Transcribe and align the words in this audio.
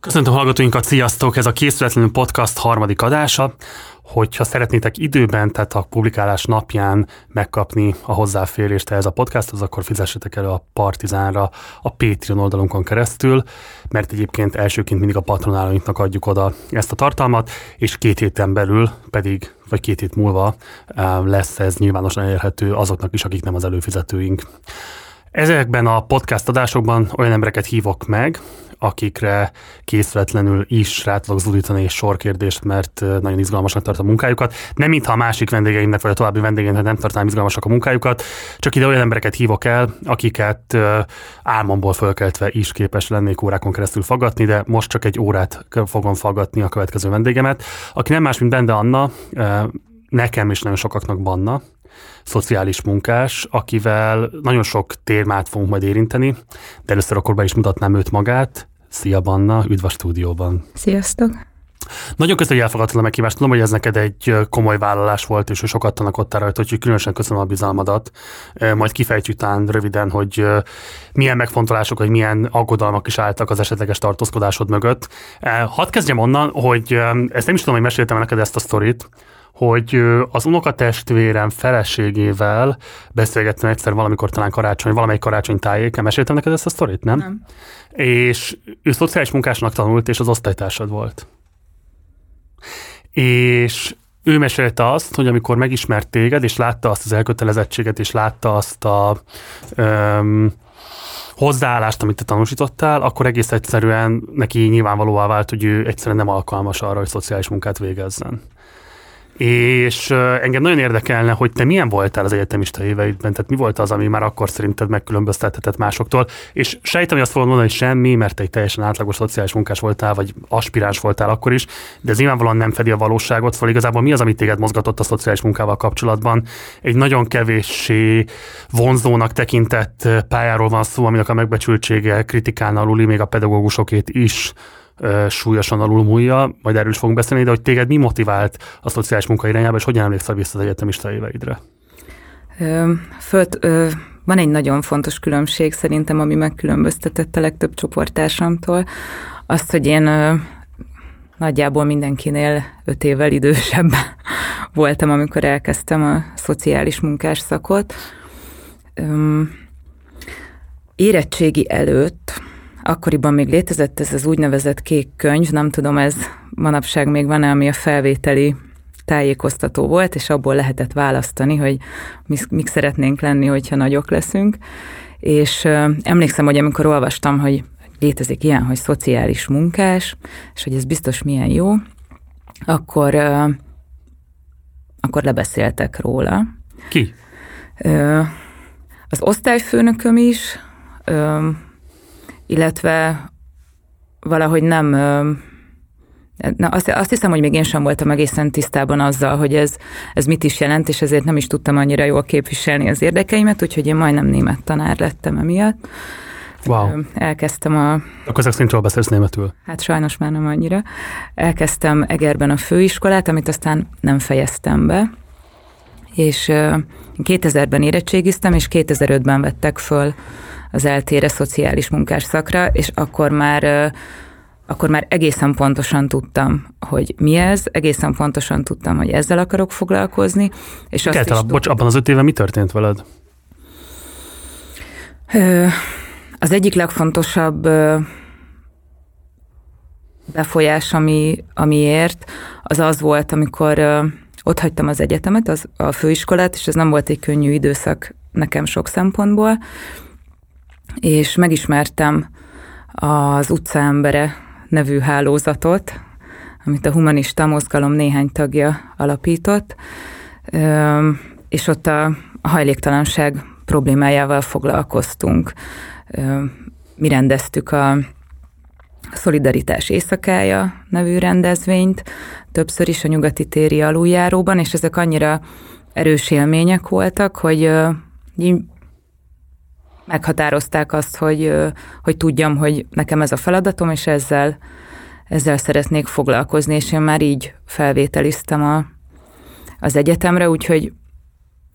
Köszöntöm 0.00 0.32
hallgatóinkat, 0.34 0.84
sziasztok! 0.84 1.36
Ez 1.36 1.46
a 1.46 1.52
Készületlenül 1.52 2.10
Podcast 2.10 2.58
harmadik 2.58 3.02
adása. 3.02 3.54
Hogyha 4.02 4.44
szeretnétek 4.44 4.98
időben, 4.98 5.52
tehát 5.52 5.74
a 5.74 5.86
publikálás 5.90 6.44
napján 6.44 7.08
megkapni 7.28 7.94
a 8.02 8.12
hozzáférést 8.12 8.90
ehhez 8.90 9.06
a 9.06 9.10
podcasthoz, 9.10 9.62
akkor 9.62 9.84
fizessetek 9.84 10.36
elő 10.36 10.48
a 10.48 10.66
Partizánra 10.72 11.50
a 11.82 11.90
Patreon 11.90 12.38
oldalunkon 12.38 12.84
keresztül, 12.84 13.42
mert 13.88 14.12
egyébként 14.12 14.56
elsőként 14.56 14.98
mindig 14.98 15.16
a 15.16 15.20
patronálóinknak 15.20 15.98
adjuk 15.98 16.26
oda 16.26 16.52
ezt 16.70 16.92
a 16.92 16.96
tartalmat, 16.96 17.50
és 17.76 17.98
két 17.98 18.18
héten 18.18 18.52
belül 18.52 18.90
pedig, 19.10 19.54
vagy 19.68 19.80
két 19.80 20.00
hét 20.00 20.16
múlva 20.16 20.54
eh, 20.86 21.24
lesz 21.24 21.58
ez 21.58 21.76
nyilvánosan 21.76 22.24
elérhető 22.24 22.74
azoknak 22.74 23.14
is, 23.14 23.24
akik 23.24 23.42
nem 23.42 23.54
az 23.54 23.64
előfizetőink. 23.64 24.42
Ezekben 25.30 25.86
a 25.86 26.00
podcast 26.00 26.48
adásokban 26.48 27.10
olyan 27.16 27.32
embereket 27.32 27.66
hívok 27.66 28.06
meg, 28.06 28.38
akikre 28.78 29.52
készületlenül 29.84 30.64
is 30.68 31.04
rá 31.04 31.18
tudok 31.18 31.40
zúdítani 31.40 31.82
egy 31.82 31.90
sorkérdést, 31.90 32.64
mert 32.64 33.00
nagyon 33.00 33.38
izgalmasnak 33.38 33.82
tart 33.82 33.98
a 33.98 34.02
munkájukat. 34.02 34.54
Nem 34.74 34.88
mintha 34.88 35.12
a 35.12 35.16
másik 35.16 35.50
vendégeimnek, 35.50 36.00
vagy 36.00 36.10
a 36.10 36.14
további 36.14 36.40
vendégeimnek 36.40 36.82
nem 36.82 36.96
tartanám 36.96 37.26
izgalmasak 37.26 37.64
a 37.64 37.68
munkájukat, 37.68 38.22
csak 38.58 38.74
ide 38.74 38.86
olyan 38.86 39.00
embereket 39.00 39.34
hívok 39.34 39.64
el, 39.64 39.94
akiket 40.04 40.76
álmomból 41.42 41.92
fölkeltve 41.92 42.48
is 42.52 42.72
képes 42.72 43.08
lennék 43.08 43.42
órákon 43.42 43.72
keresztül 43.72 44.02
faggatni, 44.02 44.44
de 44.44 44.62
most 44.66 44.90
csak 44.90 45.04
egy 45.04 45.20
órát 45.20 45.66
fogom 45.86 46.14
faggatni 46.14 46.60
a 46.60 46.68
következő 46.68 47.08
vendégemet, 47.08 47.62
aki 47.94 48.12
nem 48.12 48.22
más, 48.22 48.38
mint 48.38 48.52
Bende 48.52 48.72
Anna, 48.72 49.10
nekem 50.08 50.50
és 50.50 50.62
nagyon 50.62 50.78
sokaknak 50.78 51.22
Banna, 51.22 51.62
szociális 52.22 52.82
munkás, 52.82 53.46
akivel 53.50 54.30
nagyon 54.42 54.62
sok 54.62 54.92
témát 55.04 55.48
fogunk 55.48 55.70
majd 55.70 55.82
érinteni, 55.82 56.36
de 56.84 56.92
először 56.92 57.16
akkor 57.16 57.34
be 57.34 57.44
is 57.44 57.54
mutatnám 57.54 57.94
őt 57.94 58.10
magát. 58.10 58.68
Szia 58.88 59.20
Banna, 59.20 59.64
üdv 59.68 59.84
a 59.84 59.88
stúdióban. 59.88 60.64
Sziasztok! 60.74 61.30
Nagyon 62.16 62.36
köszönöm, 62.36 62.58
hogy 62.58 62.66
elfogadtad 62.66 62.98
a 62.98 63.02
meghívást. 63.02 63.36
Tudom, 63.36 63.50
hogy 63.50 63.60
ez 63.60 63.70
neked 63.70 63.96
egy 63.96 64.36
komoly 64.48 64.78
vállalás 64.78 65.24
volt, 65.24 65.50
és 65.50 65.62
sokat 65.66 65.94
tannak 65.94 66.18
ott 66.18 66.34
rajta, 66.34 66.62
úgyhogy 66.62 66.78
különösen 66.78 67.12
köszönöm 67.12 67.42
a 67.42 67.44
bizalmadat. 67.44 68.10
Majd 68.74 68.92
kifejtjük 68.92 69.36
után 69.36 69.66
röviden, 69.66 70.10
hogy 70.10 70.46
milyen 71.12 71.36
megfontolások, 71.36 71.98
hogy 71.98 72.08
milyen 72.08 72.44
aggodalmak 72.44 73.06
is 73.06 73.18
álltak 73.18 73.50
az 73.50 73.60
esetleges 73.60 73.98
tartózkodásod 73.98 74.70
mögött. 74.70 75.08
Hadd 75.66 75.90
kezdjem 75.90 76.18
onnan, 76.18 76.50
hogy 76.50 76.92
ezt 77.28 77.46
nem 77.46 77.54
is 77.54 77.60
tudom, 77.60 77.74
hogy 77.74 77.84
meséltem 77.84 78.18
neked 78.18 78.38
ezt 78.38 78.56
a 78.56 78.60
sztorit, 78.60 79.08
hogy 79.66 80.02
az 80.30 80.44
unokatestvérem 80.44 81.50
feleségével 81.50 82.78
beszélgettem 83.12 83.70
egyszer 83.70 83.94
valamikor 83.94 84.30
talán 84.30 84.50
karácsony, 84.50 84.92
valamelyik 84.92 85.20
karácsony 85.20 85.58
tájéken. 85.58 86.04
Meséltem 86.04 86.34
neked 86.34 86.52
ezt 86.52 86.66
a 86.66 86.70
sztorit, 86.70 87.04
nem? 87.04 87.18
Nem. 87.18 87.44
És 87.92 88.56
ő 88.82 88.92
szociális 88.92 89.30
munkásnak 89.30 89.72
tanult, 89.72 90.08
és 90.08 90.20
az 90.20 90.28
osztálytársad 90.28 90.88
volt. 90.88 91.26
És 93.10 93.94
ő 94.22 94.38
mesélte 94.38 94.92
azt, 94.92 95.14
hogy 95.14 95.26
amikor 95.26 95.56
megismert 95.56 96.08
téged, 96.08 96.42
és 96.42 96.56
látta 96.56 96.90
azt 96.90 97.04
az 97.04 97.12
elkötelezettséget, 97.12 97.98
és 97.98 98.10
látta 98.10 98.56
azt 98.56 98.84
a 98.84 99.20
öm, 99.74 100.52
hozzáállást, 101.32 102.02
amit 102.02 102.16
te 102.16 102.24
tanúsítottál, 102.24 103.02
akkor 103.02 103.26
egész 103.26 103.52
egyszerűen 103.52 104.28
neki 104.34 104.58
nyilvánvalóvá 104.60 105.26
vált, 105.26 105.50
hogy 105.50 105.64
ő 105.64 105.86
egyszerűen 105.86 106.16
nem 106.16 106.28
alkalmas 106.28 106.82
arra, 106.82 106.98
hogy 106.98 107.08
szociális 107.08 107.48
munkát 107.48 107.78
végezzen. 107.78 108.40
És 109.40 110.10
engem 110.42 110.62
nagyon 110.62 110.78
érdekelne, 110.78 111.32
hogy 111.32 111.52
te 111.52 111.64
milyen 111.64 111.88
voltál 111.88 112.24
az 112.24 112.32
egyetemista 112.32 112.84
éveidben, 112.84 113.32
tehát 113.32 113.50
mi 113.50 113.56
volt 113.56 113.78
az, 113.78 113.90
ami 113.90 114.06
már 114.06 114.22
akkor 114.22 114.50
szerinted 114.50 114.88
megkülönböztethetett 114.88 115.76
másoktól, 115.76 116.26
és 116.52 116.78
sejtem, 116.82 117.16
hogy 117.16 117.20
azt 117.20 117.32
fogod 117.32 117.48
mondani, 117.48 117.68
hogy 117.68 117.78
semmi, 117.78 118.14
mert 118.14 118.40
egy 118.40 118.50
teljesen 118.50 118.84
átlagos 118.84 119.14
szociális 119.16 119.52
munkás 119.52 119.80
voltál, 119.80 120.14
vagy 120.14 120.34
aspiráns 120.48 120.98
voltál 120.98 121.30
akkor 121.30 121.52
is, 121.52 121.66
de 122.00 122.10
ez 122.10 122.18
nyilvánvalóan 122.18 122.56
nem 122.56 122.70
fedi 122.70 122.90
a 122.90 122.96
valóságot, 122.96 123.52
szóval 123.52 123.68
igazából 123.68 124.02
mi 124.02 124.12
az, 124.12 124.20
amit 124.20 124.36
téged 124.36 124.58
mozgatott 124.58 125.00
a 125.00 125.04
szociális 125.04 125.42
munkával 125.42 125.76
kapcsolatban? 125.76 126.44
Egy 126.82 126.96
nagyon 126.96 127.26
kevéssé 127.26 128.24
vonzónak 128.70 129.32
tekintett 129.32 130.08
pályáról 130.28 130.68
van 130.68 130.82
szó, 130.82 131.06
aminek 131.06 131.28
a 131.28 131.34
megbecsültsége 131.34 132.22
kritikán 132.22 132.76
aluli, 132.76 133.04
még 133.04 133.20
a 133.20 133.24
pedagógusokét 133.24 134.10
is 134.10 134.52
súlyosan 135.28 135.80
alulmúlja, 135.80 136.56
majd 136.62 136.76
erről 136.76 136.90
is 136.90 136.98
fogunk 136.98 137.18
beszélni, 137.18 137.44
de 137.44 137.50
hogy 137.50 137.62
téged 137.62 137.88
mi 137.88 137.96
motivált 137.96 138.78
a 138.80 138.88
szociális 138.88 139.26
munka 139.26 139.48
irányába, 139.48 139.76
és 139.76 139.84
hogyan 139.84 140.04
emlékszel 140.04 140.34
vissza 140.34 140.58
az 140.58 140.64
egyetemista 140.64 141.12
éveidre? 141.12 141.60
Ö, 142.58 142.92
ö, 143.60 143.88
van 144.24 144.38
egy 144.38 144.48
nagyon 144.48 144.82
fontos 144.82 145.18
különbség 145.18 145.72
szerintem, 145.72 146.20
ami 146.20 146.34
megkülönböztetett 146.34 147.36
a 147.36 147.40
legtöbb 147.40 147.74
csoporttársamtól. 147.74 148.84
Azt, 149.46 149.70
hogy 149.70 149.86
én 149.86 150.06
ö, 150.06 150.34
nagyjából 151.36 151.84
mindenkinél 151.84 152.64
öt 152.84 153.04
évvel 153.04 153.32
idősebb 153.32 153.90
voltam, 154.74 155.10
amikor 155.10 155.44
elkezdtem 155.44 156.02
a 156.02 156.24
szociális 156.34 157.00
munkás 157.00 157.38
szakot. 157.38 157.94
Ö, 158.94 159.42
érettségi 160.94 161.66
előtt 161.70 162.42
Akkoriban 162.82 163.34
még 163.34 163.48
létezett 163.48 164.00
ez 164.00 164.12
az 164.12 164.26
úgynevezett 164.26 164.82
kék 164.82 165.08
könyv, 165.16 165.50
nem 165.50 165.70
tudom, 165.70 165.98
ez 165.98 166.16
manapság 166.50 167.08
még 167.08 167.26
van-e, 167.26 167.50
ami 167.50 167.68
a 167.68 167.72
felvételi 167.72 168.56
tájékoztató 169.04 169.86
volt, 169.86 170.14
és 170.14 170.30
abból 170.30 170.54
lehetett 170.54 170.92
választani, 170.92 171.56
hogy 171.56 171.76
mik 172.50 172.66
szeretnénk 172.66 173.20
lenni, 173.20 173.46
hogyha 173.46 173.76
nagyok 173.76 174.10
leszünk. 174.10 174.56
És 175.18 175.64
emlékszem, 176.02 176.44
hogy 176.44 176.56
amikor 176.56 176.86
olvastam, 176.86 177.38
hogy 177.38 177.64
létezik 177.98 178.44
ilyen, 178.44 178.62
hogy 178.62 178.76
szociális 178.76 179.48
munkás, 179.48 180.16
és 180.54 180.64
hogy 180.64 180.74
ez 180.74 180.84
biztos 180.84 181.22
milyen 181.22 181.48
jó, 181.48 181.74
akkor, 182.64 183.14
akkor 185.00 185.22
lebeszéltek 185.22 186.00
róla. 186.00 186.46
Ki? 186.88 187.14
Az 189.08 189.20
osztályfőnököm 189.22 190.16
is, 190.16 190.58
illetve 192.50 193.24
valahogy 194.20 194.62
nem, 194.62 194.90
na 196.56 196.68
azt, 196.68 196.88
azt 196.88 197.10
hiszem, 197.10 197.30
hogy 197.30 197.40
még 197.40 197.54
én 197.54 197.62
sem 197.62 197.82
voltam 197.82 198.10
egészen 198.10 198.50
tisztában 198.50 199.00
azzal, 199.00 199.36
hogy 199.36 199.54
ez, 199.54 199.76
ez 200.14 200.24
mit 200.24 200.44
is 200.44 200.60
jelent, 200.60 200.88
és 200.88 201.02
ezért 201.02 201.24
nem 201.24 201.36
is 201.36 201.46
tudtam 201.46 201.76
annyira 201.76 202.04
jól 202.04 202.22
képviselni 202.22 202.88
az 202.88 203.02
érdekeimet, 203.02 203.62
úgyhogy 203.62 203.86
én 203.86 203.96
majdnem 203.96 204.26
német 204.26 204.64
tanár 204.64 204.98
lettem 204.98 205.38
emiatt. 205.38 205.88
Wow. 206.66 206.88
Elkezdtem 207.14 207.76
a... 207.76 207.92
Akkor 207.92 208.38
ezek 208.38 208.52
szerint 208.52 208.82
beszélsz 208.82 209.08
németül? 209.08 209.52
Hát 209.66 209.80
sajnos 209.80 210.16
már 210.16 210.30
nem 210.30 210.46
annyira. 210.46 210.82
Elkezdtem 211.34 212.04
Egerben 212.08 212.50
a 212.50 212.56
főiskolát, 212.56 213.28
amit 213.28 213.48
aztán 213.48 213.88
nem 214.00 214.18
fejeztem 214.18 214.86
be, 214.86 215.10
és 216.14 216.50
2000-ben 217.22 217.82
érettségiztem, 217.82 218.52
és 218.52 218.68
2005-ben 218.70 219.40
vettek 219.40 219.78
föl 219.78 220.14
az 220.70 220.84
eltére 220.84 221.28
szociális 221.28 221.88
munkás 221.88 222.22
szakra, 222.22 222.66
és 222.66 222.90
akkor 222.94 223.30
már 223.30 223.92
akkor 224.66 224.88
már 224.88 225.06
egészen 225.08 225.54
pontosan 225.54 226.08
tudtam, 226.08 226.66
hogy 226.80 227.14
mi 227.18 227.34
ez, 227.34 227.62
egészen 227.72 228.14
pontosan 228.14 228.64
tudtam, 228.64 228.96
hogy 228.96 229.10
ezzel 229.10 229.38
akarok 229.38 229.72
foglalkozni. 229.72 230.50
És 230.88 231.06
azt 231.06 231.22
Kellett, 231.22 231.46
bocs, 231.46 231.66
abban 231.66 231.86
az 231.86 231.94
öt 231.94 232.08
éve 232.08 232.22
mi 232.22 232.32
történt 232.32 232.72
veled? 232.72 233.04
Az 236.38 236.52
egyik 236.52 236.74
legfontosabb 236.74 237.68
befolyás, 240.32 240.92
ami, 240.92 241.44
amiért, 241.54 242.30
az 242.62 242.78
az 242.78 243.00
volt, 243.00 243.32
amikor 243.32 243.78
ott 244.42 244.58
hagytam 244.58 244.88
az 244.88 245.00
egyetemet, 245.00 245.48
az, 245.48 245.68
a 245.76 245.92
főiskolát, 245.92 246.54
és 246.54 246.66
ez 246.66 246.74
nem 246.74 246.90
volt 246.90 247.08
egy 247.08 247.18
könnyű 247.18 247.52
időszak 247.52 248.14
nekem 248.32 248.64
sok 248.64 248.88
szempontból, 248.88 249.58
és 250.94 251.36
megismertem 251.36 252.28
az 252.92 253.50
utcaembere 253.50 254.34
nevű 254.68 254.98
hálózatot, 254.98 256.00
amit 256.64 256.86
a 256.86 256.92
humanista 256.92 257.46
mozgalom 257.46 257.92
néhány 257.92 258.28
tagja 258.32 258.80
alapított, 258.96 259.74
és 261.48 261.66
ott 261.66 261.86
a 261.86 262.16
hajléktalanság 262.42 263.44
problémájával 263.64 264.40
foglalkoztunk. 264.40 265.52
Mi 266.96 267.08
rendeztük 267.08 267.72
a 267.72 267.96
Szolidaritás 269.12 269.88
éjszakája 269.88 270.72
nevű 270.88 271.18
rendezvényt, 271.18 272.04
többször 272.52 272.88
is 272.88 273.04
a 273.04 273.08
nyugati 273.08 273.44
téri 273.44 273.82
aluljáróban, 273.82 274.58
és 274.58 274.72
ezek 274.72 274.96
annyira 274.96 275.40
erős 275.92 276.30
élmények 276.30 276.88
voltak, 276.88 277.36
hogy 277.36 277.70
meghatározták 280.04 280.92
azt, 280.92 281.16
hogy, 281.16 281.54
hogy 282.02 282.16
tudjam, 282.16 282.56
hogy 282.56 282.86
nekem 282.90 283.22
ez 283.22 283.32
a 283.32 283.36
feladatom, 283.36 283.90
és 283.90 284.06
ezzel, 284.06 284.58
ezzel 285.24 285.56
szeretnék 285.56 286.06
foglalkozni, 286.06 286.74
és 286.74 286.92
én 286.92 287.00
már 287.00 287.22
így 287.22 287.54
felvételiztem 287.64 288.62
a, 288.62 288.84
az 289.80 289.96
egyetemre, 289.96 290.50
úgyhogy 290.50 290.92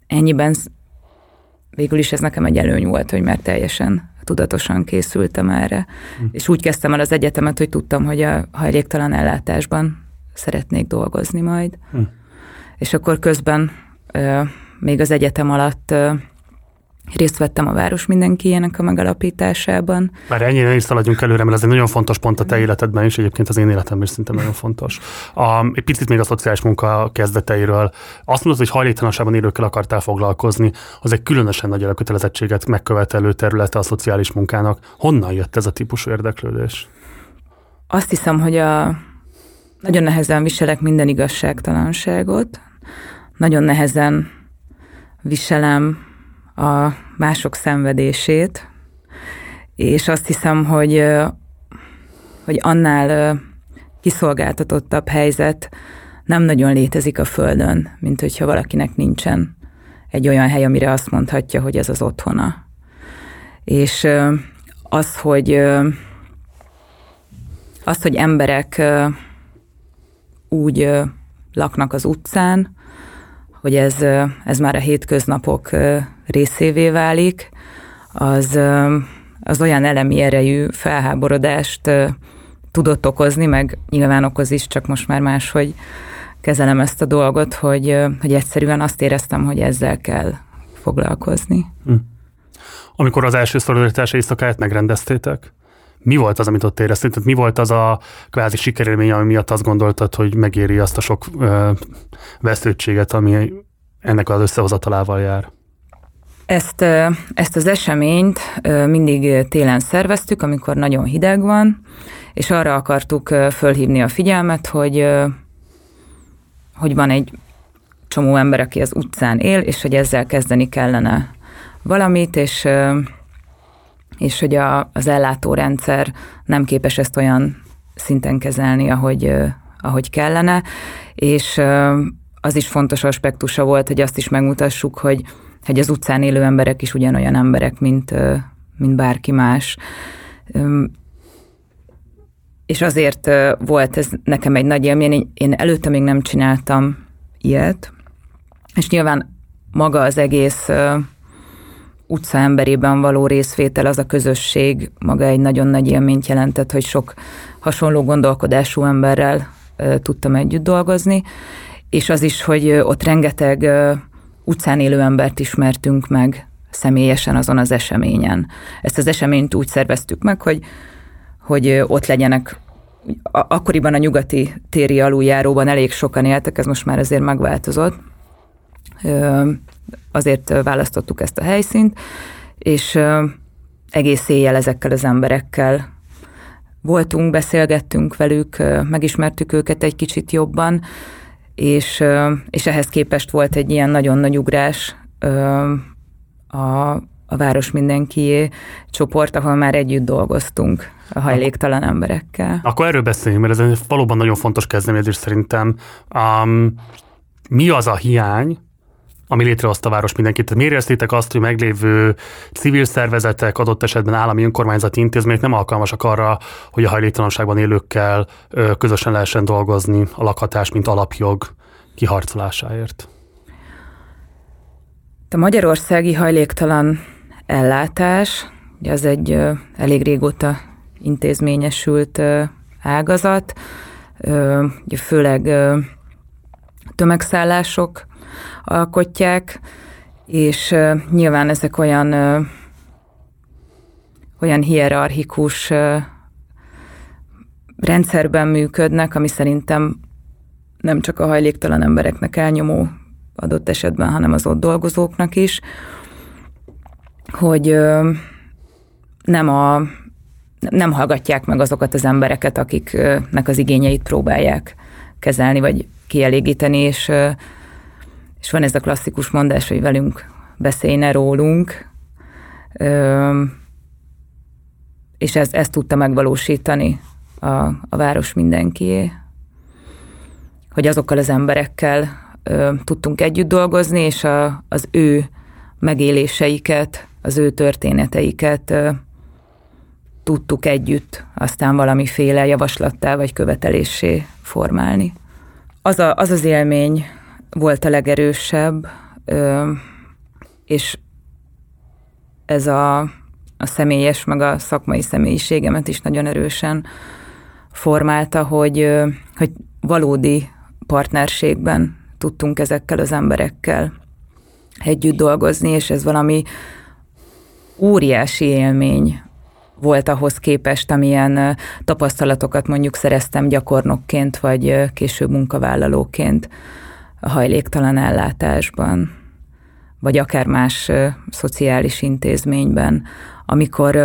ennyiben 0.07 0.55
végül 1.69 1.99
is 1.99 2.11
ez 2.11 2.19
nekem 2.19 2.45
egy 2.45 2.57
előny 2.57 2.87
volt, 2.87 3.11
hogy 3.11 3.21
már 3.21 3.37
teljesen 3.37 4.13
tudatosan 4.23 4.83
készültem 4.83 5.49
erre. 5.49 5.85
Hm. 6.17 6.25
És 6.31 6.47
úgy 6.47 6.61
kezdtem 6.61 6.93
el 6.93 6.99
az 6.99 7.11
egyetemet, 7.11 7.57
hogy 7.57 7.69
tudtam, 7.69 8.05
hogy 8.05 8.21
a 8.21 8.45
hajléktalan 8.51 9.13
ellátásban 9.13 10.05
szeretnék 10.33 10.87
dolgozni 10.87 11.41
majd. 11.41 11.77
Hm. 11.91 12.01
És 12.77 12.93
akkor 12.93 13.19
közben 13.19 13.71
még 14.79 14.99
az 14.99 15.11
egyetem 15.11 15.51
alatt 15.51 15.93
Részt 17.13 17.37
vettem 17.37 17.67
a 17.67 17.73
Város 17.73 18.05
Mindenkiének 18.05 18.79
a 18.79 18.83
megalapításában. 18.83 20.11
Már 20.29 20.41
ennyire 20.41 20.75
is 20.75 20.83
szaladjunk 20.83 21.21
előre, 21.21 21.43
mert 21.43 21.57
ez 21.57 21.63
egy 21.63 21.69
nagyon 21.69 21.87
fontos 21.87 22.17
pont 22.17 22.39
a 22.39 22.43
te 22.43 22.59
életedben 22.59 23.05
is, 23.05 23.17
egyébként 23.17 23.49
az 23.49 23.57
én 23.57 23.69
életemben 23.69 24.07
is 24.07 24.09
szinte 24.09 24.33
nagyon 24.33 24.51
fontos. 24.53 24.99
A, 25.33 25.65
egy 25.73 25.83
picit 25.83 26.09
még 26.09 26.19
a 26.19 26.23
szociális 26.23 26.61
munka 26.61 27.09
kezdeteiről. 27.13 27.91
Azt 28.25 28.43
mondod, 28.43 28.65
hogy 28.65 28.71
hajléktalanságban 28.75 29.35
élőkkel 29.35 29.65
akartál 29.65 29.99
foglalkozni, 29.99 30.71
az 31.01 31.13
egy 31.13 31.23
különösen 31.23 31.69
nagy 31.69 31.83
elkötelezettséget 31.83 32.65
megkövetelő 32.65 33.33
területe 33.33 33.79
a 33.79 33.83
szociális 33.83 34.31
munkának. 34.31 34.79
Honnan 34.97 35.31
jött 35.31 35.55
ez 35.55 35.65
a 35.65 35.71
típusú 35.71 36.11
érdeklődés? 36.11 36.87
Azt 37.87 38.09
hiszem, 38.09 38.39
hogy 38.39 38.57
a 38.57 38.97
nagyon 39.79 40.03
nehezen 40.03 40.43
viselek 40.43 40.79
minden 40.79 41.07
igazságtalanságot, 41.07 42.59
nagyon 43.37 43.63
nehezen 43.63 44.31
viselem 45.21 45.97
a 46.55 46.89
mások 47.17 47.55
szenvedését, 47.55 48.69
és 49.75 50.07
azt 50.07 50.27
hiszem, 50.27 50.65
hogy, 50.65 51.03
hogy 52.45 52.59
annál 52.61 53.41
kiszolgáltatottabb 54.01 55.07
helyzet 55.07 55.69
nem 56.25 56.43
nagyon 56.43 56.73
létezik 56.73 57.19
a 57.19 57.25
Földön, 57.25 57.89
mint 57.99 58.21
hogyha 58.21 58.45
valakinek 58.45 58.95
nincsen 58.95 59.57
egy 60.09 60.27
olyan 60.27 60.49
hely, 60.49 60.63
amire 60.65 60.91
azt 60.91 61.11
mondhatja, 61.11 61.61
hogy 61.61 61.77
ez 61.77 61.89
az 61.89 62.01
otthona. 62.01 62.55
És 63.63 64.07
az, 64.83 65.17
hogy 65.17 65.53
az, 67.83 68.01
hogy 68.01 68.15
emberek 68.15 68.81
úgy 70.49 70.89
laknak 71.53 71.93
az 71.93 72.05
utcán, 72.05 72.75
hogy 73.65 73.75
ez, 73.75 73.95
ez 74.43 74.57
már 74.57 74.75
a 74.75 74.79
hétköznapok 74.79 75.69
részévé 76.25 76.89
válik, 76.89 77.49
az, 78.11 78.59
az 79.39 79.61
olyan 79.61 79.85
elemi 79.85 80.21
erejű 80.21 80.67
felháborodást 80.71 81.91
tudott 82.71 83.07
okozni, 83.07 83.45
meg 83.45 83.77
nyilván 83.89 84.23
okoz 84.23 84.51
is, 84.51 84.67
csak 84.67 84.87
most 84.87 85.07
már 85.07 85.21
máshogy 85.21 85.73
kezelem 86.41 86.79
ezt 86.79 87.01
a 87.01 87.05
dolgot, 87.05 87.53
hogy, 87.53 87.97
hogy 88.21 88.33
egyszerűen 88.33 88.81
azt 88.81 89.01
éreztem, 89.01 89.45
hogy 89.45 89.59
ezzel 89.59 89.97
kell 89.97 90.33
foglalkozni. 90.73 91.65
Hm. 91.85 91.93
Amikor 92.95 93.25
az 93.25 93.33
első 93.33 93.57
szolidaritás 93.57 94.13
éjszakáját 94.13 94.59
megrendeztétek, 94.59 95.53
mi 96.05 96.15
volt 96.15 96.39
az, 96.39 96.47
amit 96.47 96.63
ott 96.63 96.79
éreztél? 96.79 97.09
Tehát 97.09 97.25
mi 97.25 97.33
volt 97.33 97.59
az 97.59 97.71
a 97.71 97.99
kvázi 98.29 98.57
sikerélmény, 98.57 99.11
ami 99.11 99.25
miatt 99.25 99.51
azt 99.51 99.63
gondoltad, 99.63 100.15
hogy 100.15 100.35
megéri 100.35 100.79
azt 100.79 100.97
a 100.97 101.01
sok 101.01 101.25
ö, 101.39 101.71
vesződtséget, 102.39 103.13
ami 103.13 103.53
ennek 103.99 104.29
az 104.29 104.41
összehozatalával 104.41 105.19
jár? 105.19 105.51
Ezt, 106.45 106.81
ezt 107.33 107.55
az 107.55 107.67
eseményt 107.67 108.39
mindig 108.85 109.47
télen 109.47 109.79
szerveztük, 109.79 110.41
amikor 110.41 110.75
nagyon 110.75 111.03
hideg 111.03 111.41
van, 111.41 111.81
és 112.33 112.51
arra 112.51 112.75
akartuk 112.75 113.27
fölhívni 113.51 114.01
a 114.01 114.07
figyelmet, 114.07 114.67
hogy, 114.67 115.07
hogy 116.75 116.95
van 116.95 117.09
egy 117.09 117.31
csomó 118.07 118.35
ember, 118.35 118.59
aki 118.59 118.81
az 118.81 118.91
utcán 118.95 119.39
él, 119.39 119.59
és 119.59 119.81
hogy 119.81 119.95
ezzel 119.95 120.25
kezdeni 120.25 120.69
kellene 120.69 121.35
valamit, 121.81 122.35
és, 122.35 122.67
és 124.17 124.39
hogy 124.39 124.55
a, 124.55 124.89
az 124.93 125.07
ellátórendszer 125.07 126.13
nem 126.45 126.63
képes 126.63 126.97
ezt 126.97 127.17
olyan 127.17 127.61
szinten 127.95 128.39
kezelni, 128.39 128.89
ahogy, 128.89 129.33
ahogy 129.79 130.09
kellene, 130.09 130.63
és 131.15 131.61
az 132.41 132.55
is 132.55 132.67
fontos 132.67 133.03
aspektusa 133.03 133.63
volt, 133.63 133.87
hogy 133.87 134.01
azt 134.01 134.17
is 134.17 134.29
megmutassuk, 134.29 134.97
hogy 134.97 135.23
hogy 135.65 135.79
az 135.79 135.89
utcán 135.89 136.23
élő 136.23 136.43
emberek 136.43 136.81
is 136.81 136.93
ugyanolyan 136.93 137.35
emberek, 137.35 137.79
mint, 137.79 138.13
mint 138.77 138.95
bárki 138.95 139.31
más. 139.31 139.77
És 142.65 142.81
azért 142.81 143.29
volt 143.59 143.97
ez 143.97 144.09
nekem 144.23 144.55
egy 144.55 144.65
nagy 144.65 144.85
élmény, 144.85 145.31
én 145.33 145.53
előtte 145.53 145.89
még 145.89 146.01
nem 146.01 146.21
csináltam 146.21 146.97
ilyet, 147.37 147.93
és 148.75 148.89
nyilván 148.89 149.35
maga 149.71 150.01
az 150.01 150.17
egész 150.17 150.69
utca 152.07 152.37
emberében 152.37 153.01
való 153.01 153.27
részvétel, 153.27 153.85
az 153.85 153.97
a 153.97 154.05
közösség 154.05 154.91
maga 154.99 155.25
egy 155.25 155.39
nagyon 155.39 155.67
nagy 155.67 155.87
élményt 155.87 156.27
jelentett, 156.27 156.71
hogy 156.71 156.83
sok 156.83 157.13
hasonló 157.59 158.03
gondolkodású 158.03 158.83
emberrel 158.83 159.47
tudtam 160.01 160.35
együtt 160.35 160.63
dolgozni, 160.63 161.23
és 161.89 162.09
az 162.09 162.21
is, 162.21 162.43
hogy 162.43 162.69
ott 162.71 163.03
rengeteg 163.03 163.69
utcán 164.43 164.79
élő 164.79 165.01
embert 165.01 165.39
ismertünk 165.39 166.07
meg 166.07 166.47
személyesen 166.69 167.35
azon 167.35 167.57
az 167.57 167.71
eseményen. 167.71 168.47
Ezt 168.81 168.97
az 168.97 169.07
eseményt 169.07 169.55
úgy 169.55 169.67
szerveztük 169.67 170.23
meg, 170.23 170.41
hogy, 170.41 170.59
hogy 171.39 171.83
ott 171.87 172.05
legyenek 172.05 172.59
akkoriban 173.31 173.93
a 173.93 173.97
nyugati 173.97 174.53
téri 174.69 175.01
aluljáróban 175.01 175.67
elég 175.67 175.91
sokan 175.91 176.25
éltek, 176.25 176.57
ez 176.57 176.65
most 176.65 176.85
már 176.85 176.99
azért 176.99 177.21
megváltozott. 177.21 177.95
Azért 180.15 180.63
választottuk 180.63 181.21
ezt 181.21 181.37
a 181.37 181.43
helyszínt, 181.43 181.99
és 182.57 182.99
egész 183.89 184.29
éjjel 184.29 184.55
ezekkel 184.55 184.91
az 184.91 185.05
emberekkel 185.05 185.93
voltunk, 186.81 187.31
beszélgettünk 187.31 188.15
velük, 188.15 188.57
megismertük 188.89 189.53
őket 189.53 189.83
egy 189.83 189.95
kicsit 189.95 190.31
jobban, 190.31 190.81
és, 191.55 192.03
és 192.49 192.67
ehhez 192.67 192.87
képest 192.87 193.31
volt 193.31 193.55
egy 193.55 193.71
ilyen 193.71 193.89
nagyon 193.89 194.17
nagy 194.17 194.37
ugrás 194.37 194.95
a, 196.47 196.57
a 197.25 197.37
Város 197.37 197.71
Mindenkié 197.71 198.49
csoport, 198.89 199.35
ahol 199.35 199.55
már 199.55 199.75
együtt 199.75 200.05
dolgoztunk 200.05 200.91
a 201.09 201.19
hajléktalan 201.19 201.83
emberekkel. 201.83 202.59
Akkor 202.63 202.85
erről 202.85 203.01
beszéljünk, 203.01 203.45
mert 203.45 203.59
ez 203.59 203.79
valóban 203.87 204.17
nagyon 204.17 204.35
fontos 204.35 204.67
kezdeményezés 204.67 205.15
szerintem. 205.15 205.75
Um, 206.15 206.73
mi 207.49 207.69
az 207.69 207.87
a 207.87 207.95
hiány, 207.95 208.57
ami 209.27 209.43
létrehozta 209.43 209.89
a 209.89 209.91
város 209.91 210.15
mindenkit. 210.15 210.45
Tehát 210.45 210.63
éreztétek 210.63 211.11
azt, 211.11 211.31
hogy 211.31 211.41
meglévő 211.41 212.15
civil 212.53 212.85
szervezetek, 212.85 213.57
adott 213.57 213.83
esetben 213.83 214.13
állami 214.13 214.43
önkormányzati 214.43 214.99
intézmények 214.99 215.41
nem 215.41 215.53
alkalmasak 215.53 216.03
arra, 216.03 216.37
hogy 216.71 216.83
a 216.83 216.89
hajléktalanságban 216.89 217.57
élőkkel 217.57 218.27
közösen 218.77 219.11
lehessen 219.11 219.45
dolgozni 219.45 220.07
a 220.15 220.23
lakhatás, 220.23 220.71
mint 220.71 220.87
alapjog 220.87 221.45
kiharcolásáért? 221.95 223.07
A 225.29 225.37
magyarországi 225.37 226.13
hajléktalan 226.13 226.99
ellátás, 227.45 228.45
ugye 228.79 228.91
az 228.91 229.05
egy 229.05 229.39
elég 229.77 230.03
régóta 230.03 230.57
intézményesült 230.99 232.21
ágazat, 232.81 233.53
főleg 234.95 235.49
tömegszállások 236.95 238.05
alkotják, 238.63 239.59
és 240.25 240.75
nyilván 241.11 241.49
ezek 241.49 241.77
olyan 241.77 242.13
olyan 244.41 244.61
hierarchikus 244.61 245.71
rendszerben 247.77 248.47
működnek, 248.47 249.15
ami 249.15 249.27
szerintem 249.27 249.99
nem 250.77 251.01
csak 251.01 251.19
a 251.19 251.27
hajléktalan 251.27 251.83
embereknek 251.83 252.35
elnyomó 252.35 252.87
adott 253.35 253.69
esetben, 253.69 254.09
hanem 254.09 254.33
az 254.33 254.45
ott 254.45 254.59
dolgozóknak 254.59 255.35
is, 255.35 255.61
hogy 257.31 257.77
nem 259.23 259.49
a 259.49 259.81
nem 260.69 260.91
hallgatják 260.91 261.45
meg 261.45 261.59
azokat 261.59 261.93
az 261.93 262.05
embereket, 262.05 262.57
akiknek 262.57 263.47
az 263.47 263.57
igényeit 263.57 264.03
próbálják 264.03 264.75
kezelni, 265.19 265.59
vagy 265.59 265.87
kielégíteni, 266.07 266.77
és 266.77 267.11
és 268.45 268.51
van 268.51 268.63
ez 268.63 268.75
a 268.75 268.79
klasszikus 268.79 269.29
mondás, 269.29 269.67
hogy 269.67 269.81
velünk 269.81 270.25
beszélne 270.57 271.11
rólunk, 271.11 271.89
és 275.17 275.35
ez, 275.35 275.53
ezt 275.53 275.71
tudta 275.71 275.95
megvalósítani 275.95 276.99
a, 277.39 277.47
a 277.89 277.97
város 277.97 278.33
mindenkié, 278.33 279.11
hogy 280.71 280.87
azokkal 280.87 281.17
az 281.17 281.29
emberekkel 281.29 282.09
ö, 282.43 282.73
tudtunk 282.83 283.21
együtt 283.21 283.47
dolgozni, 283.47 283.99
és 283.99 284.23
a, 284.23 284.63
az 284.69 284.87
ő 284.91 285.25
megéléseiket, 285.79 287.07
az 287.21 287.37
ő 287.37 287.49
történeteiket 287.49 288.71
ö, 288.71 288.89
tudtuk 290.23 290.65
együtt 290.65 291.25
aztán 291.35 291.75
valamiféle 291.75 292.45
javaslattá 292.45 293.15
vagy 293.15 293.33
követeléssé 293.33 294.25
formálni. 294.41 295.13
Az, 295.81 295.99
a, 295.99 296.13
az 296.15 296.29
az 296.29 296.43
élmény, 296.43 297.05
volt 297.55 297.85
a 297.85 297.89
legerősebb, 297.89 298.87
és 300.65 300.97
ez 302.45 302.67
a 302.67 303.09
a 303.57 303.65
személyes, 303.65 304.23
meg 304.23 304.41
a 304.41 304.59
szakmai 304.59 305.01
személyiségemet 305.01 305.87
is 305.87 306.01
nagyon 306.01 306.25
erősen 306.25 306.85
formálta, 307.71 308.43
hogy, 308.43 308.91
hogy 309.35 309.51
valódi 309.81 310.49
partnerségben 310.87 311.97
tudtunk 312.17 312.59
ezekkel 312.59 312.99
az 312.99 313.11
emberekkel 313.11 313.93
együtt 314.83 315.15
dolgozni, 315.15 315.69
és 315.69 315.89
ez 315.89 316.03
valami 316.03 316.43
óriási 317.77 318.45
élmény 318.45 319.21
volt 319.79 320.09
ahhoz 320.09 320.37
képest, 320.37 320.91
amilyen 320.91 321.57
tapasztalatokat 321.83 322.67
mondjuk 322.67 322.95
szereztem 322.95 323.47
gyakornokként, 323.47 324.37
vagy 324.37 324.91
később 324.93 325.29
munkavállalóként 325.29 326.49
a 327.25 327.29
hajléktalan 327.29 327.97
ellátásban, 327.97 329.11
vagy 329.99 330.17
akár 330.17 330.45
más 330.45 330.91
szociális 331.29 332.01
intézményben, 332.01 333.03
amikor, 333.45 333.95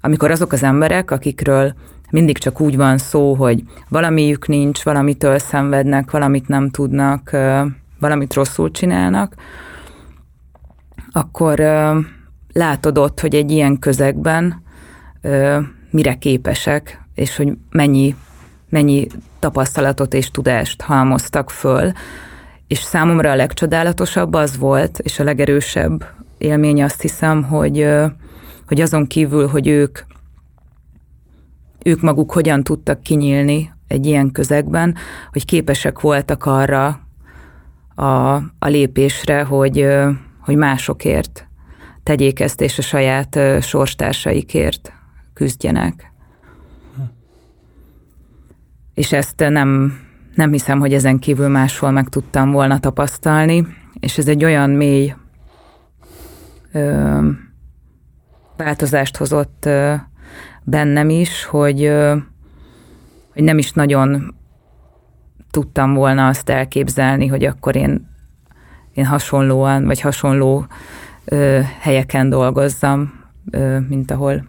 amikor 0.00 0.30
azok 0.30 0.52
az 0.52 0.62
emberek, 0.62 1.10
akikről 1.10 1.74
mindig 2.10 2.38
csak 2.38 2.60
úgy 2.60 2.76
van 2.76 2.98
szó, 2.98 3.34
hogy 3.34 3.62
valamiük 3.88 4.48
nincs, 4.48 4.82
valamitől 4.82 5.38
szenvednek, 5.38 6.10
valamit 6.10 6.48
nem 6.48 6.70
tudnak, 6.70 7.30
valamit 8.00 8.34
rosszul 8.34 8.70
csinálnak, 8.70 9.34
akkor 11.12 11.60
látod 12.52 12.98
ott, 12.98 13.20
hogy 13.20 13.34
egy 13.34 13.50
ilyen 13.50 13.78
közegben 13.78 14.62
mire 15.90 16.14
képesek, 16.14 17.04
és 17.14 17.36
hogy 17.36 17.56
mennyi, 17.70 18.14
mennyi 18.68 19.06
tapasztalatot 19.40 20.14
és 20.14 20.30
tudást 20.30 20.82
halmoztak 20.82 21.50
föl, 21.50 21.92
és 22.66 22.78
számomra 22.78 23.30
a 23.30 23.36
legcsodálatosabb 23.36 24.34
az 24.34 24.58
volt, 24.58 24.98
és 24.98 25.18
a 25.18 25.24
legerősebb 25.24 26.04
élmény 26.38 26.82
azt 26.82 27.00
hiszem, 27.00 27.42
hogy, 27.42 27.88
hogy 28.66 28.80
azon 28.80 29.06
kívül, 29.06 29.48
hogy 29.48 29.68
ők 29.68 29.98
ők 31.84 32.00
maguk 32.00 32.32
hogyan 32.32 32.62
tudtak 32.62 33.02
kinyílni 33.02 33.72
egy 33.86 34.06
ilyen 34.06 34.32
közegben, 34.32 34.94
hogy 35.32 35.44
képesek 35.44 36.00
voltak 36.00 36.44
arra 36.44 37.00
a, 37.94 38.34
a 38.58 38.66
lépésre, 38.66 39.42
hogy, 39.42 39.86
hogy 40.40 40.56
másokért 40.56 41.48
tegyék 42.02 42.40
ezt, 42.40 42.60
és 42.60 42.78
a 42.78 42.82
saját 42.82 43.38
sorstársaikért 43.60 44.92
küzdjenek. 45.34 46.09
És 49.00 49.12
ezt 49.12 49.38
nem, 49.48 49.98
nem 50.34 50.52
hiszem, 50.52 50.78
hogy 50.78 50.94
ezen 50.94 51.18
kívül 51.18 51.48
máshol 51.48 51.90
meg 51.90 52.08
tudtam 52.08 52.50
volna 52.50 52.78
tapasztalni, 52.78 53.66
és 54.00 54.18
ez 54.18 54.28
egy 54.28 54.44
olyan 54.44 54.70
mély 54.70 55.14
ö, 56.72 57.18
változást 58.56 59.16
hozott 59.16 59.64
ö, 59.64 59.94
bennem 60.62 61.08
is, 61.08 61.44
hogy, 61.44 61.92
hogy 63.32 63.42
nem 63.42 63.58
is 63.58 63.72
nagyon 63.72 64.34
tudtam 65.50 65.94
volna 65.94 66.26
azt 66.26 66.48
elképzelni, 66.48 67.26
hogy 67.26 67.44
akkor 67.44 67.76
én, 67.76 68.08
én 68.94 69.06
hasonlóan, 69.06 69.84
vagy 69.84 70.00
hasonló 70.00 70.66
ö, 71.24 71.60
helyeken 71.78 72.28
dolgozzam, 72.28 73.12
ö, 73.50 73.78
mint 73.88 74.10
ahol 74.10 74.44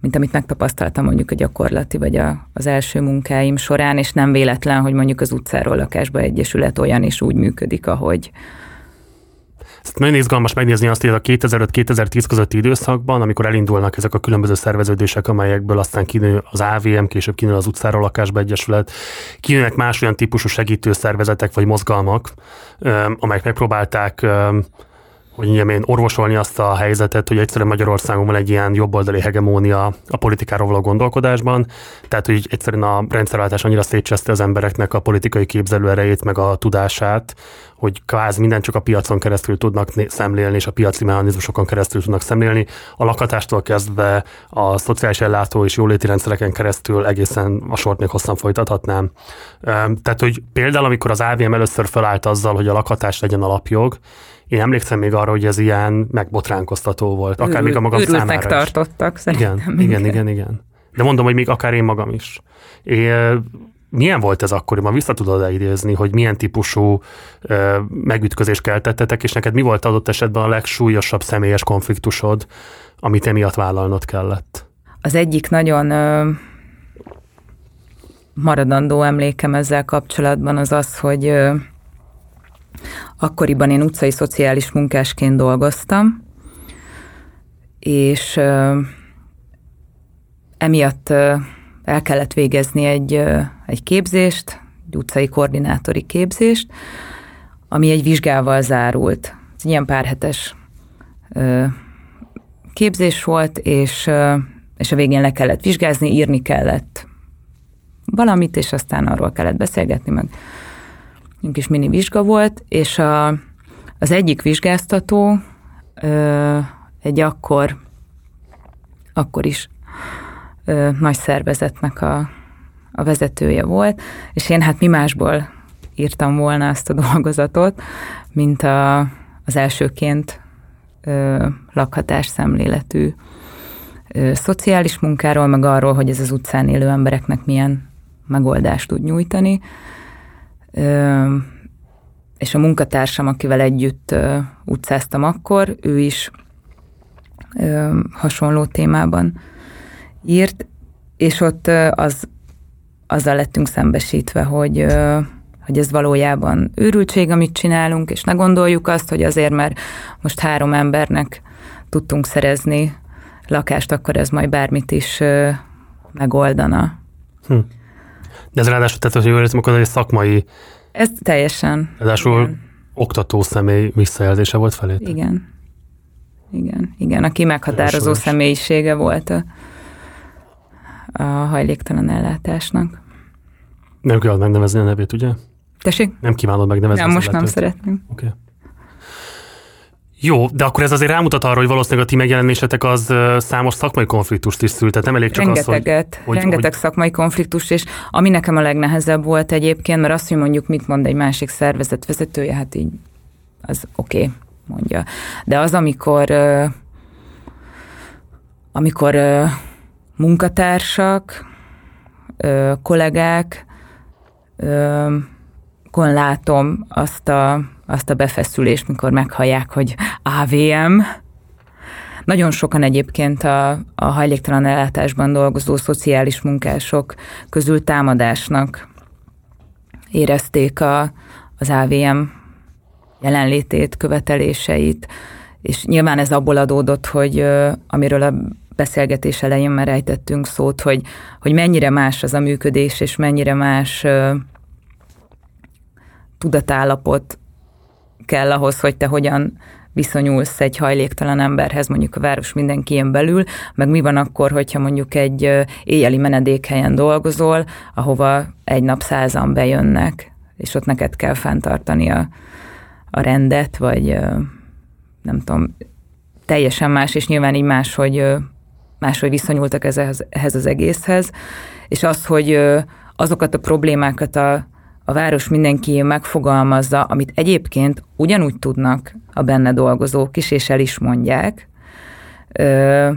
mint 0.00 0.16
amit 0.16 0.32
megtapasztaltam 0.32 1.04
mondjuk 1.04 1.30
a 1.30 1.34
gyakorlati 1.34 1.98
vagy 1.98 2.16
a, 2.16 2.46
az 2.52 2.66
első 2.66 3.00
munkáim 3.00 3.56
során, 3.56 3.98
és 3.98 4.12
nem 4.12 4.32
véletlen, 4.32 4.80
hogy 4.80 4.92
mondjuk 4.92 5.20
az 5.20 5.32
utcáról 5.32 5.76
lakásba 5.76 6.20
egyesület 6.20 6.78
olyan 6.78 7.02
is 7.02 7.20
úgy 7.20 7.34
működik, 7.34 7.86
ahogy, 7.86 8.30
ezt 9.82 9.98
nagyon 9.98 10.14
izgalmas 10.14 10.52
megnézni 10.52 10.86
azt, 10.86 11.00
hogy 11.00 11.10
a 11.10 11.20
2005-2010 11.20 12.24
közötti 12.28 12.56
időszakban, 12.56 13.22
amikor 13.22 13.46
elindulnak 13.46 13.96
ezek 13.96 14.14
a 14.14 14.18
különböző 14.18 14.54
szerveződések, 14.54 15.28
amelyekből 15.28 15.78
aztán 15.78 16.04
kinő 16.04 16.42
az 16.50 16.60
AVM, 16.60 17.04
később 17.04 17.34
kinő 17.34 17.54
az 17.54 17.66
utcáról 17.66 18.00
lakásba 18.00 18.40
egyesület, 18.40 18.90
kinőnek 19.40 19.74
más 19.74 20.02
olyan 20.02 20.16
típusú 20.16 20.48
segítő 20.48 20.92
szervezetek 20.92 21.54
vagy 21.54 21.64
mozgalmak, 21.64 22.32
amelyek 23.18 23.44
megpróbálták 23.44 24.26
hogy 25.40 25.48
mondjam 25.48 25.68
én, 25.68 25.82
orvosolni 25.86 26.34
azt 26.34 26.58
a 26.58 26.74
helyzetet, 26.74 27.28
hogy 27.28 27.38
egyszerűen 27.38 27.68
Magyarországon 27.68 28.26
van 28.26 28.34
egy 28.34 28.48
ilyen 28.48 28.74
jobboldali 28.74 29.20
hegemónia 29.20 29.92
a 30.08 30.16
politikáról 30.16 30.66
való 30.66 30.80
gondolkodásban, 30.80 31.66
tehát 32.08 32.26
hogy 32.26 32.46
egyszerűen 32.50 32.82
a 32.82 33.04
rendszerváltás 33.08 33.64
annyira 33.64 33.82
szétcseszte 33.82 34.32
az 34.32 34.40
embereknek 34.40 34.94
a 34.94 35.00
politikai 35.00 35.46
képzelő 35.46 35.90
erejét, 35.90 36.24
meg 36.24 36.38
a 36.38 36.56
tudását, 36.56 37.34
hogy 37.76 38.02
kvázi 38.04 38.40
minden 38.40 38.60
csak 38.60 38.74
a 38.74 38.80
piacon 38.80 39.18
keresztül 39.18 39.58
tudnak 39.58 39.88
szemlélni, 40.06 40.54
és 40.54 40.66
a 40.66 40.70
piaci 40.70 41.04
mechanizmusokon 41.04 41.66
keresztül 41.66 42.02
tudnak 42.02 42.22
szemlélni. 42.22 42.66
A 42.96 43.04
lakatástól 43.04 43.62
kezdve 43.62 44.24
a 44.48 44.78
szociális 44.78 45.20
ellátó 45.20 45.64
és 45.64 45.76
jóléti 45.76 46.06
rendszereken 46.06 46.52
keresztül 46.52 47.06
egészen 47.06 47.62
a 47.68 47.76
sort 47.76 47.98
még 47.98 48.08
hosszan 48.08 48.36
folytathatnám. 48.36 49.10
Tehát, 50.02 50.20
hogy 50.20 50.42
például, 50.52 50.84
amikor 50.84 51.10
az 51.10 51.20
AVM 51.20 51.54
először 51.54 51.86
felállt 51.86 52.26
azzal, 52.26 52.54
hogy 52.54 52.68
a 52.68 52.72
lakatás 52.72 53.20
legyen 53.20 53.42
alapjog, 53.42 53.98
én 54.50 54.60
emlékszem 54.60 54.98
még 54.98 55.14
arra, 55.14 55.30
hogy 55.30 55.44
ez 55.46 55.58
ilyen 55.58 56.08
megbotránkoztató 56.10 57.16
volt, 57.16 57.40
akár 57.40 57.50
Ürül, 57.50 57.64
még 57.64 57.76
a 57.76 57.80
magam 57.80 58.00
számára 58.00 58.48
tartottak 58.48 59.16
szerintem. 59.16 59.56
Igen, 59.56 59.80
igen, 59.80 60.06
igen, 60.06 60.28
igen. 60.28 60.60
De 60.96 61.02
mondom, 61.02 61.24
hogy 61.24 61.34
még 61.34 61.48
akár 61.48 61.74
én 61.74 61.84
magam 61.84 62.10
is. 62.10 62.40
É, 62.82 63.12
milyen 63.90 64.20
volt 64.20 64.42
ez 64.42 64.52
akkoriban? 64.52 64.92
Vissza 64.92 65.12
tudod 65.12 65.52
idézni, 65.52 65.94
hogy 65.94 66.12
milyen 66.12 66.36
típusú 66.36 67.02
ö, 67.40 67.78
megütközést 67.88 68.60
keltettetek, 68.60 69.22
és 69.22 69.32
neked 69.32 69.54
mi 69.54 69.62
volt 69.62 69.84
adott 69.84 70.08
esetben 70.08 70.42
a 70.42 70.48
legsúlyosabb 70.48 71.22
személyes 71.22 71.62
konfliktusod, 71.62 72.46
amit 72.98 73.26
emiatt 73.26 73.54
vállalnod 73.54 74.04
kellett? 74.04 74.66
Az 75.00 75.14
egyik 75.14 75.50
nagyon 75.50 75.90
ö, 75.90 76.30
maradandó 78.34 79.02
emlékem 79.02 79.54
ezzel 79.54 79.84
kapcsolatban 79.84 80.56
az 80.56 80.72
az, 80.72 80.98
hogy 80.98 81.26
ö, 81.26 81.54
Akkoriban 83.18 83.70
én 83.70 83.82
utcai 83.82 84.10
szociális 84.10 84.72
munkásként 84.72 85.36
dolgoztam, 85.36 86.24
és 87.78 88.40
emiatt 90.58 91.10
el 91.84 92.02
kellett 92.02 92.32
végezni 92.32 92.84
egy, 92.84 93.22
egy 93.66 93.82
képzést, 93.82 94.60
egy 94.86 94.96
utcai 94.96 95.28
koordinátori 95.28 96.02
képzést, 96.02 96.72
ami 97.68 97.90
egy 97.90 98.02
vizsgával 98.02 98.62
zárult. 98.62 99.34
Ez 99.56 99.64
ilyen 99.64 99.84
párhetes 99.84 100.54
képzés 102.72 103.24
volt, 103.24 103.58
és, 103.58 104.10
és 104.76 104.92
a 104.92 104.96
végén 104.96 105.20
le 105.20 105.32
kellett 105.32 105.62
vizsgázni, 105.62 106.12
írni 106.12 106.42
kellett 106.42 107.08
valamit, 108.04 108.56
és 108.56 108.72
aztán 108.72 109.06
arról 109.06 109.32
kellett 109.32 109.56
beszélgetni, 109.56 110.12
meg 110.12 110.28
kis 111.52 111.68
mini 111.68 111.88
vizsga 111.88 112.22
volt, 112.22 112.64
és 112.68 112.98
a, 112.98 113.26
az 113.98 114.10
egyik 114.10 114.42
vizsgáztató 114.42 115.38
ö, 116.02 116.58
egy 117.02 117.20
akkor, 117.20 117.76
akkor 119.12 119.46
is 119.46 119.68
ö, 120.64 120.90
nagy 121.00 121.14
szervezetnek 121.14 122.02
a, 122.02 122.30
a 122.92 123.02
vezetője 123.02 123.64
volt, 123.64 124.02
és 124.32 124.48
én 124.48 124.62
hát 124.62 124.80
mi 124.80 124.86
másból 124.86 125.48
írtam 125.94 126.36
volna 126.36 126.64
ezt 126.64 126.90
a 126.90 126.94
dolgozatot, 127.12 127.82
mint 128.32 128.62
a, 128.62 128.98
az 129.44 129.56
elsőként 129.56 130.40
ö, 131.00 131.46
lakhatás 131.72 132.26
szemléletű 132.26 133.14
ö, 134.08 134.34
szociális 134.34 134.98
munkáról, 134.98 135.46
meg 135.46 135.64
arról, 135.64 135.94
hogy 135.94 136.10
ez 136.10 136.20
az 136.20 136.30
utcán 136.30 136.68
élő 136.68 136.88
embereknek 136.88 137.44
milyen 137.44 137.88
megoldást 138.26 138.88
tud 138.88 139.02
nyújtani 139.02 139.60
és 142.38 142.54
a 142.54 142.58
munkatársam, 142.58 143.26
akivel 143.26 143.60
együtt 143.60 144.14
utcáztam 144.64 145.22
akkor, 145.22 145.76
ő 145.80 145.98
is 145.98 146.30
hasonló 148.12 148.64
témában 148.64 149.40
írt, 150.24 150.66
és 151.16 151.40
ott 151.40 151.66
az, 151.90 152.28
azzal 153.06 153.34
lettünk 153.34 153.68
szembesítve, 153.68 154.42
hogy, 154.42 154.86
hogy 155.66 155.78
ez 155.78 155.90
valójában 155.90 156.70
őrültség, 156.74 157.30
amit 157.30 157.52
csinálunk, 157.52 158.10
és 158.10 158.22
ne 158.22 158.32
gondoljuk 158.32 158.88
azt, 158.88 159.08
hogy 159.08 159.22
azért, 159.22 159.52
mert 159.52 159.78
most 160.20 160.40
három 160.40 160.72
embernek 160.72 161.42
tudtunk 161.88 162.26
szerezni 162.26 162.96
lakást, 163.46 163.92
akkor 163.92 164.16
ez 164.16 164.28
majd 164.28 164.48
bármit 164.48 164.90
is 164.90 165.22
megoldana. 166.12 166.98
Hm. 167.46 167.58
De 168.52 168.60
ez 168.60 168.68
ráadásul, 168.68 168.98
tehát, 168.98 169.16
hogy 169.16 169.26
jól 169.26 169.40
érzem, 169.40 169.58
akkor 169.58 169.78
egy 169.78 169.86
szakmai... 169.86 170.44
Ez 170.92 171.08
teljesen. 171.22 171.94
Ráadásul 171.98 172.42
igen. 172.42 172.60
oktató 172.94 173.42
személy 173.42 173.92
visszajelzése 173.94 174.56
volt 174.56 174.74
felé. 174.74 174.96
Igen. 174.98 175.48
Igen, 176.52 176.94
igen, 176.98 177.24
aki 177.24 177.44
meghatározó 177.44 178.14
személyisége 178.14 178.94
volt 178.94 179.30
a, 179.30 179.44
a 181.12 181.22
hajléktalan 181.22 182.08
ellátásnak. 182.08 183.02
Nem 184.00 184.18
kell 184.18 184.36
megnevezni 184.36 184.78
a 184.78 184.84
nevét, 184.84 185.12
ugye? 185.12 185.28
Tessék? 185.82 186.12
Nem 186.20 186.34
kívánod 186.34 186.68
megnevezni. 186.68 187.02
Nem, 187.02 187.12
most 187.12 187.30
nem 187.30 187.46
szeretném. 187.46 188.04
Oké. 188.08 188.26
Okay. 188.26 188.38
Jó, 190.22 190.46
de 190.52 190.64
akkor 190.64 190.84
ez 190.84 190.92
azért 190.92 191.10
rámutat 191.10 191.44
arra, 191.44 191.56
hogy 191.58 191.66
valószínűleg 191.66 192.04
a 192.04 192.08
ti 192.08 192.16
megjelenésetek 192.16 192.84
az 192.84 193.14
számos 193.38 193.74
szakmai 193.74 194.06
konfliktust 194.06 194.62
is 194.62 194.70
szült, 194.70 194.92
tehát 194.92 195.06
nem 195.06 195.16
elég 195.16 195.30
csak 195.30 195.44
Rengeteget, 195.44 196.16
az, 196.20 196.24
hogy... 196.24 196.36
Rengeteg 196.36 196.72
hogy... 196.72 196.80
szakmai 196.80 197.10
konfliktus, 197.10 197.70
és 197.70 197.84
ami 198.10 198.28
nekem 198.28 198.56
a 198.56 198.60
legnehezebb 198.60 199.24
volt 199.24 199.52
egyébként, 199.52 200.00
mert 200.00 200.12
azt, 200.12 200.28
hogy 200.28 200.36
mondjuk 200.36 200.66
mit 200.66 200.88
mond 200.88 201.06
egy 201.06 201.14
másik 201.14 201.48
szervezet 201.48 202.06
vezetője, 202.06 202.54
hát 202.54 202.74
így 202.74 202.88
az 203.62 203.84
oké, 203.96 204.16
okay, 204.18 204.30
mondja. 204.66 205.04
De 205.44 205.58
az, 205.58 205.74
amikor 205.74 206.30
amikor 208.72 209.16
munkatársak, 210.16 211.46
kollégák, 212.82 213.64
kon 215.90 216.12
látom 216.12 216.86
azt 216.88 217.28
a, 217.28 217.60
azt 217.90 218.10
a 218.10 218.14
befeszülést, 218.14 218.88
mikor 218.88 219.10
meghallják, 219.10 219.72
hogy 219.72 219.94
AVM. 220.22 221.00
Nagyon 222.24 222.50
sokan 222.50 222.82
egyébként 222.82 223.42
a, 223.42 223.70
a 223.94 224.04
hajléktalan 224.04 224.66
ellátásban 224.66 225.32
dolgozó 225.32 225.76
szociális 225.76 226.40
munkások 226.40 227.14
közül 227.48 227.84
támadásnak 227.84 228.88
érezték 230.10 230.80
a, 230.80 231.12
az 231.58 231.70
AVM 231.70 232.22
jelenlétét, 233.20 233.96
követeléseit, 233.96 235.08
és 235.62 235.84
nyilván 235.84 236.18
ez 236.18 236.32
abból 236.32 236.56
adódott, 236.56 237.06
hogy 237.06 237.46
amiről 237.86 238.22
a 238.22 238.34
beszélgetés 238.76 239.42
elején 239.42 239.70
már 239.70 239.88
ejtettünk 239.88 240.46
szót, 240.46 240.80
hogy, 240.80 241.00
hogy 241.40 241.52
mennyire 241.52 241.90
más 241.90 242.22
az 242.22 242.34
a 242.34 242.40
működés, 242.40 243.00
és 243.00 243.16
mennyire 243.16 243.54
más 243.54 244.06
tudatállapot 246.38 247.39
kell 248.24 248.52
ahhoz, 248.52 248.80
hogy 248.80 248.96
te 248.96 249.06
hogyan 249.06 249.58
viszonyulsz 249.92 250.60
egy 250.60 250.76
hajléktalan 250.76 251.40
emberhez, 251.40 251.88
mondjuk 251.88 252.16
a 252.16 252.20
város 252.20 252.52
mindenki 252.52 252.92
ilyen 252.92 253.12
belül, 253.12 253.44
meg 253.74 253.88
mi 253.88 254.00
van 254.00 254.16
akkor, 254.16 254.50
hogyha 254.50 254.78
mondjuk 254.78 255.14
egy 255.14 255.66
éjjeli 255.84 256.16
menedékhelyen 256.16 256.94
dolgozol, 256.94 257.64
ahova 257.94 258.44
egy 258.64 258.82
nap 258.82 259.02
százan 259.02 259.54
bejönnek, 259.54 260.32
és 260.56 260.74
ott 260.74 260.84
neked 260.84 261.16
kell 261.16 261.34
fenntartani 261.34 262.10
a, 262.10 262.28
a 263.10 263.20
rendet, 263.20 263.76
vagy 263.76 264.18
nem 265.22 265.38
tudom, 265.38 265.76
teljesen 266.44 266.90
más, 266.90 267.14
és 267.14 267.26
nyilván 267.26 267.54
így 267.54 267.62
más, 267.62 267.94
hogy 267.94 268.24
máshogy 268.98 269.30
viszonyultak 269.30 269.84
ehhez, 269.84 270.24
ehhez 270.28 270.54
az 270.54 270.66
egészhez, 270.66 271.30
és 271.88 272.02
az, 272.02 272.26
hogy 272.26 272.60
azokat 273.16 273.54
a 273.54 273.58
problémákat 273.58 274.36
a, 274.36 274.66
a 275.10 275.12
város 275.12 275.48
mindenki 275.48 276.02
megfogalmazza, 276.02 277.02
amit 277.02 277.32
egyébként 277.34 278.02
ugyanúgy 278.16 278.58
tudnak 278.58 279.14
a 279.32 279.42
benne 279.42 279.72
dolgozók 279.72 280.36
is, 280.36 280.50
és 280.50 280.70
el 280.70 280.80
is 280.80 280.98
mondják, 280.98 281.68
ö, 282.52 283.10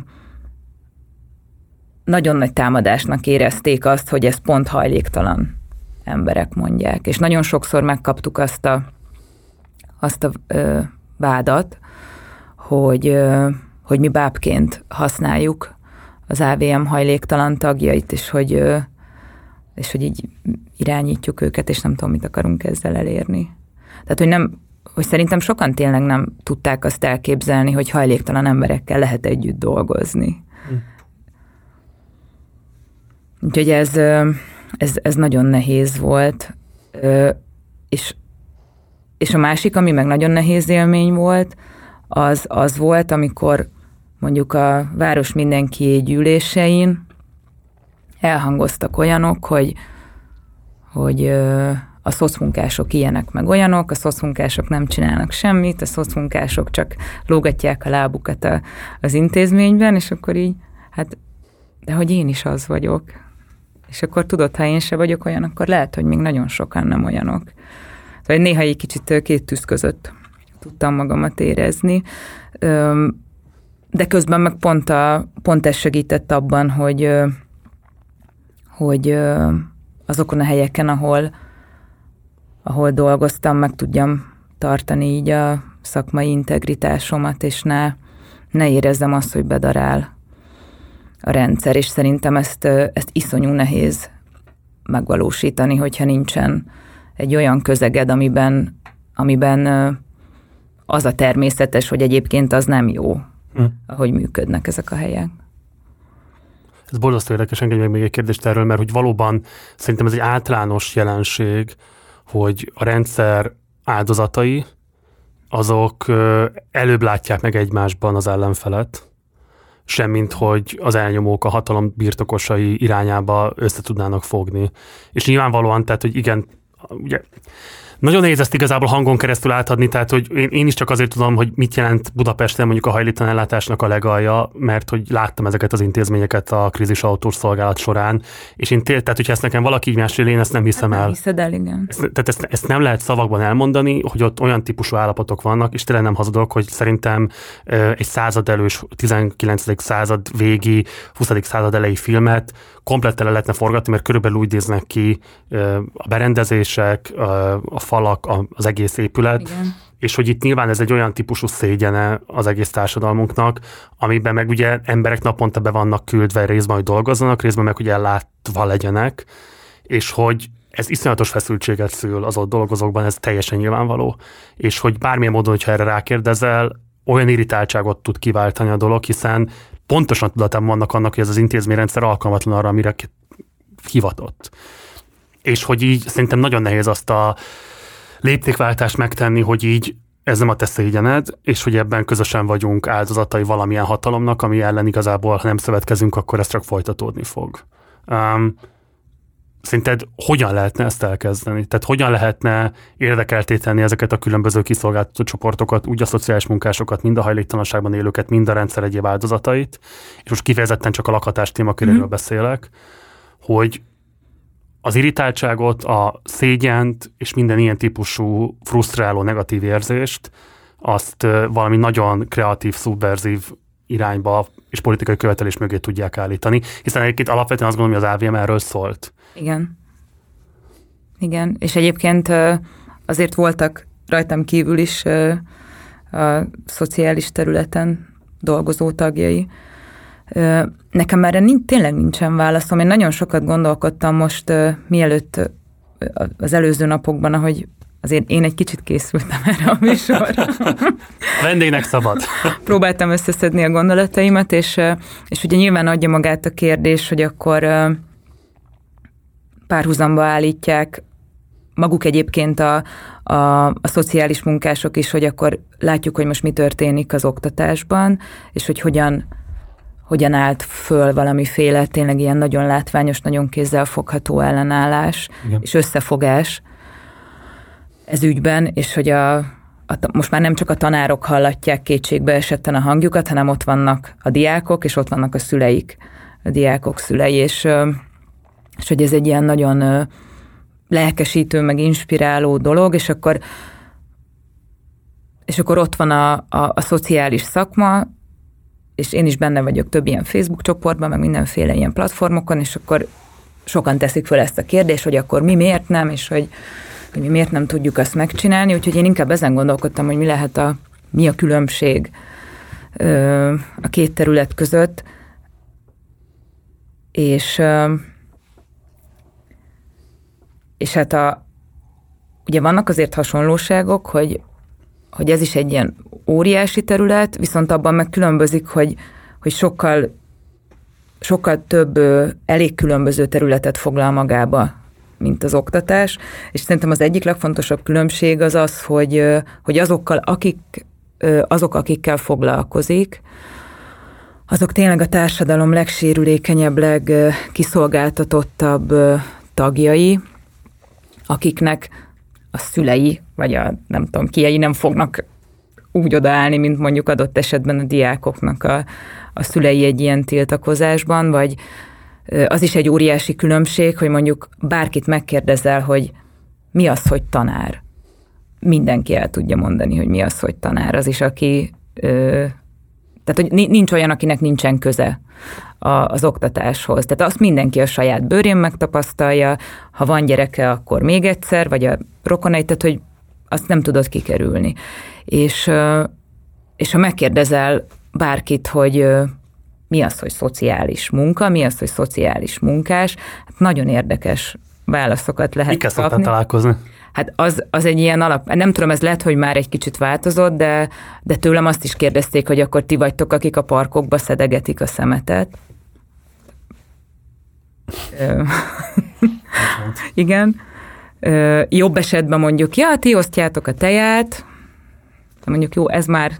nagyon 2.03 2.35
nagy 2.35 2.53
támadásnak 2.53 3.27
érezték 3.27 3.85
azt, 3.85 4.09
hogy 4.09 4.25
ez 4.25 4.35
pont 4.35 4.67
hajléktalan 4.67 5.57
emberek 6.03 6.53
mondják. 6.53 7.07
És 7.07 7.17
nagyon 7.17 7.41
sokszor 7.41 7.83
megkaptuk 7.83 8.37
azt 8.37 8.65
a, 8.65 8.83
azt 9.99 10.23
a 10.23 10.31
ö, 10.47 10.79
vádat, 11.17 11.77
hogy, 12.55 13.07
ö, 13.07 13.49
hogy 13.83 13.99
mi 13.99 14.07
bábként 14.07 14.83
használjuk 14.87 15.75
az 16.27 16.41
AVM 16.41 16.83
hajléktalan 16.85 17.57
tagjait, 17.57 18.11
és 18.11 18.29
hogy, 18.29 18.63
és 19.75 19.91
hogy 19.91 20.01
így 20.01 20.29
irányítjuk 20.83 21.41
őket, 21.41 21.69
és 21.69 21.81
nem 21.81 21.95
tudom, 21.95 22.11
mit 22.11 22.25
akarunk 22.25 22.63
ezzel 22.63 22.95
elérni. 22.95 23.49
Tehát, 24.03 24.19
hogy 24.19 24.27
nem, 24.27 24.61
hogy 24.93 25.05
szerintem 25.05 25.39
sokan 25.39 25.73
tényleg 25.73 26.01
nem 26.01 26.35
tudták 26.43 26.85
azt 26.85 27.03
elképzelni, 27.03 27.71
hogy 27.71 27.89
hajléktalan 27.89 28.45
emberekkel 28.45 28.99
lehet 28.99 29.25
együtt 29.25 29.59
dolgozni. 29.59 30.43
Hm. 30.67 30.75
Úgyhogy 33.45 33.69
ez, 33.69 33.97
ez, 34.77 34.93
ez 35.01 35.15
nagyon 35.15 35.45
nehéz 35.45 35.97
volt. 35.99 36.57
És, 37.89 38.15
és 39.17 39.33
a 39.33 39.37
másik, 39.37 39.75
ami 39.75 39.91
meg 39.91 40.05
nagyon 40.05 40.31
nehéz 40.31 40.69
élmény 40.69 41.13
volt, 41.13 41.55
az, 42.07 42.45
az 42.47 42.77
volt, 42.77 43.11
amikor 43.11 43.69
mondjuk 44.19 44.53
a 44.53 44.89
város 44.95 45.33
mindenki 45.33 46.01
gyűlésein 46.05 47.05
elhangoztak 48.19 48.97
olyanok, 48.97 49.45
hogy, 49.45 49.73
hogy 50.93 51.27
a 52.01 52.11
szocmunkások 52.11 52.93
ilyenek 52.93 53.31
meg 53.31 53.47
olyanok, 53.47 53.91
a 53.91 53.95
szocmunkások 53.95 54.69
nem 54.69 54.85
csinálnak 54.85 55.31
semmit, 55.31 55.81
a 55.81 55.85
szocmunkások 55.85 56.69
csak 56.71 56.95
lógatják 57.25 57.85
a 57.85 57.89
lábukat 57.89 58.43
a, 58.43 58.61
az 59.01 59.13
intézményben, 59.13 59.95
és 59.95 60.11
akkor 60.11 60.35
így, 60.35 60.55
hát, 60.89 61.17
de 61.79 61.93
hogy 61.93 62.11
én 62.11 62.27
is 62.27 62.45
az 62.45 62.67
vagyok. 62.67 63.03
És 63.87 64.01
akkor 64.01 64.25
tudod, 64.25 64.55
ha 64.55 64.65
én 64.65 64.79
se 64.79 64.95
vagyok 64.95 65.25
olyan, 65.25 65.43
akkor 65.43 65.67
lehet, 65.67 65.95
hogy 65.95 66.03
még 66.03 66.17
nagyon 66.17 66.47
sokan 66.47 66.87
nem 66.87 67.03
olyanok. 67.03 67.43
Szóval 68.21 68.43
néha 68.43 68.61
egy 68.61 68.77
kicsit 68.77 69.21
két 69.21 69.43
tűz 69.43 69.65
között 69.65 70.13
tudtam 70.59 70.95
magamat 70.95 71.39
érezni 71.39 72.03
de 73.93 74.05
közben 74.07 74.41
meg 74.41 74.55
pont, 74.59 74.89
a, 74.89 75.27
pont 75.41 75.65
ez 75.65 75.75
segített 75.75 76.31
abban, 76.31 76.69
hogy, 76.69 77.09
hogy 78.69 79.17
azokon 80.13 80.39
a 80.39 80.43
helyeken, 80.43 80.89
ahol, 80.89 81.35
ahol 82.63 82.91
dolgoztam, 82.91 83.57
meg 83.57 83.75
tudjam 83.75 84.25
tartani 84.57 85.05
így 85.05 85.29
a 85.29 85.63
szakmai 85.81 86.29
integritásomat, 86.29 87.43
és 87.43 87.61
ne, 87.61 87.93
ne 88.51 88.69
érezzem 88.69 89.13
azt, 89.13 89.33
hogy 89.33 89.45
bedarál 89.45 90.17
a 91.21 91.31
rendszer, 91.31 91.75
és 91.75 91.87
szerintem 91.87 92.35
ezt, 92.35 92.65
ezt 92.65 93.09
iszonyú 93.11 93.49
nehéz 93.49 94.09
megvalósítani, 94.83 95.75
hogyha 95.75 96.05
nincsen 96.05 96.65
egy 97.15 97.35
olyan 97.35 97.61
közeged, 97.61 98.09
amiben, 98.09 98.79
amiben 99.15 99.67
az 100.85 101.05
a 101.05 101.13
természetes, 101.13 101.89
hogy 101.89 102.01
egyébként 102.01 102.53
az 102.53 102.65
nem 102.65 102.87
jó, 102.87 103.15
mm. 103.61 103.65
ahogy 103.87 104.11
működnek 104.11 104.67
ezek 104.67 104.91
a 104.91 104.95
helyek. 104.95 105.29
Ez 106.93 106.99
borzasztó 106.99 107.33
érdekes, 107.33 107.61
engedj 107.61 107.79
meg 107.79 107.89
még 107.89 108.01
egy 108.01 108.09
kérdést 108.09 108.45
erről, 108.45 108.63
mert 108.63 108.79
hogy 108.79 108.91
valóban 108.91 109.43
szerintem 109.75 110.05
ez 110.05 110.13
egy 110.13 110.19
általános 110.19 110.95
jelenség, 110.95 111.75
hogy 112.25 112.71
a 112.73 112.83
rendszer 112.83 113.51
áldozatai, 113.83 114.65
azok 115.49 116.05
előbb 116.71 117.01
látják 117.01 117.41
meg 117.41 117.55
egymásban 117.55 118.15
az 118.15 118.27
ellenfelet, 118.27 119.11
semmint 119.85 120.33
hogy 120.33 120.79
az 120.81 120.95
elnyomók 120.95 121.43
a 121.43 121.49
hatalom 121.49 121.93
birtokosai 121.95 122.81
irányába 122.81 123.53
össze 123.55 123.81
tudnának 123.81 124.23
fogni. 124.23 124.71
És 125.11 125.25
nyilvánvalóan, 125.25 125.85
tehát, 125.85 126.01
hogy 126.01 126.15
igen, 126.15 126.45
ugye 126.89 127.21
nagyon 128.03 128.21
nehéz 128.21 128.39
ezt 128.39 128.53
igazából 128.53 128.87
hangon 128.87 129.17
keresztül 129.17 129.51
átadni, 129.51 129.87
tehát 129.87 130.09
hogy 130.09 130.31
én, 130.35 130.47
én 130.49 130.67
is 130.67 130.73
csak 130.73 130.89
azért 130.89 131.09
tudom, 131.09 131.35
hogy 131.35 131.51
mit 131.55 131.75
jelent 131.75 132.11
Budapesten 132.13 132.65
mondjuk 132.65 132.85
a 132.85 132.91
hajlítan 132.91 133.27
ellátásnak 133.27 133.81
a 133.81 133.87
legalja, 133.87 134.49
mert 134.53 134.89
hogy 134.89 135.01
láttam 135.09 135.45
ezeket 135.45 135.73
az 135.73 135.81
intézményeket 135.81 136.51
a 136.51 136.69
krízis 136.71 137.03
autós 137.03 137.35
szolgálat 137.35 137.77
során, 137.77 138.21
és 138.55 138.71
én 138.71 138.83
tél, 138.83 139.01
tehát 139.01 139.17
hogyha 139.17 139.31
ezt 139.31 139.41
nekem 139.41 139.63
valaki 139.63 139.89
így 139.89 139.95
mesél, 139.95 140.27
én 140.27 140.39
ezt 140.39 140.53
nem 140.53 140.63
hiszem 140.63 140.91
hát 140.91 140.99
el. 140.99 141.05
Nem 141.05 141.13
hiszed 141.13 141.39
el, 141.39 141.53
igen. 141.53 141.85
Ezt, 141.87 141.99
tehát 141.99 142.27
ezt, 142.27 142.47
ezt, 142.49 142.67
nem 142.67 142.81
lehet 142.81 143.01
szavakban 143.01 143.41
elmondani, 143.41 144.01
hogy 144.01 144.23
ott 144.23 144.39
olyan 144.39 144.63
típusú 144.63 144.95
állapotok 144.95 145.41
vannak, 145.41 145.73
és 145.73 145.83
tényleg 145.83 146.05
nem 146.05 146.15
hazudok, 146.15 146.51
hogy 146.51 146.67
szerintem 146.67 147.29
egy 147.95 148.05
század 148.05 148.49
elős, 148.49 148.83
19. 148.95 149.81
század 149.83 150.37
végi, 150.37 150.85
20. 151.13 151.31
század 151.41 151.75
elejé 151.75 151.95
filmet 151.95 152.53
komplettel 152.83 153.31
lehetne 153.31 153.53
forgatni, 153.53 153.91
mert 153.91 154.03
körülbelül 154.03 154.37
úgy 154.37 154.51
néznek 154.51 154.83
ki 154.87 155.19
a 155.93 156.07
berendezések, 156.07 157.13
a 157.65 157.79
falak, 157.79 158.27
az 158.49 158.65
egész 158.65 158.97
épület, 158.97 159.41
Igen. 159.41 159.75
és 159.99 160.15
hogy 160.15 160.27
itt 160.27 160.41
nyilván 160.41 160.69
ez 160.69 160.79
egy 160.79 160.93
olyan 160.93 161.13
típusú 161.13 161.47
szégyene 161.47 162.21
az 162.25 162.47
egész 162.47 162.69
társadalmunknak, 162.69 163.59
amiben 163.97 164.33
meg 164.33 164.49
ugye 164.49 164.79
emberek 164.83 165.21
naponta 165.21 165.59
be 165.59 165.69
vannak 165.69 166.05
küldve, 166.05 166.45
részben, 166.45 166.75
hogy 166.75 166.85
dolgozzanak, 166.85 167.41
részben 167.41 167.63
meg, 167.63 167.75
hogy 167.75 167.89
ellátva 167.89 168.65
legyenek, 168.65 169.25
és 169.83 170.11
hogy 170.11 170.47
ez 170.69 170.89
iszonyatos 170.89 171.29
feszültséget 171.29 171.91
szül 171.91 172.23
az 172.23 172.37
ott 172.37 172.49
dolgozókban, 172.49 173.05
ez 173.05 173.15
teljesen 173.15 173.57
nyilvánvaló. 173.57 174.17
És 174.55 174.79
hogy 174.79 174.97
bármilyen 174.97 175.33
módon, 175.33 175.53
hogyha 175.53 175.71
erre 175.71 175.83
rákérdezel, 175.83 176.81
olyan 177.05 177.27
irritáltságot 177.27 177.97
tud 177.97 178.19
kiváltani 178.19 178.69
a 178.69 178.77
dolog, 178.77 179.03
hiszen 179.03 179.49
pontosan 179.85 180.31
tudatában 180.31 180.67
vannak 180.67 180.93
annak, 180.93 181.13
hogy 181.13 181.23
ez 181.23 181.29
az 181.29 181.37
intézményrendszer 181.37 182.03
alkalmatlan 182.03 182.57
arra, 182.57 182.67
amire 182.67 182.95
hivatott. 183.91 184.51
És 185.41 185.63
hogy 185.63 185.81
így 185.81 186.07
szerintem 186.07 186.39
nagyon 186.39 186.61
nehéz 186.61 186.87
azt 186.87 187.09
a 187.09 187.35
léptékváltást 188.19 188.97
megtenni, 188.97 189.41
hogy 189.41 189.63
így 189.63 189.95
ez 190.23 190.39
nem 190.39 190.49
a 190.49 190.55
te 190.55 190.65
szégyened, 190.65 191.27
és 191.41 191.63
hogy 191.63 191.77
ebben 191.77 192.05
közösen 192.05 192.45
vagyunk 192.45 192.87
áldozatai 192.87 193.43
valamilyen 193.43 193.85
hatalomnak, 193.85 194.41
ami 194.41 194.61
ellen 194.61 194.87
igazából, 194.87 195.37
ha 195.37 195.47
nem 195.47 195.57
szövetkezünk, 195.57 196.15
akkor 196.15 196.39
ez 196.39 196.47
csak 196.47 196.63
folytatódni 196.63 197.23
fog. 197.23 197.59
Um, 198.07 198.55
szerinted 199.63 200.01
hogyan 200.15 200.53
lehetne 200.53 200.85
ezt 200.85 201.03
elkezdeni? 201.03 201.65
Tehát 201.65 201.85
hogyan 201.85 202.11
lehetne 202.11 202.71
érdekelté 202.97 203.57
tenni 203.57 203.81
ezeket 203.81 204.11
a 204.11 204.17
különböző 204.17 204.61
kiszolgáltató 204.61 205.23
csoportokat, 205.23 205.87
úgy 205.87 206.01
a 206.01 206.05
szociális 206.05 206.47
munkásokat, 206.47 207.01
mind 207.01 207.17
a 207.17 207.21
hajléktalanságban 207.21 207.93
élőket, 207.93 208.29
mind 208.29 208.49
a 208.49 208.53
rendszer 208.53 208.83
egyéb 208.83 209.05
áldozatait, 209.05 209.79
és 210.23 210.29
most 210.29 210.41
kifejezetten 210.41 210.91
csak 210.91 211.07
a 211.07 211.11
lakhatás 211.11 211.51
témaköréről 211.51 212.05
mm. 212.05 212.09
beszélek, 212.09 212.69
hogy 213.41 213.81
az 214.81 214.95
irritáltságot, 214.95 215.83
a 215.83 216.21
szégyent 216.23 217.11
és 217.17 217.33
minden 217.33 217.59
ilyen 217.59 217.77
típusú 217.77 218.57
frusztráló 218.63 219.23
negatív 219.23 219.63
érzést, 219.63 220.31
azt 220.79 221.27
valami 221.47 221.77
nagyon 221.77 222.25
kreatív, 222.27 222.75
szubverzív 222.75 223.51
irányba 223.85 224.47
és 224.69 224.81
politikai 224.81 225.17
követelés 225.17 225.57
mögé 225.57 225.77
tudják 225.77 226.17
állítani, 226.17 226.61
hiszen 226.81 227.01
egyébként 227.01 227.29
alapvetően 227.29 227.69
azt 227.69 227.77
gondolom, 227.77 228.01
hogy 228.01 228.09
az 228.09 228.21
AVM 228.21 228.35
erről 228.35 228.59
szólt. 228.59 229.13
Igen. 229.33 229.77
Igen, 231.19 231.55
és 231.59 231.75
egyébként 231.75 232.31
azért 233.05 233.35
voltak 233.35 233.87
rajtam 234.07 234.43
kívül 234.43 234.77
is 234.77 235.05
a 236.11 236.47
szociális 236.65 237.31
területen 237.31 238.07
dolgozó 238.39 238.91
tagjai. 238.91 239.47
Nekem 240.91 241.19
már 241.19 241.33
nincs, 241.33 241.65
tényleg 241.65 241.93
nincsen 241.93 242.35
válaszom. 242.35 242.79
Én 242.79 242.87
nagyon 242.87 243.11
sokat 243.11 243.45
gondolkodtam 243.45 244.15
most, 244.15 244.53
mielőtt 244.87 245.49
az 246.37 246.53
előző 246.53 246.85
napokban, 246.85 247.33
ahogy 247.33 247.67
azért 248.01 248.29
én 248.29 248.43
egy 248.43 248.53
kicsit 248.53 248.81
készültem 248.83 249.41
erre 249.59 249.71
a 249.71 249.77
műsorra. 249.79 250.45
Vendégnek 251.41 251.83
szabad. 251.83 252.21
Próbáltam 252.63 253.09
összeszedni 253.09 253.63
a 253.63 253.69
gondolataimat, 253.69 254.51
és, 254.51 254.79
és 255.27 255.43
ugye 255.43 255.57
nyilván 255.57 255.87
adja 255.87 256.09
magát 256.09 256.45
a 256.45 256.49
kérdés, 256.49 257.09
hogy 257.09 257.21
akkor 257.21 257.63
párhuzamba 259.67 260.23
állítják 260.23 261.03
maguk 261.75 262.05
egyébként 262.05 262.59
a, 262.59 262.83
a, 263.23 263.65
a 263.65 263.87
szociális 263.87 264.43
munkások 264.43 264.97
is, 264.97 265.11
hogy 265.11 265.23
akkor 265.23 265.59
látjuk, 265.79 266.15
hogy 266.15 266.25
most 266.25 266.43
mi 266.43 266.51
történik 266.51 267.13
az 267.13 267.25
oktatásban, 267.25 268.19
és 268.51 268.65
hogy 268.65 268.79
hogyan, 268.79 269.25
hogyan 270.03 270.33
állt 270.33 270.63
föl 270.63 271.13
valamiféle 271.13 271.85
tényleg 271.85 272.19
ilyen 272.19 272.37
nagyon 272.37 272.65
látványos, 272.65 273.21
nagyon 273.21 273.49
kézzelfogható 273.49 274.39
ellenállás 274.39 275.29
Igen. 275.45 275.59
és 275.61 275.73
összefogás 275.73 276.61
ez 278.05 278.23
ügyben, 278.23 278.71
és 278.73 278.93
hogy 278.93 279.09
a, 279.09 279.35
a, 279.85 279.97
most 280.13 280.31
már 280.31 280.41
nem 280.41 280.55
csak 280.55 280.69
a 280.69 280.75
tanárok 280.75 281.25
hallatják 281.25 281.81
kétségbe 281.81 282.33
esetten 282.33 282.75
a 282.75 282.79
hangjukat, 282.79 283.27
hanem 283.27 283.47
ott 283.47 283.63
vannak 283.63 284.15
a 284.21 284.29
diákok, 284.29 284.83
és 284.83 284.95
ott 284.95 285.07
vannak 285.07 285.35
a 285.35 285.39
szüleik, 285.39 285.97
a 286.43 286.49
diákok 286.49 286.99
szülei, 286.99 287.33
és, 287.33 287.67
és 288.77 288.87
hogy 288.87 289.01
ez 289.01 289.13
egy 289.13 289.25
ilyen 289.25 289.43
nagyon 289.43 290.07
lelkesítő, 290.87 291.61
meg 291.61 291.79
inspiráló 291.79 292.57
dolog, 292.57 292.93
és 292.93 293.09
akkor 293.09 293.39
és 295.45 295.59
akkor 295.59 295.77
ott 295.77 295.95
van 295.95 296.11
a, 296.11 296.31
a, 296.33 296.71
a 296.73 296.81
szociális 296.81 297.41
szakma, 297.41 298.07
és 298.95 299.13
én 299.13 299.25
is 299.25 299.37
benne 299.37 299.61
vagyok 299.61 299.89
több 299.89 300.07
ilyen 300.07 300.23
Facebook 300.23 300.61
csoportban, 300.61 301.09
meg 301.09 301.19
mindenféle 301.19 301.73
ilyen 301.73 301.93
platformokon, 301.93 302.59
és 302.59 302.75
akkor 302.75 303.07
sokan 303.63 303.97
teszik 303.97 304.27
fel 304.27 304.39
ezt 304.39 304.57
a 304.57 304.63
kérdést, 304.63 305.03
hogy 305.03 305.15
akkor 305.15 305.41
mi 305.41 305.55
miért 305.55 305.89
nem, 305.89 306.09
és 306.09 306.27
hogy, 306.27 306.49
hogy 307.13 307.21
mi 307.21 307.27
miért 307.27 307.51
nem 307.51 307.65
tudjuk 307.65 307.97
azt 307.97 308.15
megcsinálni, 308.15 308.73
úgyhogy 308.73 308.95
én 308.95 309.05
inkább 309.05 309.31
ezen 309.31 309.53
gondolkodtam, 309.53 310.05
hogy 310.05 310.17
mi 310.17 310.25
lehet 310.25 310.57
a, 310.57 310.75
mi 311.09 311.27
a 311.27 311.35
különbség 311.35 312.11
ö, 312.97 313.53
a 313.81 313.87
két 313.87 314.11
terület 314.11 314.53
között, 314.53 315.03
és 317.11 317.57
ö, 317.57 317.93
és 320.83 320.93
hát 320.93 321.13
a, 321.13 321.45
ugye 322.47 322.61
vannak 322.61 322.89
azért 322.89 323.13
hasonlóságok, 323.13 324.07
hogy, 324.07 324.41
hogy 325.11 325.29
ez 325.29 325.41
is 325.41 325.55
egy 325.55 325.71
ilyen 325.71 325.95
óriási 326.27 326.81
terület, 326.81 327.37
viszont 327.37 327.71
abban 327.71 327.93
meg 327.93 328.09
különbözik, 328.09 328.67
hogy, 328.67 328.95
hogy 329.41 329.51
sokkal, 329.51 330.15
sokkal 331.19 331.63
több 331.67 331.99
elég 332.45 332.75
különböző 332.75 333.25
területet 333.25 333.77
foglal 333.77 334.11
magába, 334.11 334.71
mint 335.17 335.43
az 335.43 335.53
oktatás, 335.53 336.17
és 336.51 336.61
szerintem 336.61 336.91
az 336.91 337.01
egyik 337.01 337.23
legfontosabb 337.23 337.83
különbség 337.83 338.41
az 338.41 338.55
az, 338.55 338.83
hogy, 338.83 339.25
hogy 339.63 339.77
azokkal, 339.77 340.17
akik, 340.17 340.85
azok, 341.47 341.75
akikkel 341.75 342.17
foglalkozik, 342.17 343.21
azok 344.47 344.71
tényleg 344.71 345.01
a 345.01 345.07
társadalom 345.07 345.73
legsérülékenyebb, 345.73 346.77
legkiszolgáltatottabb 346.77 348.93
tagjai, 349.53 350.19
akiknek 351.25 351.89
a 352.51 352.57
szülei, 352.57 353.21
vagy 353.35 353.53
a 353.53 353.73
nem 353.87 354.05
tudom, 354.05 354.27
kiei 354.27 354.57
nem 354.57 354.73
fognak 354.73 355.25
úgy 355.91 356.15
odaállni, 356.15 356.57
mint 356.57 356.77
mondjuk 356.77 357.09
adott 357.09 357.37
esetben 357.37 357.79
a 357.79 357.83
diákoknak 357.83 358.63
a, 358.63 358.85
a 359.33 359.43
szülei 359.43 359.85
egy 359.85 360.01
ilyen 360.01 360.23
tiltakozásban, 360.23 361.31
vagy 361.31 361.55
az 362.47 362.61
is 362.61 362.75
egy 362.75 362.89
óriási 362.89 363.35
különbség, 363.35 363.97
hogy 363.97 364.09
mondjuk 364.09 364.49
bárkit 364.59 365.07
megkérdezel, 365.07 365.81
hogy 365.81 366.11
mi 366.71 366.87
az, 366.87 367.07
hogy 367.07 367.23
tanár. 367.23 367.81
Mindenki 368.59 369.15
el 369.15 369.29
tudja 369.29 369.55
mondani, 369.55 369.97
hogy 369.97 370.07
mi 370.07 370.21
az, 370.21 370.39
hogy 370.39 370.55
tanár. 370.55 370.95
Az 370.95 371.07
is, 371.07 371.21
aki... 371.21 371.71
Ö, 371.93 372.45
tehát, 373.23 373.41
hogy 373.41 373.69
nincs 373.69 373.91
olyan, 373.91 374.09
akinek 374.09 374.39
nincsen 374.39 374.79
köze 374.79 375.21
a, 375.83 376.05
az 376.05 376.23
oktatáshoz. 376.23 377.05
Tehát 377.05 377.31
azt 377.31 377.39
mindenki 377.39 377.81
a 377.81 377.85
saját 377.85 378.27
bőrén 378.27 378.57
megtapasztalja, 378.57 379.57
ha 379.91 380.05
van 380.05 380.25
gyereke, 380.25 380.71
akkor 380.71 381.01
még 381.01 381.25
egyszer, 381.25 381.69
vagy 381.69 381.85
a 381.85 381.97
rokonai, 382.23 382.63
tehát 382.63 382.81
hogy 382.81 382.99
azt 383.47 383.67
nem 383.67 383.81
tudod 383.81 384.09
kikerülni. 384.09 384.73
És, 385.25 385.71
és 386.75 386.91
ha 386.91 386.97
megkérdezel 386.97 387.85
bárkit, 388.11 388.67
hogy 388.67 389.07
mi 389.87 390.01
az, 390.01 390.19
hogy 390.19 390.31
szociális 390.31 391.09
munka, 391.09 391.49
mi 391.49 391.63
az, 391.63 391.79
hogy 391.79 391.87
szociális 391.87 392.59
munkás, 392.59 393.15
hát 393.45 393.59
nagyon 393.59 393.87
érdekes 393.87 394.55
válaszokat 394.85 395.55
lehet 395.55 395.71
Mikkel 395.71 395.91
kapni. 396.09 396.23
találkozni? 396.23 396.75
Hát 397.13 397.33
az, 397.35 397.65
az 397.69 397.85
egy 397.85 397.99
ilyen 397.99 398.21
alap, 398.21 398.53
nem 398.53 398.71
tudom, 398.71 398.91
ez 398.91 399.01
lehet, 399.01 399.21
hogy 399.21 399.35
már 399.35 399.57
egy 399.57 399.69
kicsit 399.69 399.97
változott, 399.97 400.53
de, 400.53 400.89
de 401.23 401.35
tőlem 401.35 401.65
azt 401.65 401.83
is 401.83 401.95
kérdezték, 401.95 402.47
hogy 402.47 402.59
akkor 402.59 402.83
ti 402.83 402.95
vagytok, 402.95 403.33
akik 403.33 403.57
a 403.57 403.61
parkokba 403.61 404.17
szedegetik 404.17 404.81
a 404.81 404.85
szemetet. 404.85 405.57
Igen. 410.13 410.55
Jobb 411.69 411.97
esetben 411.97 412.39
mondjuk, 412.39 412.77
ja, 412.77 412.95
ti 412.95 413.15
osztjátok 413.15 413.67
a 413.67 413.73
teját, 413.73 414.45
mondjuk 415.45 415.75
jó, 415.75 415.89
ez 415.89 416.05
már 416.05 416.31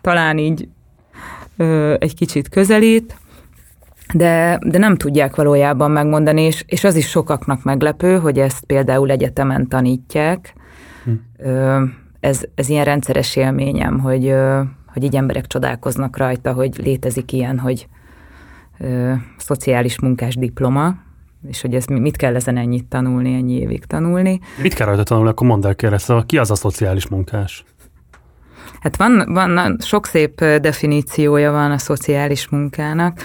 talán 0.00 0.38
így 0.38 0.68
egy 1.98 2.14
kicsit 2.14 2.48
közelít, 2.48 3.16
de, 4.12 4.58
de 4.66 4.78
nem 4.78 4.96
tudják 4.96 5.36
valójában 5.36 5.90
megmondani, 5.90 6.42
és, 6.42 6.64
és 6.66 6.84
az 6.84 6.94
is 6.94 7.08
sokaknak 7.08 7.62
meglepő, 7.62 8.18
hogy 8.18 8.38
ezt 8.38 8.64
például 8.64 9.10
egyetemen 9.10 9.68
tanítják. 9.68 10.54
Hm. 11.04 11.82
Ez, 12.20 12.42
ez 12.54 12.68
ilyen 12.68 12.84
rendszeres 12.84 13.36
élményem, 13.36 13.98
hogy, 13.98 14.34
hogy 14.86 15.02
így 15.02 15.16
emberek 15.16 15.46
csodálkoznak 15.46 16.16
rajta, 16.16 16.52
hogy 16.52 16.80
létezik 16.82 17.32
ilyen, 17.32 17.58
hogy 17.58 17.88
ö, 18.80 19.12
szociális 19.36 20.00
munkás 20.00 20.34
diploma, 20.34 20.94
és 21.48 21.60
hogy 21.60 21.74
ezt 21.74 21.88
mit 21.88 22.16
kell 22.16 22.34
ezen 22.34 22.56
ennyit 22.56 22.84
tanulni, 22.84 23.34
ennyi 23.34 23.54
évig 23.54 23.84
tanulni. 23.84 24.40
Mit 24.62 24.74
kell 24.74 24.86
rajta 24.86 25.02
tanulni, 25.02 25.30
akkor 25.30 25.46
mondd 25.46 25.66
el 25.66 25.74
kérlek, 25.74 26.00
szóval 26.00 26.26
ki 26.26 26.38
az 26.38 26.50
a 26.50 26.54
szociális 26.54 27.08
munkás? 27.08 27.64
Hát 28.80 28.96
van, 28.96 29.32
van 29.32 29.76
sok 29.80 30.06
szép 30.06 30.44
definíciója 30.44 31.52
van 31.52 31.70
a 31.70 31.78
szociális 31.78 32.48
munkának. 32.48 33.18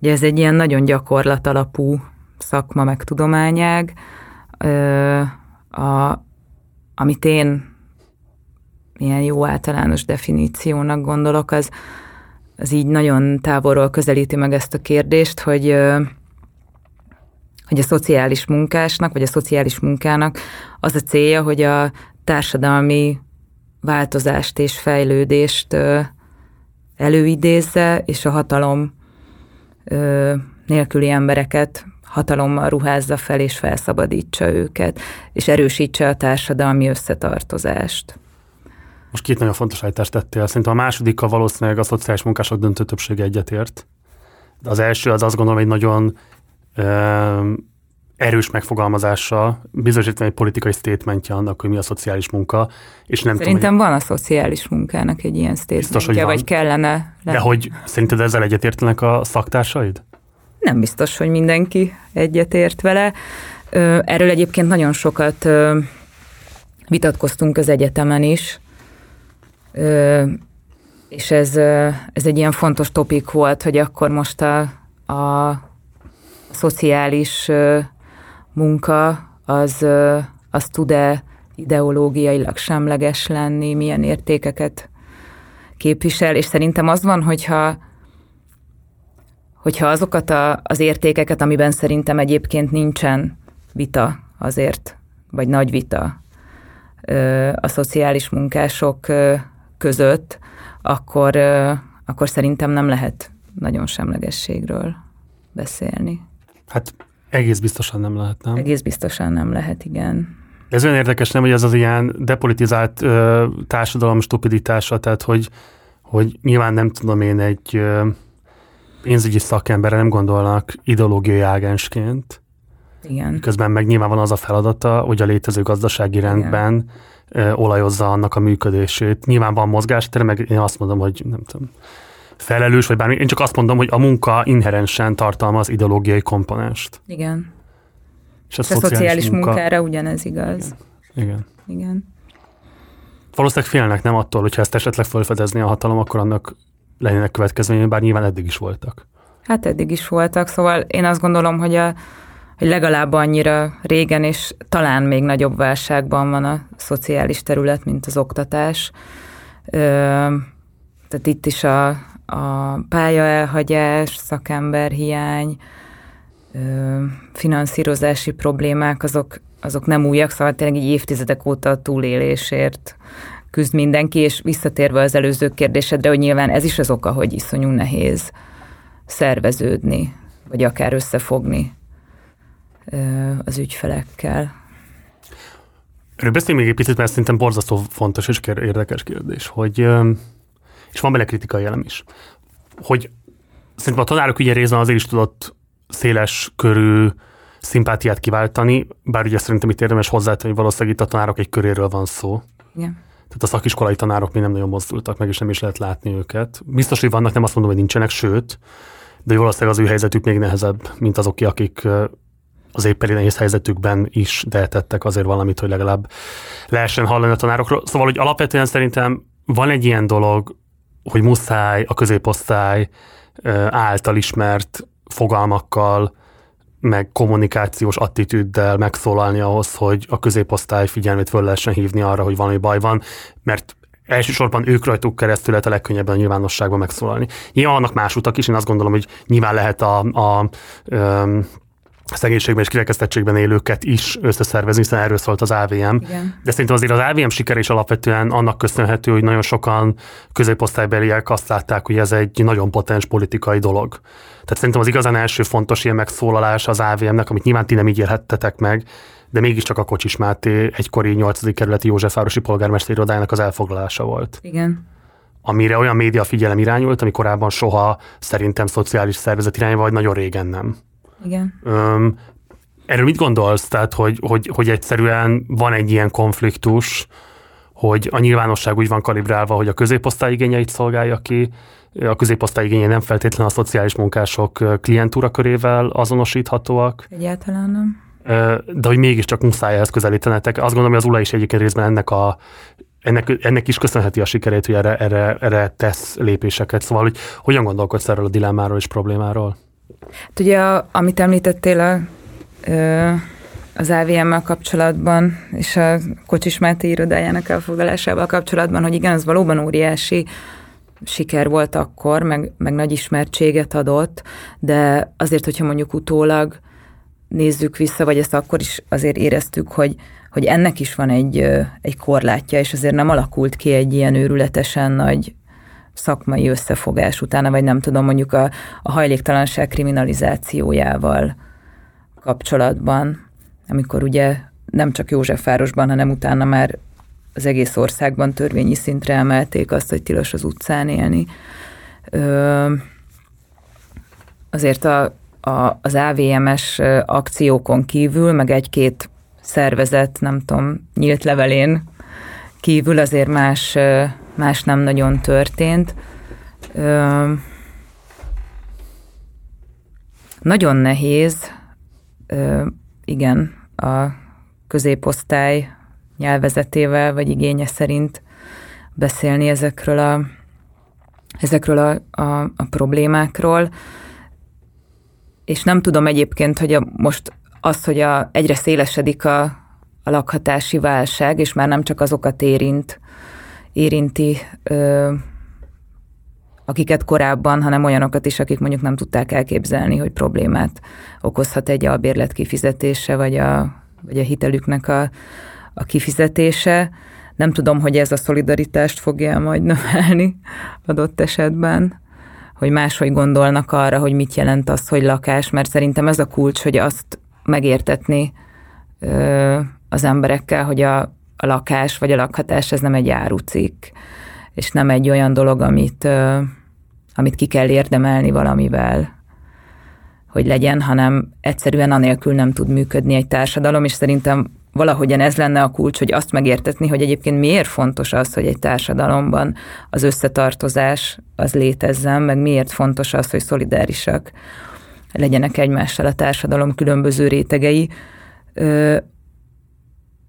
Ugye 0.00 0.12
ez 0.12 0.22
egy 0.22 0.38
ilyen 0.38 0.54
nagyon 0.54 0.84
gyakorlat 0.84 1.46
alapú 1.46 2.00
szakma, 2.38 2.84
meg 2.84 3.02
tudományág. 3.02 3.92
A, 5.70 6.12
amit 6.94 7.24
én 7.24 7.70
ilyen 8.96 9.20
jó 9.20 9.46
általános 9.46 10.04
definíciónak 10.04 11.00
gondolok, 11.00 11.50
az, 11.50 11.70
az 12.56 12.72
így 12.72 12.86
nagyon 12.86 13.40
távolról 13.40 13.90
közelíti 13.90 14.36
meg 14.36 14.52
ezt 14.52 14.74
a 14.74 14.78
kérdést, 14.78 15.40
hogy 15.40 15.76
hogy 17.68 17.80
a 17.80 17.84
szociális 17.84 18.46
munkásnak, 18.46 19.12
vagy 19.12 19.22
a 19.22 19.26
szociális 19.26 19.80
munkának 19.80 20.38
az 20.80 20.94
a 20.94 21.00
célja, 21.00 21.42
hogy 21.42 21.62
a 21.62 21.92
társadalmi 22.24 23.18
változást 23.80 24.58
és 24.58 24.78
fejlődést 24.78 25.76
előidézze, 26.96 28.02
és 28.06 28.24
a 28.24 28.30
hatalom 28.30 28.94
nélküli 30.66 31.08
embereket 31.10 31.86
hatalommal 32.02 32.68
ruházza 32.68 33.16
fel, 33.16 33.40
és 33.40 33.58
felszabadítsa 33.58 34.52
őket, 34.52 35.00
és 35.32 35.48
erősítse 35.48 36.08
a 36.08 36.14
társadalmi 36.14 36.88
összetartozást. 36.88 38.18
Most 39.12 39.24
két 39.24 39.38
nagyon 39.38 39.54
fontos 39.54 39.82
állítást 39.84 40.10
tettél. 40.10 40.46
Szerintem 40.46 40.72
a 40.72 40.82
másodikkal 40.82 41.28
valószínűleg 41.28 41.78
a 41.78 41.82
szociális 41.82 42.22
munkások 42.22 42.58
döntő 42.58 42.84
többsége 42.84 43.22
egyetért. 43.24 43.86
De 44.62 44.70
az 44.70 44.78
első 44.78 45.10
az 45.10 45.22
azt 45.22 45.36
gondolom, 45.36 45.60
egy 45.60 45.66
nagyon 45.66 46.16
ö, 46.74 47.52
erős 48.16 48.50
megfogalmazása, 48.50 49.60
bizonyítani 49.70 50.28
egy 50.28 50.34
politikai 50.36 50.72
statementje 50.72 51.34
annak, 51.34 51.60
hogy 51.60 51.70
mi 51.70 51.76
a 51.76 51.82
szociális 51.82 52.30
munka, 52.30 52.68
és 53.06 53.22
nem 53.22 53.36
Szerintem 53.36 53.70
tudom, 53.70 53.86
van 53.86 53.92
a 53.92 54.00
szociális 54.00 54.68
munkának 54.68 55.24
egy 55.24 55.36
ilyen 55.36 55.56
Biztos, 55.66 55.76
hogy 55.76 55.84
statementje, 55.84 56.24
van. 56.24 56.34
vagy 56.34 56.44
kellene. 56.44 57.16
De 57.24 57.32
le- 57.32 57.38
hogy 57.38 57.70
szerinted 57.84 58.20
ezzel 58.20 58.42
egyetértenek 58.42 59.00
a 59.00 59.20
szaktársaid? 59.24 60.02
Nem 60.60 60.80
biztos, 60.80 61.16
hogy 61.16 61.28
mindenki 61.28 61.94
egyetért 62.12 62.80
vele. 62.80 63.12
Erről 64.04 64.30
egyébként 64.30 64.68
nagyon 64.68 64.92
sokat 64.92 65.48
vitatkoztunk 66.88 67.58
az 67.58 67.68
egyetemen 67.68 68.22
is, 68.22 68.60
és 71.08 71.30
ez, 71.30 71.56
ez 72.12 72.26
egy 72.26 72.36
ilyen 72.36 72.52
fontos 72.52 72.92
topik 72.92 73.30
volt, 73.30 73.62
hogy 73.62 73.76
akkor 73.76 74.10
most 74.10 74.40
a, 74.40 74.60
a 75.12 75.60
szociális 76.50 77.50
munka 78.52 79.28
az, 79.44 79.86
az 80.50 80.64
tud-e 80.64 81.24
ideológiailag 81.54 82.56
semleges 82.56 83.26
lenni, 83.26 83.74
milyen 83.74 84.02
értékeket 84.02 84.88
képvisel, 85.76 86.36
és 86.36 86.44
szerintem 86.44 86.88
az 86.88 87.02
van, 87.02 87.22
hogyha 87.22 87.76
hogyha 89.62 89.86
azokat 89.86 90.30
a, 90.30 90.60
az 90.62 90.80
értékeket, 90.80 91.40
amiben 91.40 91.70
szerintem 91.70 92.18
egyébként 92.18 92.70
nincsen 92.70 93.38
vita 93.72 94.18
azért, 94.38 94.96
vagy 95.30 95.48
nagy 95.48 95.70
vita 95.70 96.20
a 97.54 97.68
szociális 97.68 98.28
munkások 98.28 99.06
között, 99.82 100.38
akkor, 100.82 101.36
akkor 102.04 102.28
szerintem 102.28 102.70
nem 102.70 102.88
lehet 102.88 103.30
nagyon 103.58 103.86
semlegességről 103.86 104.94
beszélni. 105.52 106.20
Hát 106.68 106.94
egész 107.30 107.58
biztosan 107.58 108.00
nem 108.00 108.16
lehet, 108.16 108.42
nem? 108.42 108.54
Egész 108.54 108.80
biztosan 108.80 109.32
nem 109.32 109.52
lehet, 109.52 109.84
igen. 109.84 110.36
Ez 110.68 110.84
olyan 110.84 110.96
érdekes, 110.96 111.30
nem, 111.30 111.42
hogy 111.42 111.50
ez 111.50 111.62
az 111.62 111.74
ilyen 111.74 112.16
depolitizált 112.18 113.02
ö, 113.02 113.46
társadalom 113.66 114.20
stupiditása, 114.20 114.98
tehát 114.98 115.22
hogy, 115.22 115.48
hogy 116.02 116.38
nyilván 116.42 116.74
nem 116.74 116.90
tudom 116.90 117.20
én 117.20 117.40
egy 117.40 117.76
ö, 117.76 118.08
pénzügyi 119.02 119.38
szakemberre 119.38 119.96
nem 119.96 120.08
gondolnak 120.08 120.74
ideológiai 120.84 121.40
ágensként, 121.40 122.42
Igen. 123.02 123.40
közben 123.40 123.70
meg 123.70 123.86
nyilván 123.86 124.08
van 124.08 124.18
az 124.18 124.32
a 124.32 124.36
feladata, 124.36 125.00
hogy 125.00 125.22
a 125.22 125.24
létező 125.24 125.62
gazdasági 125.62 126.20
rendben 126.20 126.74
ö, 126.74 127.10
olajozza 127.54 128.10
annak 128.10 128.34
a 128.34 128.40
működését. 128.40 129.26
Nyilván 129.26 129.54
van 129.54 129.68
mozgástere, 129.68 130.24
meg 130.24 130.50
én 130.50 130.58
azt 130.58 130.78
mondom, 130.78 130.98
hogy 130.98 131.22
nem 131.24 131.42
tudom, 131.44 131.70
felelős, 132.36 132.86
vagy 132.86 132.96
bármi. 132.96 133.14
Én 133.14 133.26
csak 133.26 133.40
azt 133.40 133.56
mondom, 133.56 133.76
hogy 133.76 133.88
a 133.90 133.98
munka 133.98 134.42
inherensen 134.44 135.16
tartalmaz 135.16 135.68
ideológiai 135.68 136.20
komponenst. 136.20 137.00
Igen. 137.06 137.52
És 138.48 138.58
a, 138.58 138.62
És 138.62 138.70
a 138.70 138.74
szociális 138.78 139.30
munkára 139.30 139.80
ugyanez 139.80 140.24
igaz. 140.24 140.74
Igen. 141.14 141.46
Igen. 141.66 142.04
Valószínűleg 143.34 143.70
félnek 143.70 144.02
nem 144.02 144.14
attól, 144.14 144.40
hogyha 144.40 144.60
ezt 144.60 144.74
esetleg 144.74 145.06
felfedezni 145.06 145.60
a 145.60 145.66
hatalom, 145.66 145.98
akkor 145.98 146.20
annak 146.20 146.56
lennének 146.98 147.30
következményei, 147.30 147.86
bár 147.86 148.00
nyilván 148.00 148.24
eddig 148.24 148.44
is 148.44 148.56
voltak. 148.56 149.06
Hát 149.42 149.66
eddig 149.66 149.90
is 149.90 150.08
voltak, 150.08 150.48
szóval 150.48 150.80
én 150.80 151.04
azt 151.04 151.20
gondolom, 151.20 151.58
hogy, 151.58 151.74
a, 151.74 151.94
hogy 152.58 152.68
legalább 152.68 153.12
annyira 153.12 153.74
régen, 153.82 154.24
és 154.24 154.54
talán 154.68 155.02
még 155.02 155.22
nagyobb 155.22 155.56
válságban 155.56 156.30
van 156.30 156.44
a 156.44 156.60
szociális 156.76 157.42
terület, 157.42 157.84
mint 157.84 158.06
az 158.06 158.16
oktatás. 158.16 158.90
Tehát 161.08 161.26
itt 161.26 161.46
is 161.46 161.64
a, 161.64 161.88
a 162.26 162.78
pályaelhagyás, 162.88 164.16
szakemberhiány, 164.16 165.56
ö, 166.52 167.02
finanszírozási 167.32 168.30
problémák, 168.30 169.02
azok, 169.02 169.40
azok 169.60 169.86
nem 169.86 170.06
újak, 170.06 170.30
szóval 170.30 170.54
tényleg 170.54 170.82
így 170.82 170.88
évtizedek 170.88 171.46
óta 171.46 171.70
a 171.70 171.82
túlélésért 171.82 172.96
küzd 173.50 173.74
mindenki, 173.74 174.18
és 174.18 174.40
visszatérve 174.44 175.00
az 175.00 175.14
előző 175.14 175.48
kérdésedre, 175.48 176.08
hogy 176.08 176.18
nyilván 176.18 176.50
ez 176.50 176.64
is 176.64 176.78
az 176.78 176.90
oka, 176.90 177.12
hogy 177.12 177.32
iszonyú 177.32 177.68
nehéz 177.68 178.30
szerveződni, 179.06 180.14
vagy 180.48 180.62
akár 180.62 180.92
összefogni 180.92 181.72
az 183.44 183.58
ügyfelekkel. 183.58 184.60
Erről 186.16 186.32
beszéljünk 186.32 186.60
még 186.60 186.68
egy 186.68 186.74
picit, 186.74 186.96
mert 186.96 187.10
szerintem 187.10 187.36
borzasztó 187.36 187.76
fontos 187.76 188.28
és 188.28 188.40
érdekes 188.44 189.02
kérdés, 189.02 189.46
hogy, 189.46 189.78
és 190.92 191.00
van 191.00 191.12
bele 191.12 191.24
kritikai 191.24 191.64
elem 191.64 191.82
is, 191.84 192.04
hogy 192.82 193.10
szerintem 193.76 194.02
a 194.02 194.06
tanárok 194.06 194.38
ugye 194.38 194.52
részben 194.52 194.78
azért 194.78 194.98
is 194.98 195.04
tudott 195.04 195.54
széles 195.88 196.52
körű 196.56 197.08
szimpátiát 197.60 198.20
kiváltani, 198.20 198.86
bár 199.02 199.24
ugye 199.24 199.38
szerintem 199.38 199.70
itt 199.70 199.80
érdemes 199.80 200.08
hozzátenni, 200.08 200.48
hogy 200.48 200.56
valószínűleg 200.56 200.94
itt 200.94 201.00
a 201.00 201.06
tanárok 201.06 201.38
egy 201.38 201.48
köréről 201.48 201.88
van 201.88 202.04
szó. 202.04 202.42
Igen. 202.74 202.98
Tehát 203.14 203.42
a 203.42 203.46
szakiskolai 203.46 203.96
tanárok 203.96 204.32
még 204.32 204.42
nem 204.42 204.52
nagyon 204.52 204.68
mozdultak 204.68 205.18
meg, 205.18 205.28
és 205.28 205.38
nem 205.38 205.50
is 205.50 205.58
lehet 205.58 205.78
látni 205.78 206.14
őket. 206.14 206.62
Biztos, 206.64 207.00
hogy 207.00 207.10
vannak, 207.10 207.32
nem 207.32 207.42
azt 207.42 207.54
mondom, 207.54 207.72
hogy 207.72 207.80
nincsenek, 207.80 208.10
sőt, 208.10 208.58
de 209.22 209.36
valószínűleg 209.36 209.74
az 209.74 209.84
ő 209.84 209.86
helyzetük 209.86 210.24
még 210.24 210.38
nehezebb, 210.38 210.90
mint 210.98 211.18
azok, 211.18 211.40
akik 211.40 211.88
az 212.72 212.84
éppeli 212.84 213.12
nehéz 213.12 213.36
helyzetükben 213.36 214.06
is 214.10 214.44
tehetettek 214.50 215.04
azért 215.04 215.26
valamit, 215.26 215.60
hogy 215.60 215.68
legalább 215.68 216.10
lehessen 216.68 217.06
hallani 217.06 217.32
a 217.32 217.36
tanárokról. 217.36 217.82
Szóval, 217.84 218.06
hogy 218.06 218.18
alapvetően 218.18 218.66
szerintem 218.66 219.22
van 219.44 219.70
egy 219.70 219.84
ilyen 219.84 220.06
dolog, 220.06 220.56
hogy 221.04 221.22
muszáj 221.22 221.84
a 221.88 221.94
középosztály 221.94 222.88
által 223.70 224.16
ismert 224.16 224.86
fogalmakkal, 225.04 226.14
meg 226.80 227.10
kommunikációs 227.12 227.96
attitűddel 227.96 228.76
megszólalni 228.76 229.40
ahhoz, 229.40 229.74
hogy 229.74 230.06
a 230.08 230.18
középosztály 230.18 230.86
figyelmét 230.86 231.28
föl 231.28 231.42
lehessen 231.42 231.72
hívni 231.72 232.00
arra, 232.00 232.22
hogy 232.22 232.36
valami 232.36 232.56
baj 232.56 232.78
van, 232.78 233.02
mert 233.42 233.76
elsősorban 234.06 234.68
ők 234.68 234.84
rajtuk 234.84 235.16
keresztül 235.16 235.50
lehet 235.50 235.66
a 235.66 235.70
legkönnyebben 235.70 236.14
a 236.14 236.18
nyilvánosságban 236.18 236.78
megszólalni. 236.78 237.26
Nyilván 237.52 237.74
vannak 237.74 237.94
más 237.94 238.16
utak 238.16 238.36
is, 238.36 238.48
én 238.48 238.54
azt 238.54 238.66
gondolom, 238.66 238.92
hogy 238.92 239.06
nyilván 239.26 239.54
lehet 239.54 239.82
a, 239.82 239.98
a, 239.98 240.38
a 240.38 241.28
szegénységben 242.16 242.62
és 242.62 242.68
kirekesztettségben 242.68 243.36
élőket 243.36 243.84
is 243.84 244.18
összeszervezni, 244.20 244.82
hiszen 244.82 244.98
erről 244.98 245.18
szólt 245.18 245.40
az 245.40 245.50
AVM. 245.50 245.74
Igen. 245.74 246.40
De 246.44 246.50
szerintem 246.50 246.74
azért 246.76 246.92
az 246.92 246.98
AVM 246.98 247.28
siker 247.28 247.56
is 247.56 247.70
alapvetően 247.70 248.30
annak 248.30 248.58
köszönhető, 248.58 249.12
hogy 249.12 249.22
nagyon 249.22 249.42
sokan 249.42 249.96
középosztálybeliek 250.32 251.30
azt 251.30 251.48
látták, 251.48 251.86
hogy 251.86 251.98
ez 251.98 252.12
egy 252.12 252.44
nagyon 252.44 252.70
potens 252.70 253.06
politikai 253.06 253.58
dolog. 253.58 254.00
Tehát 254.30 254.56
szerintem 254.56 254.80
az 254.80 254.86
igazán 254.86 255.16
első 255.16 255.42
fontos 255.42 255.84
ilyen 255.84 255.96
megszólalás 255.96 256.68
az 256.68 256.80
AVM-nek, 256.80 257.30
amit 257.30 257.42
nyilván 257.42 257.66
ti 257.66 257.74
nem 257.74 257.88
így 257.88 257.98
élhettetek 257.98 258.56
meg, 258.56 258.84
de 259.30 259.40
mégiscsak 259.40 259.78
a 259.78 259.84
Kocsis 259.84 260.16
Máté 260.16 260.70
egykori 260.76 261.12
8. 261.12 261.54
kerületi 261.54 261.86
Józsefvárosi 261.86 262.40
polgármester 262.40 262.96
irodájának 262.96 263.32
az 263.32 263.40
elfoglalása 263.40 264.04
volt 264.04 264.38
Igen. 264.42 264.86
amire 265.42 265.78
olyan 265.78 265.96
média 265.96 266.24
figyelem 266.24 266.58
irányult, 266.58 267.02
ami 267.02 267.10
korábban 267.10 267.50
soha 267.50 267.98
szerintem 268.18 268.66
szociális 268.66 269.16
szervezet 269.16 269.56
irányba, 269.56 269.82
vagy 269.82 269.92
nagyon 269.92 270.14
régen 270.14 270.46
nem. 270.46 270.76
Igen. 271.24 271.54
Öm, 271.62 272.18
erről 272.86 273.04
mit 273.04 273.16
gondolsz? 273.16 273.68
Tehát, 273.68 273.94
hogy, 273.94 274.18
hogy, 274.26 274.50
hogy 274.54 274.68
egyszerűen 274.68 275.44
van 275.48 275.72
egy 275.72 275.90
ilyen 275.90 276.10
konfliktus, 276.10 277.06
hogy 277.72 278.08
a 278.12 278.18
nyilvánosság 278.18 278.76
úgy 278.76 278.88
van 278.88 279.00
kalibrálva, 279.00 279.54
hogy 279.54 279.68
a 279.68 279.72
középosztály 279.72 280.32
igényeit 280.32 280.68
szolgálja 280.68 281.16
ki, 281.16 281.50
a 282.00 282.16
középosztály 282.16 282.64
igényei 282.64 282.86
nem 282.86 283.00
feltétlenül 283.00 283.46
a 283.46 283.54
szociális 283.54 283.96
munkások 283.96 284.80
klientúra 284.80 285.30
körével 285.30 285.86
azonosíthatóak, 285.86 287.06
Egyáltalán 287.10 287.70
nem. 287.70 288.00
de 288.72 288.88
hogy 288.88 288.96
mégiscsak 288.96 289.40
muszáj 289.40 289.74
ehhez 289.74 289.90
közelítenetek. 289.90 290.56
Azt 290.56 290.74
gondolom, 290.74 290.90
hogy 290.90 291.00
az 291.00 291.04
ULA 291.04 291.20
is 291.20 291.32
egyébként 291.32 291.62
részben 291.62 291.84
ennek 291.84 292.10
a 292.10 292.38
ennek, 293.00 293.38
ennek 293.40 293.68
is 293.68 293.78
köszönheti 293.78 294.20
a 294.20 294.24
sikerét, 294.24 294.66
hogy 294.66 294.74
erre, 294.74 294.96
erre, 294.96 295.36
erre 295.40 295.74
tesz 295.76 296.16
lépéseket. 296.16 296.82
Szóval, 296.82 297.02
hogy 297.02 297.16
hogyan 297.38 297.64
gondolkodsz 297.64 298.08
erről 298.08 298.24
a 298.24 298.28
dilemmáról 298.28 298.76
és 298.76 298.86
problémáról? 298.86 299.56
Hát 300.10 300.40
ugye, 300.40 300.58
amit 300.92 301.20
említettél 301.20 301.80
a, 301.80 302.00
az 303.74 303.90
AVM-mel 303.90 304.42
kapcsolatban, 304.42 305.38
és 305.50 305.76
a 305.76 305.98
Kocsis 306.26 306.58
Máté 306.58 306.88
irodájának 306.88 307.48
elfoglalásával 307.48 308.26
kapcsolatban, 308.26 308.82
hogy 308.82 308.94
igen, 308.94 309.12
az 309.12 309.24
valóban 309.24 309.58
óriási 309.58 310.26
siker 311.04 311.48
volt 311.48 311.74
akkor, 311.74 312.22
meg, 312.22 312.52
meg 312.58 312.72
nagy 312.72 312.92
ismertséget 312.92 313.74
adott, 313.74 314.22
de 314.58 315.12
azért, 315.16 315.44
hogyha 315.44 315.64
mondjuk 315.64 315.94
utólag 315.94 316.58
nézzük 317.28 317.76
vissza, 317.76 318.04
vagy 318.04 318.18
ezt 318.18 318.34
akkor 318.34 318.60
is 318.60 318.82
azért 318.88 319.16
éreztük, 319.16 319.72
hogy, 319.72 319.94
hogy 320.30 320.44
ennek 320.44 320.80
is 320.80 320.94
van 320.94 321.10
egy, 321.10 321.38
egy 321.80 321.96
korlátja, 321.96 322.58
és 322.58 322.72
azért 322.72 322.94
nem 322.94 323.08
alakult 323.08 323.56
ki 323.56 323.72
egy 323.72 323.94
ilyen 323.94 324.14
őrületesen 324.14 324.92
nagy 324.92 325.34
szakmai 325.92 326.48
összefogás 326.48 327.20
utána, 327.20 327.50
vagy 327.50 327.64
nem 327.64 327.80
tudom, 327.80 328.04
mondjuk 328.04 328.32
a, 328.32 328.50
a 328.82 328.92
hajléktalanság 328.92 329.68
kriminalizációjával 329.68 331.36
kapcsolatban, 332.20 333.26
amikor 333.68 334.02
ugye 334.02 334.36
nem 334.66 334.92
csak 334.92 335.10
Józsefvárosban, 335.10 335.88
hanem 335.88 336.10
utána 336.10 336.44
már 336.44 336.78
az 337.34 337.46
egész 337.46 337.76
országban 337.76 338.32
törvényi 338.32 338.74
szintre 338.74 339.14
emelték 339.14 339.72
azt, 339.72 339.90
hogy 339.90 340.02
tilos 340.02 340.32
az 340.32 340.44
utcán 340.44 340.88
élni. 340.88 341.26
Ö, 342.10 342.72
azért 344.50 344.84
a, 344.84 345.14
a, 345.40 345.78
az 345.82 345.94
AVMS 345.94 346.78
akciókon 347.06 347.84
kívül, 347.84 348.32
meg 348.32 348.50
egy-két 348.50 349.10
szervezet, 349.40 350.20
nem 350.20 350.40
tudom, 350.40 350.88
nyílt 350.94 351.24
levelén 351.24 351.82
kívül 352.60 352.98
azért 352.98 353.28
más, 353.28 353.76
más 354.34 354.62
nem 354.62 354.78
nagyon 354.78 355.20
történt. 355.20 355.94
Ö, 356.74 357.32
nagyon 360.40 360.76
nehéz, 360.76 361.50
ö, 362.26 362.66
igen, 363.04 363.54
a 363.76 364.06
középosztály 364.66 365.68
nyelvezetével 366.16 367.14
vagy 367.14 367.28
igénye 367.28 367.66
szerint 367.66 368.22
beszélni 368.94 369.48
ezekről 369.48 369.98
a, 369.98 370.20
ezekről 371.40 371.78
a, 371.78 372.22
a, 372.22 372.42
a 372.42 372.64
problémákról. 372.70 373.70
És 375.44 375.62
nem 375.62 375.82
tudom 375.82 376.06
egyébként, 376.06 376.58
hogy 376.58 376.74
a, 376.74 376.86
most 376.96 377.32
az, 377.60 377.84
hogy 377.84 378.00
a, 378.00 378.28
egyre 378.32 378.54
szélesedik 378.54 379.24
a, 379.24 379.42
a 380.02 380.10
lakhatási 380.10 380.78
válság, 380.78 381.38
és 381.38 381.52
már 381.52 381.68
nem 381.68 381.82
csak 381.82 382.00
azokat 382.00 382.42
érint, 382.42 383.00
érinti, 383.72 384.36
ö, 384.62 385.12
akiket 386.64 387.04
korábban, 387.04 387.62
hanem 387.62 387.84
olyanokat 387.84 388.26
is, 388.26 388.40
akik 388.40 388.58
mondjuk 388.58 388.82
nem 388.82 388.96
tudták 388.96 389.32
elképzelni, 389.32 389.96
hogy 389.96 390.10
problémát 390.10 390.80
okozhat 391.20 391.68
egy 391.68 391.86
albérlet 391.86 392.32
kifizetése, 392.32 393.16
vagy 393.16 393.36
a, 393.36 393.74
vagy 394.00 394.18
a 394.18 394.22
hitelüknek 394.22 394.88
a, 394.88 395.10
a 395.74 395.84
kifizetése. 395.84 396.90
Nem 397.36 397.52
tudom, 397.52 397.80
hogy 397.80 397.96
ez 397.96 398.12
a 398.12 398.16
szolidaritást 398.16 398.98
fogja 398.98 399.38
majd 399.38 399.62
növelni 399.62 400.36
adott 400.86 401.20
esetben, 401.20 402.00
hogy 402.54 402.70
máshogy 402.70 403.12
gondolnak 403.12 403.72
arra, 403.72 403.98
hogy 403.98 404.12
mit 404.12 404.34
jelent 404.34 404.70
az, 404.70 404.88
hogy 404.88 405.02
lakás, 405.02 405.50
mert 405.50 405.70
szerintem 405.70 406.08
ez 406.08 406.18
a 406.18 406.26
kulcs, 406.26 406.62
hogy 406.62 406.76
azt 406.76 407.18
megértetni 407.44 408.32
ö, 408.98 409.60
az 409.88 410.04
emberekkel, 410.04 410.64
hogy 410.64 410.80
a, 410.80 411.14
a 411.42 411.46
lakás 411.46 411.98
vagy 411.98 412.12
a 412.12 412.16
lakhatás 412.16 412.72
ez 412.72 412.80
nem 412.80 412.94
egy 412.94 413.08
árucikk, 413.08 413.84
és 414.54 414.70
nem 414.70 414.90
egy 414.90 415.10
olyan 415.10 415.32
dolog, 415.32 415.60
amit, 415.60 416.08
amit 417.14 417.34
ki 417.34 417.46
kell 417.46 417.68
érdemelni 417.68 418.30
valamivel, 418.30 419.20
hogy 420.28 420.46
legyen, 420.46 420.80
hanem 420.80 421.32
egyszerűen 421.40 421.92
anélkül 421.92 422.34
nem 422.34 422.52
tud 422.52 422.68
működni 422.68 423.14
egy 423.14 423.26
társadalom, 423.26 423.84
és 423.84 423.92
szerintem 423.92 424.50
valahogyan 424.72 425.20
ez 425.20 425.36
lenne 425.36 425.62
a 425.62 425.70
kulcs, 425.70 425.98
hogy 425.98 426.12
azt 426.12 426.32
megértetni, 426.32 426.88
hogy 426.88 427.02
egyébként 427.02 427.38
miért 427.38 427.66
fontos 427.66 428.12
az, 428.12 428.34
hogy 428.34 428.46
egy 428.46 428.58
társadalomban 428.58 429.54
az 429.90 430.02
összetartozás 430.02 431.18
az 431.36 431.54
létezzen, 431.54 432.22
meg 432.22 432.38
miért 432.38 432.72
fontos 432.72 433.14
az, 433.14 433.30
hogy 433.30 433.40
szolidárisak 433.40 434.32
legyenek 435.12 435.58
egymással 435.58 436.06
a 436.06 436.12
társadalom 436.12 436.74
különböző 436.74 437.28
rétegei, 437.28 437.88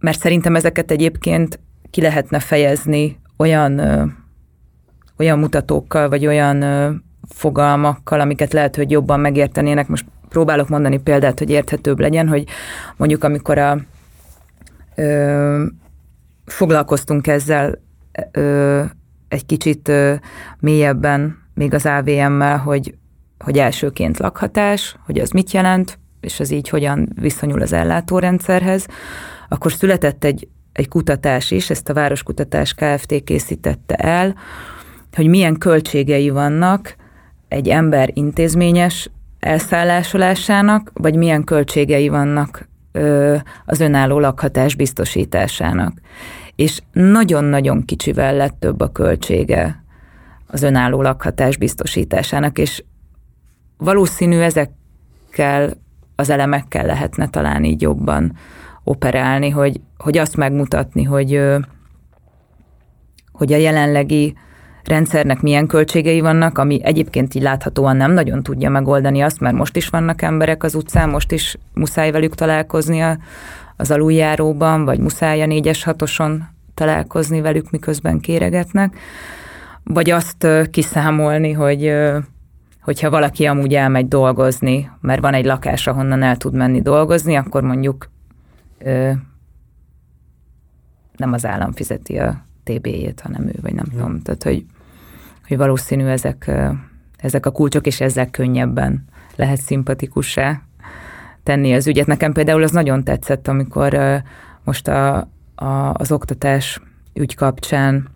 mert 0.04 0.20
szerintem 0.20 0.56
ezeket 0.56 0.92
egyébként 0.92 1.60
ki 1.89 2.02
lehetne 2.02 2.39
fejezni 2.39 3.20
olyan, 3.38 3.80
olyan 5.18 5.39
mutatókkal, 5.39 6.10
vagy 6.10 6.28
olyan 6.28 6.63
fogalmakkal, 7.30 8.20
amiket 8.20 8.54
lehet, 8.54 8.76
hogy 8.76 8.92
jobban 8.92 9.20
megértenének. 9.20 9.88
Most 9.88 10.06
próbálok 10.30 10.70
mondani 10.70 10.98
példát, 10.98 11.39
hogy 11.39 11.50
érthetőbb 11.50 12.00
legyen, 12.00 12.28
hogy 12.28 12.48
mondjuk 12.98 13.24
amikor 13.24 13.58
a 13.58 13.78
ö, 14.96 15.66
foglalkoztunk 16.46 17.28
ezzel 17.28 17.80
ö, 18.32 18.84
egy 19.28 19.46
kicsit 19.46 19.88
ö, 19.88 20.13
mélyebben, 20.60 21.38
még 21.54 21.74
az 21.74 21.86
AVM-mel, 21.86 22.58
hogy, 22.58 22.96
hogy 23.39 23.58
elsőként 23.58 24.20
lakhatás, 24.20 24.96
hogy 25.06 25.20
az 25.20 25.30
mit 25.30 25.52
jelent, 25.52 26.00
és 26.20 26.39
az 26.39 26.52
így 26.52 26.70
hogyan 26.70 27.10
viszonyul 27.22 27.62
az 27.62 27.74
ellátórendszerhez, 27.74 28.88
akkor 29.54 29.72
született 29.72 30.24
egy, 30.24 30.48
egy 30.72 30.88
kutatás 30.88 31.52
is, 31.52 31.70
ezt 31.70 31.89
a 31.89 31.94
Városkutatás 31.94 32.74
Kft. 32.74 33.24
készítette 33.24 33.96
el, 33.96 34.36
hogy 35.16 35.28
milyen 35.28 35.58
költségei 35.58 36.30
vannak 36.30 36.96
egy 37.48 37.70
ember 37.70 38.10
intézményes 38.13 39.10
elszállásolásának, 39.39 40.92
vagy 40.94 41.16
milyen 41.16 41.44
költségei 41.44 42.10
vannak 42.10 42.68
az 43.66 43.80
önálló 43.80 44.20
lakhatás 44.20 44.76
biztosításának. 44.76 45.94
És 46.56 46.82
nagyon-nagyon 46.92 47.86
kicsivel 47.86 48.36
lett 48.36 48.60
több 48.60 48.82
a 48.82 48.92
költsége 48.92 49.84
az 50.48 50.62
önálló 50.62 51.02
lakhatás 51.02 51.58
biztosításának, 51.58 52.58
és 52.58 52.84
valószínű 53.78 54.39
ezekkel 54.39 55.74
az 56.16 56.30
elemekkel 56.30 56.86
lehetne 56.86 57.30
talán 57.30 57.63
így 57.63 57.82
jobban 57.82 58.38
operálni, 58.84 59.50
hogy, 59.50 59.80
hogy 59.98 60.17
azt 60.17 60.36
megmutatni, 60.36 61.04
hogy, 61.04 61.41
hogy 63.32 63.54
a 63.54 63.58
jelenlegi 63.58 64.36
rendszernek 64.84 65.41
milyen 65.41 65.67
költségei 65.67 66.22
vannak, 66.22 66.58
ami 66.58 66.80
egyébként 66.84 67.34
így 67.34 67.41
láthatóan 67.41 67.96
nem 67.96 68.12
nagyon 68.12 68.43
tudja 68.43 68.69
megoldani 68.69 69.22
azt, 69.22 69.39
mert 69.39 69.56
most 69.56 69.76
is 69.76 69.88
vannak 69.88 70.22
emberek 70.22 70.63
az 70.63 70.76
utcán, 70.76 71.10
most 71.10 71.32
is 71.32 71.58
muszáj 71.74 72.12
velük 72.12 72.36
találkozni 72.36 73.02
az 73.78 73.91
aluljáróban, 73.91 74.86
vagy 74.86 75.00
muszáj 75.00 75.41
a 75.41 75.46
négyes 75.46 75.84
hatoson 75.84 76.43
találkozni 76.74 77.41
velük, 77.41 77.72
miközben 77.72 78.19
kéregetnek, 78.19 78.98
vagy 79.84 80.10
azt 80.10 80.48
kiszámolni, 80.72 81.52
hogy 81.52 81.93
hogyha 82.82 83.10
valaki 83.10 83.46
amúgy 83.46 83.74
elmegy 83.74 84.08
dolgozni, 84.08 84.91
mert 85.02 85.22
van 85.22 85.34
egy 85.34 85.46
lakás, 85.46 85.88
ahonnan 85.88 86.24
el 86.24 86.38
tud 86.38 86.54
menni 86.54 86.82
dolgozni, 86.82 87.36
akkor 87.36 87.62
mondjuk 87.62 88.10
nem 91.15 91.34
az 91.34 91.46
állam 91.46 91.72
fizeti 91.72 92.17
a 92.17 92.46
TB-jét, 92.63 93.22
hanem 93.22 93.48
ő, 93.48 93.56
vagy 93.62 93.74
nem 93.74 93.86
ja. 93.91 93.98
tudom. 93.98 94.22
Tehát, 94.22 94.43
hogy, 94.43 94.65
hogy 95.48 95.58
valószínű 95.58 96.06
ezek, 96.06 96.52
ezek 97.17 97.46
a 97.46 97.52
kulcsok, 97.52 97.86
és 97.86 98.02
ezzel 98.02 98.30
könnyebben 98.30 99.06
lehet 99.36 99.62
szimpatikussá 99.62 100.62
tenni 101.43 101.74
az 101.74 101.88
ügyet. 101.88 102.08
Nekem 102.08 102.32
például 102.32 102.63
az 102.63 102.72
nagyon 102.72 103.04
tetszett, 103.04 103.48
amikor 103.48 103.98
most 104.63 104.88
a, 104.88 105.15
a, 105.56 105.93
az 105.93 106.12
oktatás 106.12 106.82
ügy 107.13 107.36
kapcsán 107.36 108.08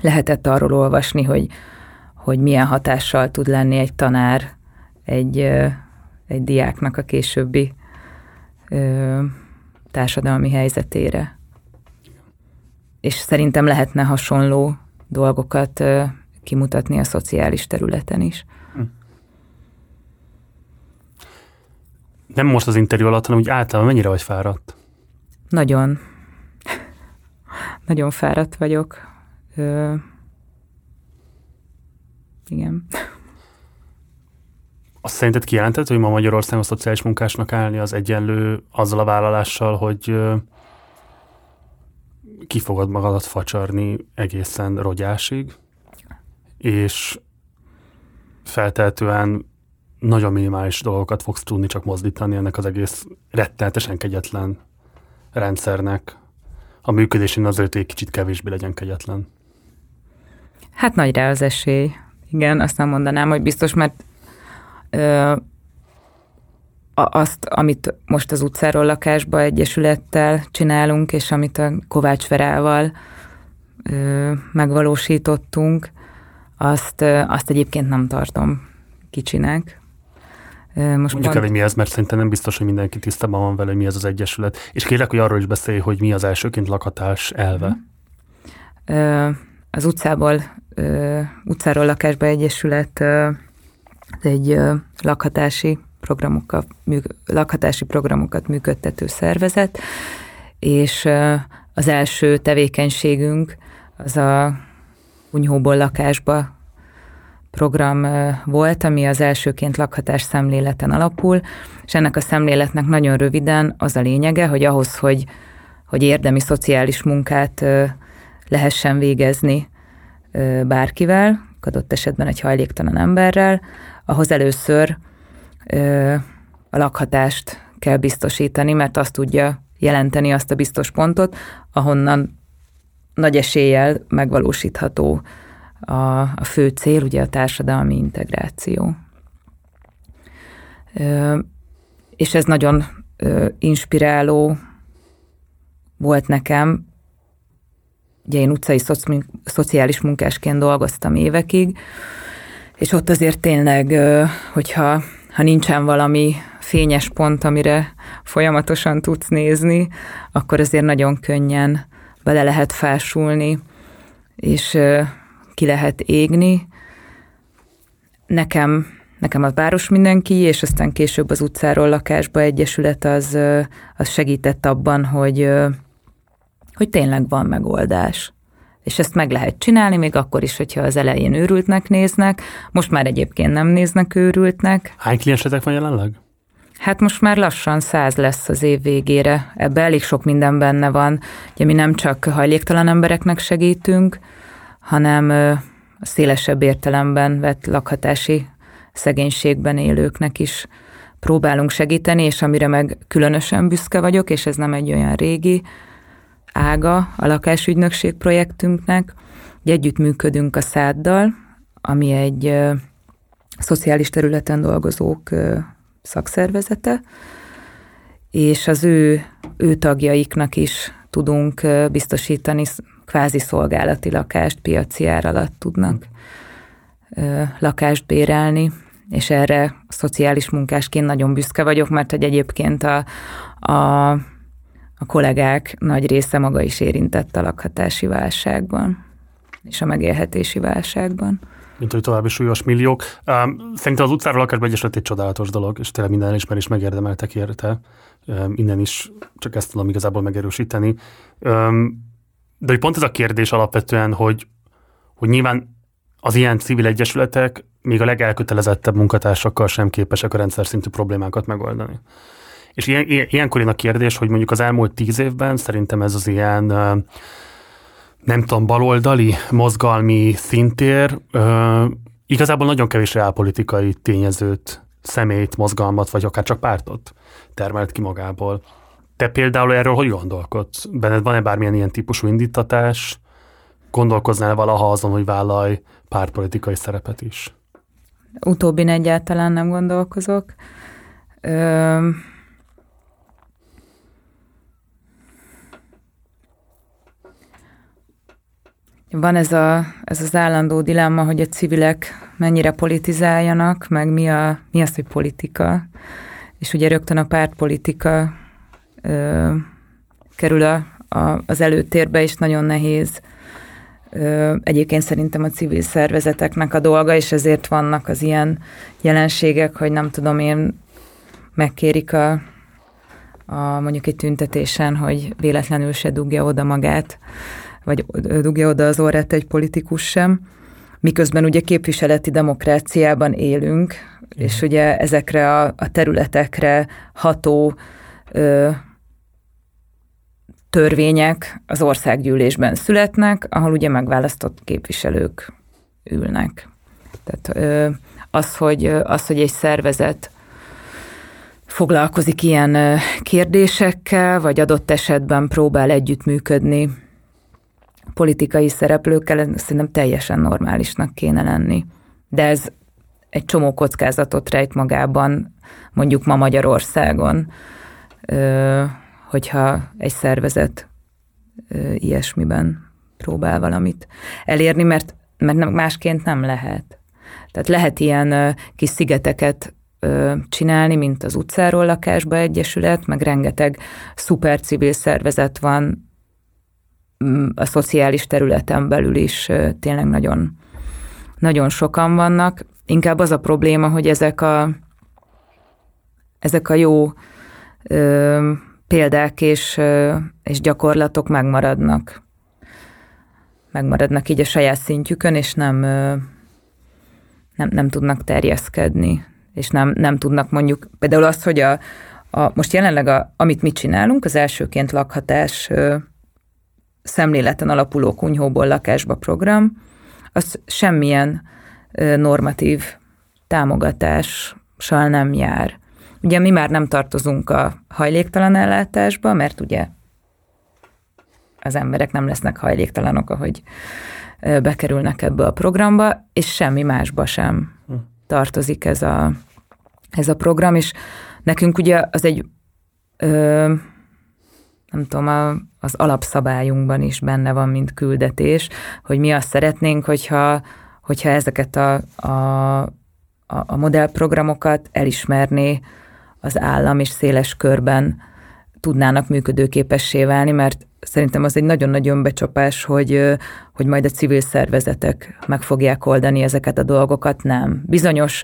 lehetett 0.00 0.46
arról 0.46 0.72
olvasni, 0.72 1.22
hogy, 1.22 1.46
hogy 2.14 2.38
milyen 2.38 2.66
hatással 2.66 3.30
tud 3.30 3.46
lenni 3.46 3.76
egy 3.76 3.94
tanár 3.94 4.54
egy, 5.04 5.38
egy 6.26 6.44
diáknak 6.44 6.96
a 6.96 7.02
későbbi 7.02 7.74
társadalmi 9.96 10.50
helyzetére 10.50 11.38
és 13.00 13.14
szerintem 13.14 13.64
lehetne 13.64 14.02
hasonló 14.02 14.76
dolgokat 15.06 15.84
kimutatni 16.42 16.98
a 16.98 17.04
szociális 17.04 17.66
területen 17.66 18.20
is. 18.20 18.44
Hm. 18.74 18.80
Nem 22.34 22.46
most 22.46 22.66
az 22.66 22.76
interjú 22.76 23.06
alatt, 23.06 23.26
hanem 23.26 23.40
úgy 23.40 23.48
általában 23.48 23.92
mennyire 23.92 24.08
vagy 24.08 24.22
fáradt? 24.22 24.76
Nagyon. 25.48 25.98
Nagyon 27.86 28.10
fáradt 28.10 28.56
vagyok. 28.56 28.98
Ö... 29.56 29.94
Igen. 32.48 32.86
Azt 35.06 35.14
szerinted 35.14 35.44
kijelentett, 35.44 35.88
hogy 35.88 35.98
ma 35.98 36.08
Magyarországon 36.08 36.64
szociális 36.64 37.02
munkásnak 37.02 37.52
állni 37.52 37.78
az 37.78 37.92
egyenlő 37.92 38.62
azzal 38.70 38.98
a 38.98 39.04
vállalással, 39.04 39.76
hogy 39.76 40.16
ki 42.46 42.58
fogod 42.58 42.88
magadat 42.88 43.24
facsarni 43.24 43.96
egészen 44.14 44.76
rogyásig, 44.76 45.54
és 46.58 47.18
feltehetően 48.44 49.46
nagyon 49.98 50.32
minimális 50.32 50.80
dolgokat 50.80 51.22
fogsz 51.22 51.42
tudni 51.42 51.66
csak 51.66 51.84
mozdítani 51.84 52.36
ennek 52.36 52.58
az 52.58 52.66
egész 52.66 53.06
rettenetesen 53.30 53.96
kegyetlen 53.96 54.58
rendszernek. 55.32 56.16
A 56.82 56.90
működésén 56.90 57.44
azért 57.44 57.74
egy 57.74 57.86
kicsit 57.86 58.10
kevésbé 58.10 58.50
legyen 58.50 58.74
kegyetlen. 58.74 59.26
Hát 60.70 60.94
nagy 60.94 61.14
rá 61.16 61.30
az 61.30 61.42
esély. 61.42 61.90
Igen, 62.30 62.60
azt 62.60 62.76
nem 62.76 62.88
mondanám, 62.88 63.28
hogy 63.28 63.42
biztos, 63.42 63.74
mert 63.74 64.04
azt, 66.94 67.44
amit 67.44 67.94
most 68.04 68.32
az 68.32 68.42
utcáról 68.42 68.84
lakásba 68.84 69.40
egyesülettel 69.40 70.44
csinálunk, 70.50 71.12
és 71.12 71.30
amit 71.30 71.58
a 71.58 71.72
Kovács 71.88 72.28
Verával 72.28 72.92
ö, 73.82 74.32
megvalósítottunk, 74.52 75.90
azt, 76.56 77.00
ö, 77.00 77.22
azt 77.28 77.50
egyébként 77.50 77.88
nem 77.88 78.06
tartom 78.08 78.68
kicsinek. 79.10 79.80
Most 80.74 80.96
Mondjuk 80.96 81.22
pont... 81.22 81.34
el, 81.34 81.40
hogy 81.40 81.50
mi 81.50 81.60
ez, 81.60 81.74
mert 81.74 81.90
szerintem 81.90 82.18
nem 82.18 82.28
biztos, 82.28 82.56
hogy 82.56 82.66
mindenki 82.66 82.98
tisztában 82.98 83.40
van 83.40 83.56
vele, 83.56 83.68
hogy 83.68 83.78
mi 83.78 83.86
ez 83.86 83.96
az 83.96 84.04
egyesület. 84.04 84.56
És 84.72 84.84
kérlek, 84.84 85.10
hogy 85.10 85.18
arról 85.18 85.38
is 85.38 85.46
beszélj, 85.46 85.78
hogy 85.78 86.00
mi 86.00 86.12
az 86.12 86.24
elsőként 86.24 86.68
lakatás 86.68 87.30
elve. 87.30 87.76
Ö, 88.84 89.28
az 89.70 89.84
utcából, 89.84 90.42
ö, 90.74 91.20
utcáról 91.44 91.84
lakásba 91.84 92.26
egyesület 92.26 93.00
ö, 93.00 93.30
egy 94.20 94.58
lakhatási 95.02 95.78
programokat, 96.00 96.66
lakhatási 97.26 97.84
programokat 97.84 98.48
működtető 98.48 99.06
szervezet, 99.06 99.78
és 100.58 101.08
az 101.74 101.88
első 101.88 102.36
tevékenységünk 102.36 103.56
az 103.96 104.16
a 104.16 104.56
kunyhóból 105.30 105.76
lakásba 105.76 106.54
program 107.50 108.06
volt, 108.44 108.84
ami 108.84 109.06
az 109.06 109.20
elsőként 109.20 109.76
lakhatás 109.76 110.22
szemléleten 110.22 110.90
alapul, 110.90 111.40
és 111.84 111.94
ennek 111.94 112.16
a 112.16 112.20
szemléletnek 112.20 112.86
nagyon 112.86 113.16
röviden 113.16 113.74
az 113.78 113.96
a 113.96 114.00
lényege, 114.00 114.46
hogy 114.46 114.64
ahhoz, 114.64 114.98
hogy, 114.98 115.24
hogy 115.86 116.02
érdemi 116.02 116.40
szociális 116.40 117.02
munkát 117.02 117.64
lehessen 118.48 118.98
végezni 118.98 119.68
bárkivel, 120.66 121.44
adott 121.66 121.92
esetben 121.92 122.26
egy 122.26 122.40
hajléktalan 122.40 122.96
emberrel, 122.96 123.60
ahhoz 124.06 124.30
először 124.30 124.96
a 126.70 126.78
lakhatást 126.78 127.60
kell 127.78 127.96
biztosítani, 127.96 128.72
mert 128.72 128.96
azt 128.96 129.12
tudja 129.12 129.62
jelenteni 129.78 130.32
azt 130.32 130.50
a 130.50 130.54
biztos 130.54 130.90
pontot, 130.90 131.36
ahonnan 131.72 132.38
nagy 133.14 133.36
eséllyel 133.36 134.04
megvalósítható 134.08 135.22
a, 135.80 136.20
a 136.20 136.44
fő 136.44 136.68
cél, 136.68 137.02
ugye 137.02 137.22
a 137.22 137.28
társadalmi 137.28 137.96
integráció. 137.96 138.96
És 142.16 142.34
ez 142.34 142.44
nagyon 142.44 142.84
inspiráló 143.58 144.58
volt 145.96 146.26
nekem. 146.26 146.86
Ugye 148.24 148.38
én 148.38 148.50
utcai 148.50 148.80
szociális 149.44 150.00
munkásként 150.00 150.58
dolgoztam 150.58 151.14
évekig, 151.14 151.78
és 152.76 152.92
ott 152.92 153.08
azért 153.10 153.40
tényleg, 153.40 153.94
hogyha 154.52 155.02
ha 155.36 155.42
nincsen 155.42 155.84
valami 155.84 156.34
fényes 156.60 157.08
pont, 157.08 157.44
amire 157.44 157.94
folyamatosan 158.24 159.00
tudsz 159.00 159.28
nézni, 159.28 159.88
akkor 160.32 160.60
azért 160.60 160.84
nagyon 160.84 161.20
könnyen 161.20 161.86
bele 162.22 162.42
lehet 162.42 162.72
fásulni, 162.72 163.58
és 164.36 164.78
ki 165.54 165.66
lehet 165.66 166.00
égni. 166.00 166.68
Nekem, 168.26 168.86
nekem 169.18 169.42
a 169.42 169.50
város 169.50 169.88
mindenki, 169.88 170.34
és 170.34 170.62
aztán 170.62 170.92
később 170.92 171.30
az 171.30 171.40
utcáról 171.40 171.88
lakásba 171.88 172.40
egyesület 172.40 173.04
az, 173.04 173.38
az 173.96 174.08
segített 174.08 174.66
abban, 174.66 175.04
hogy, 175.04 175.50
hogy 176.74 176.88
tényleg 176.88 177.28
van 177.28 177.46
megoldás. 177.46 178.35
És 178.86 178.98
ezt 178.98 179.14
meg 179.14 179.30
lehet 179.30 179.58
csinálni, 179.58 179.96
még 179.96 180.16
akkor 180.16 180.42
is, 180.42 180.56
hogyha 180.56 180.80
az 180.80 180.96
elején 180.96 181.34
őrültnek 181.34 181.88
néznek. 181.88 182.42
Most 182.70 182.90
már 182.90 183.06
egyébként 183.06 183.52
nem 183.52 183.66
néznek 183.66 184.14
őrültnek. 184.14 184.94
Hány 184.98 185.18
kliensetek 185.18 185.62
van 185.62 185.74
jelenleg? 185.74 186.10
Hát 186.78 187.00
most 187.00 187.20
már 187.20 187.36
lassan 187.36 187.80
száz 187.80 188.16
lesz 188.16 188.48
az 188.48 188.62
év 188.62 188.82
végére. 188.82 189.52
Ebben 189.56 189.84
elég 189.84 190.02
sok 190.02 190.24
minden 190.24 190.58
benne 190.58 190.90
van. 190.90 191.20
Ugye 191.54 191.64
mi 191.64 191.72
nem 191.72 191.94
csak 191.94 192.24
hajléktalan 192.24 192.88
embereknek 192.88 193.38
segítünk, 193.38 194.18
hanem 194.78 195.30
a 196.00 196.06
szélesebb 196.06 196.62
értelemben 196.62 197.40
vett 197.40 197.66
lakhatási 197.66 198.46
szegénységben 198.92 199.78
élőknek 199.78 200.38
is 200.38 200.66
próbálunk 201.20 201.70
segíteni, 201.70 202.22
és 202.22 202.42
amire 202.42 202.66
meg 202.66 202.98
különösen 203.08 203.68
büszke 203.68 204.00
vagyok, 204.00 204.30
és 204.30 204.46
ez 204.46 204.56
nem 204.56 204.74
egy 204.74 204.92
olyan 204.92 205.14
régi 205.14 205.62
ága 206.56 206.96
a 207.16 207.26
lakásügynökség 207.26 208.14
projektünknek, 208.14 209.14
hogy 209.62 209.72
együttműködünk 209.72 210.56
a 210.56 210.60
száddal, 210.60 211.34
ami 211.80 212.12
egy 212.12 212.46
ö, 212.46 212.72
szociális 213.58 214.10
területen 214.10 214.60
dolgozók 214.60 215.30
szakszervezete, 216.02 217.00
és 218.30 218.68
az 218.68 218.84
ő, 218.84 219.24
ő 219.56 219.74
tagjaiknak 219.74 220.56
is 220.56 220.92
tudunk 221.10 221.60
biztosítani 221.90 222.64
kvázi 223.04 223.38
szolgálati 223.38 224.10
lakást, 224.10 224.60
piaci 224.60 225.06
ár 225.06 225.26
alatt 225.26 225.52
tudnak 225.58 226.06
lakást 227.58 228.06
bérelni, 228.06 228.72
és 229.10 229.30
erre 229.30 229.74
szociális 229.88 230.50
munkásként 230.50 231.06
nagyon 231.06 231.34
büszke 231.34 231.62
vagyok, 231.62 231.88
mert 231.88 232.10
hogy 232.10 232.22
egyébként 232.22 232.82
a, 232.82 233.04
a, 233.72 234.10
a 234.98 235.06
kollégák 235.06 235.76
nagy 235.78 236.06
része 236.06 236.38
maga 236.38 236.60
is 236.60 236.80
érintett 236.80 237.36
a 237.36 237.42
lakhatási 237.42 238.06
válságban, 238.06 239.04
és 239.62 239.82
a 239.82 239.86
megélhetési 239.86 240.58
válságban 240.58 241.40
mint 241.78 241.92
hogy 241.92 242.00
további 242.00 242.28
súlyos 242.28 242.62
milliók. 242.62 243.02
Szerintem 243.74 244.04
az 244.04 244.10
utcáról 244.10 244.40
lakásba 244.40 244.66
egyesület 244.66 244.96
egy 244.96 245.02
csodálatos 245.02 245.50
dolog, 245.50 245.78
és 245.78 245.90
tényleg 245.90 246.12
minden 246.12 246.30
elismerés 246.30 246.66
megérdemeltek 246.66 247.34
érte. 247.34 247.80
Innen 248.54 248.80
is 248.80 249.12
csak 249.38 249.54
ezt 249.54 249.70
tudom 249.70 249.88
igazából 249.88 250.22
megerősíteni. 250.22 250.94
De 252.58 252.66
hogy 252.66 252.78
pont 252.78 252.96
ez 252.96 253.02
a 253.02 253.10
kérdés 253.10 253.52
alapvetően, 253.52 254.12
hogy, 254.12 254.46
hogy 255.14 255.28
nyilván 255.28 255.76
az 256.20 256.34
ilyen 256.34 256.58
civil 256.58 256.86
egyesületek 256.86 257.64
még 257.82 258.00
a 258.00 258.04
legelkötelezettebb 258.04 258.94
munkatársakkal 258.94 259.66
sem 259.66 259.90
képesek 259.90 260.34
a 260.34 260.36
rendszer 260.36 260.66
szintű 260.66 260.90
problémákat 260.90 261.46
megoldani. 261.46 262.00
És 262.76 262.86
ilyen, 262.86 263.04
ilyenkor 263.08 263.60
én 263.60 263.68
a 263.68 263.74
kérdés, 263.74 264.16
hogy 264.16 264.28
mondjuk 264.28 264.50
az 264.50 264.60
elmúlt 264.60 264.92
tíz 264.92 265.18
évben 265.18 265.56
szerintem 265.56 266.02
ez 266.02 266.14
az 266.14 266.26
ilyen 266.26 266.64
nem 268.24 268.40
tudom, 268.40 268.66
baloldali, 268.66 269.34
mozgalmi 269.50 270.32
szintér 270.32 271.18
igazából 272.26 272.66
nagyon 272.66 272.88
kevés 272.88 273.14
reálpolitikai 273.14 273.94
tényezőt, 274.02 274.82
szemét, 275.02 275.56
mozgalmat, 275.56 276.10
vagy 276.10 276.24
akár 276.24 276.44
csak 276.44 276.60
pártot 276.60 277.14
termelt 277.54 277.92
ki 277.92 278.00
magából. 278.00 278.62
Te 279.16 279.28
például 279.28 279.74
erről 279.74 279.94
hogy 279.94 280.08
gondolkodsz? 280.08 280.84
Benned 280.84 281.22
van-e 281.22 281.40
bármilyen 281.40 281.74
ilyen 281.74 281.90
típusú 281.90 282.26
indítatás? 282.26 283.20
Gondolkoznál 283.90 284.54
valaha 284.54 284.90
azon, 284.90 285.10
hogy 285.10 285.24
vállalj 285.24 285.82
pártpolitikai 286.08 286.74
szerepet 286.74 287.20
is? 287.20 287.54
Utóbbin 288.46 288.88
egyáltalán 288.88 289.52
nem 289.52 289.68
gondolkozok. 289.68 290.54
Ö... 291.40 292.08
Van 299.20 299.36
ez, 299.36 299.52
a, 299.52 299.86
ez 300.04 300.20
az 300.20 300.34
állandó 300.34 300.80
dilemma, 300.80 301.24
hogy 301.24 301.40
a 301.40 301.46
civilek 301.46 302.06
mennyire 302.36 302.70
politizáljanak, 302.70 303.86
meg 303.88 304.08
mi, 304.08 304.28
a, 304.28 304.58
mi 304.70 304.82
az, 304.82 304.94
hogy 304.94 305.04
politika. 305.04 305.82
És 306.58 306.72
ugye 306.72 306.88
rögtön 306.88 307.16
a 307.16 307.24
pártpolitika 307.24 308.32
ö, 309.02 309.52
kerül 310.36 310.62
a, 310.62 310.86
a, 311.18 311.42
az 311.46 311.60
előtérbe, 311.60 312.22
és 312.22 312.34
nagyon 312.34 312.64
nehéz 312.64 313.20
ö, 314.10 314.56
egyébként 314.62 315.02
szerintem 315.02 315.42
a 315.42 315.50
civil 315.50 315.82
szervezeteknek 315.82 316.74
a 316.74 316.80
dolga, 316.80 317.14
és 317.14 317.32
ezért 317.32 317.66
vannak 317.66 318.08
az 318.08 318.22
ilyen 318.22 318.58
jelenségek, 319.00 319.76
hogy 319.76 319.92
nem 319.92 320.10
tudom 320.10 320.38
én, 320.38 320.78
megkérik 321.54 322.12
a, 322.12 322.30
a 323.46 323.80
mondjuk 323.80 324.06
egy 324.06 324.16
tüntetésen, 324.16 324.96
hogy 324.96 325.34
véletlenül 325.40 325.92
se 325.92 326.10
dugja 326.10 326.44
oda 326.44 326.64
magát, 326.64 327.18
vagy 327.86 328.04
dugja 328.40 328.68
oda 328.68 328.86
az 328.86 329.00
orrát 329.00 329.32
egy 329.32 329.44
politikus 329.44 330.02
sem, 330.02 330.40
miközben 331.00 331.44
ugye 331.44 331.60
képviseleti 331.60 332.30
demokráciában 332.30 333.32
élünk, 333.32 333.94
Igen. 334.28 334.46
és 334.46 334.62
ugye 334.62 334.96
ezekre 334.96 335.60
a, 335.60 335.72
a 335.76 335.90
területekre 335.92 336.86
ható 337.12 337.74
ö, 338.32 338.70
törvények 340.70 341.62
az 341.66 341.82
országgyűlésben 341.82 342.74
születnek, 342.74 343.46
ahol 343.50 343.72
ugye 343.72 343.88
megválasztott 343.88 344.58
képviselők 344.64 345.52
ülnek. 346.04 346.68
Tehát 347.24 347.50
ö, 347.56 347.88
az, 348.30 348.56
hogy, 348.56 348.86
az, 348.86 349.26
hogy 349.26 349.40
egy 349.40 349.50
szervezet 349.50 350.30
foglalkozik 351.66 352.42
ilyen 352.42 352.98
kérdésekkel, 353.22 354.40
vagy 354.40 354.60
adott 354.60 354.90
esetben 354.90 355.48
próbál 355.48 355.90
együttműködni 355.90 357.04
politikai 358.14 358.68
szereplőkkel, 358.68 359.36
szerintem 359.56 359.90
teljesen 359.92 360.40
normálisnak 360.40 361.14
kéne 361.14 361.42
lenni. 361.42 361.84
De 362.28 362.46
ez 362.46 362.66
egy 363.30 363.44
csomó 363.44 363.74
kockázatot 363.74 364.50
rejt 364.50 364.74
magában, 364.74 365.54
mondjuk 365.92 366.24
ma 366.24 366.36
Magyarországon, 366.36 367.50
hogyha 369.28 369.82
egy 369.98 370.10
szervezet 370.10 370.88
ilyesmiben 371.94 372.78
próbál 373.16 373.60
valamit 373.60 374.08
elérni, 374.44 374.82
mert, 374.82 375.14
mert 375.38 375.70
másként 375.70 376.24
nem 376.24 376.40
lehet. 376.40 376.98
Tehát 377.50 377.68
lehet 377.68 378.00
ilyen 378.00 378.56
kis 378.76 378.88
szigeteket 378.88 379.74
csinálni, 380.48 380.96
mint 380.96 381.22
az 381.22 381.34
utcáról 381.34 381.86
lakásba 381.86 382.36
egyesület, 382.36 383.06
meg 383.06 383.20
rengeteg 383.20 383.78
szuper 384.14 384.60
civil 384.60 384.92
szervezet 384.92 385.58
van 385.58 386.05
a 387.54 387.64
szociális 387.64 388.26
területen 388.26 388.88
belül 388.88 389.16
is 389.16 389.50
tényleg 389.80 390.06
nagyon, 390.06 390.56
nagyon 391.38 391.68
sokan 391.68 392.14
vannak. 392.14 392.64
Inkább 392.86 393.18
az 393.18 393.30
a 393.30 393.38
probléma, 393.38 393.88
hogy 393.88 394.06
ezek 394.06 394.40
a 394.40 394.68
ezek 396.38 396.68
a 396.68 396.74
jó 396.74 397.12
ö, 397.82 398.52
példák 398.86 399.40
és, 399.40 399.76
ö, 399.76 400.16
és 400.42 400.60
gyakorlatok 400.60 401.28
megmaradnak. 401.28 402.22
Megmaradnak 403.70 404.28
így 404.28 404.40
a 404.40 404.44
saját 404.44 404.78
szintjükön, 404.78 405.34
és 405.34 405.54
nem, 405.54 405.82
ö, 405.82 406.14
nem, 407.56 407.68
nem 407.70 407.88
tudnak 407.88 408.24
terjeszkedni, 408.24 409.24
és 409.54 409.68
nem, 409.68 409.92
nem 409.96 410.18
tudnak 410.18 410.50
mondjuk, 410.50 410.88
például 410.98 411.24
az, 411.24 411.42
hogy 411.42 411.60
a, 411.60 411.78
a 412.30 412.50
most 412.54 412.72
jelenleg, 412.72 413.06
a, 413.06 413.32
amit 413.36 413.62
mi 413.62 413.72
csinálunk, 413.72 414.24
az 414.24 414.36
elsőként 414.36 414.92
lakhatás 414.92 415.70
ö, 415.70 415.96
szemléleten 417.06 417.68
alapuló 417.68 418.14
kunyhóból 418.14 418.66
lakásba 418.66 419.14
program, 419.14 419.82
az 420.32 420.60
semmilyen 420.66 421.42
normatív 422.16 422.84
támogatással 423.46 425.08
nem 425.08 425.32
jár. 425.32 425.78
Ugye 426.22 426.38
mi 426.38 426.50
már 426.50 426.70
nem 426.70 426.86
tartozunk 426.86 427.50
a 427.50 427.74
hajléktalan 427.88 428.54
ellátásba, 428.54 429.32
mert 429.32 429.60
ugye 429.60 429.88
az 431.60 431.74
emberek 431.74 432.12
nem 432.12 432.26
lesznek 432.26 432.56
hajléktalanok, 432.56 433.30
ahogy 433.30 433.62
bekerülnek 434.40 435.22
ebbe 435.22 435.46
a 435.46 435.52
programba, 435.52 436.28
és 436.32 436.54
semmi 436.54 436.82
másba 436.82 437.26
sem 437.26 437.72
hm. 437.86 437.94
tartozik 438.26 438.84
ez 438.84 439.02
a, 439.02 439.32
ez 440.10 440.28
a 440.28 440.36
program, 440.36 440.74
és 440.74 440.92
nekünk 441.42 441.78
ugye 441.78 442.04
az 442.10 442.24
egy, 442.24 442.44
ö, 443.16 443.74
nem 444.90 445.04
tudom, 445.04 445.26
a, 445.26 445.50
az 445.80 445.94
alapszabályunkban 445.94 447.02
is 447.02 447.20
benne 447.20 447.52
van, 447.52 447.68
mint 447.68 447.94
küldetés, 447.94 448.68
hogy 449.04 449.18
mi 449.18 449.32
azt 449.32 449.48
szeretnénk, 449.48 450.04
hogyha, 450.04 450.62
hogyha 451.02 451.28
ezeket 451.28 451.76
a, 451.76 451.94
a, 452.16 452.80
a 453.46 453.76
modellprogramokat 453.76 454.88
elismerné 454.92 455.80
az 456.40 456.60
állam, 456.60 456.98
és 456.98 457.08
széles 457.08 457.54
körben 457.54 458.16
tudnának 458.80 459.28
működőképessé 459.28 460.24
válni, 460.24 460.50
mert 460.50 460.86
szerintem 461.00 461.44
az 461.44 461.56
egy 461.56 461.64
nagyon-nagyon 461.64 462.22
becsapás, 462.22 462.84
hogy, 462.84 463.36
hogy 463.72 463.86
majd 463.86 464.04
a 464.04 464.08
civil 464.08 464.40
szervezetek 464.40 465.38
meg 465.46 465.62
fogják 465.62 466.06
oldani 466.06 466.42
ezeket 466.42 466.78
a 466.78 466.82
dolgokat, 466.82 467.42
nem. 467.42 467.82
Bizonyos 467.86 468.42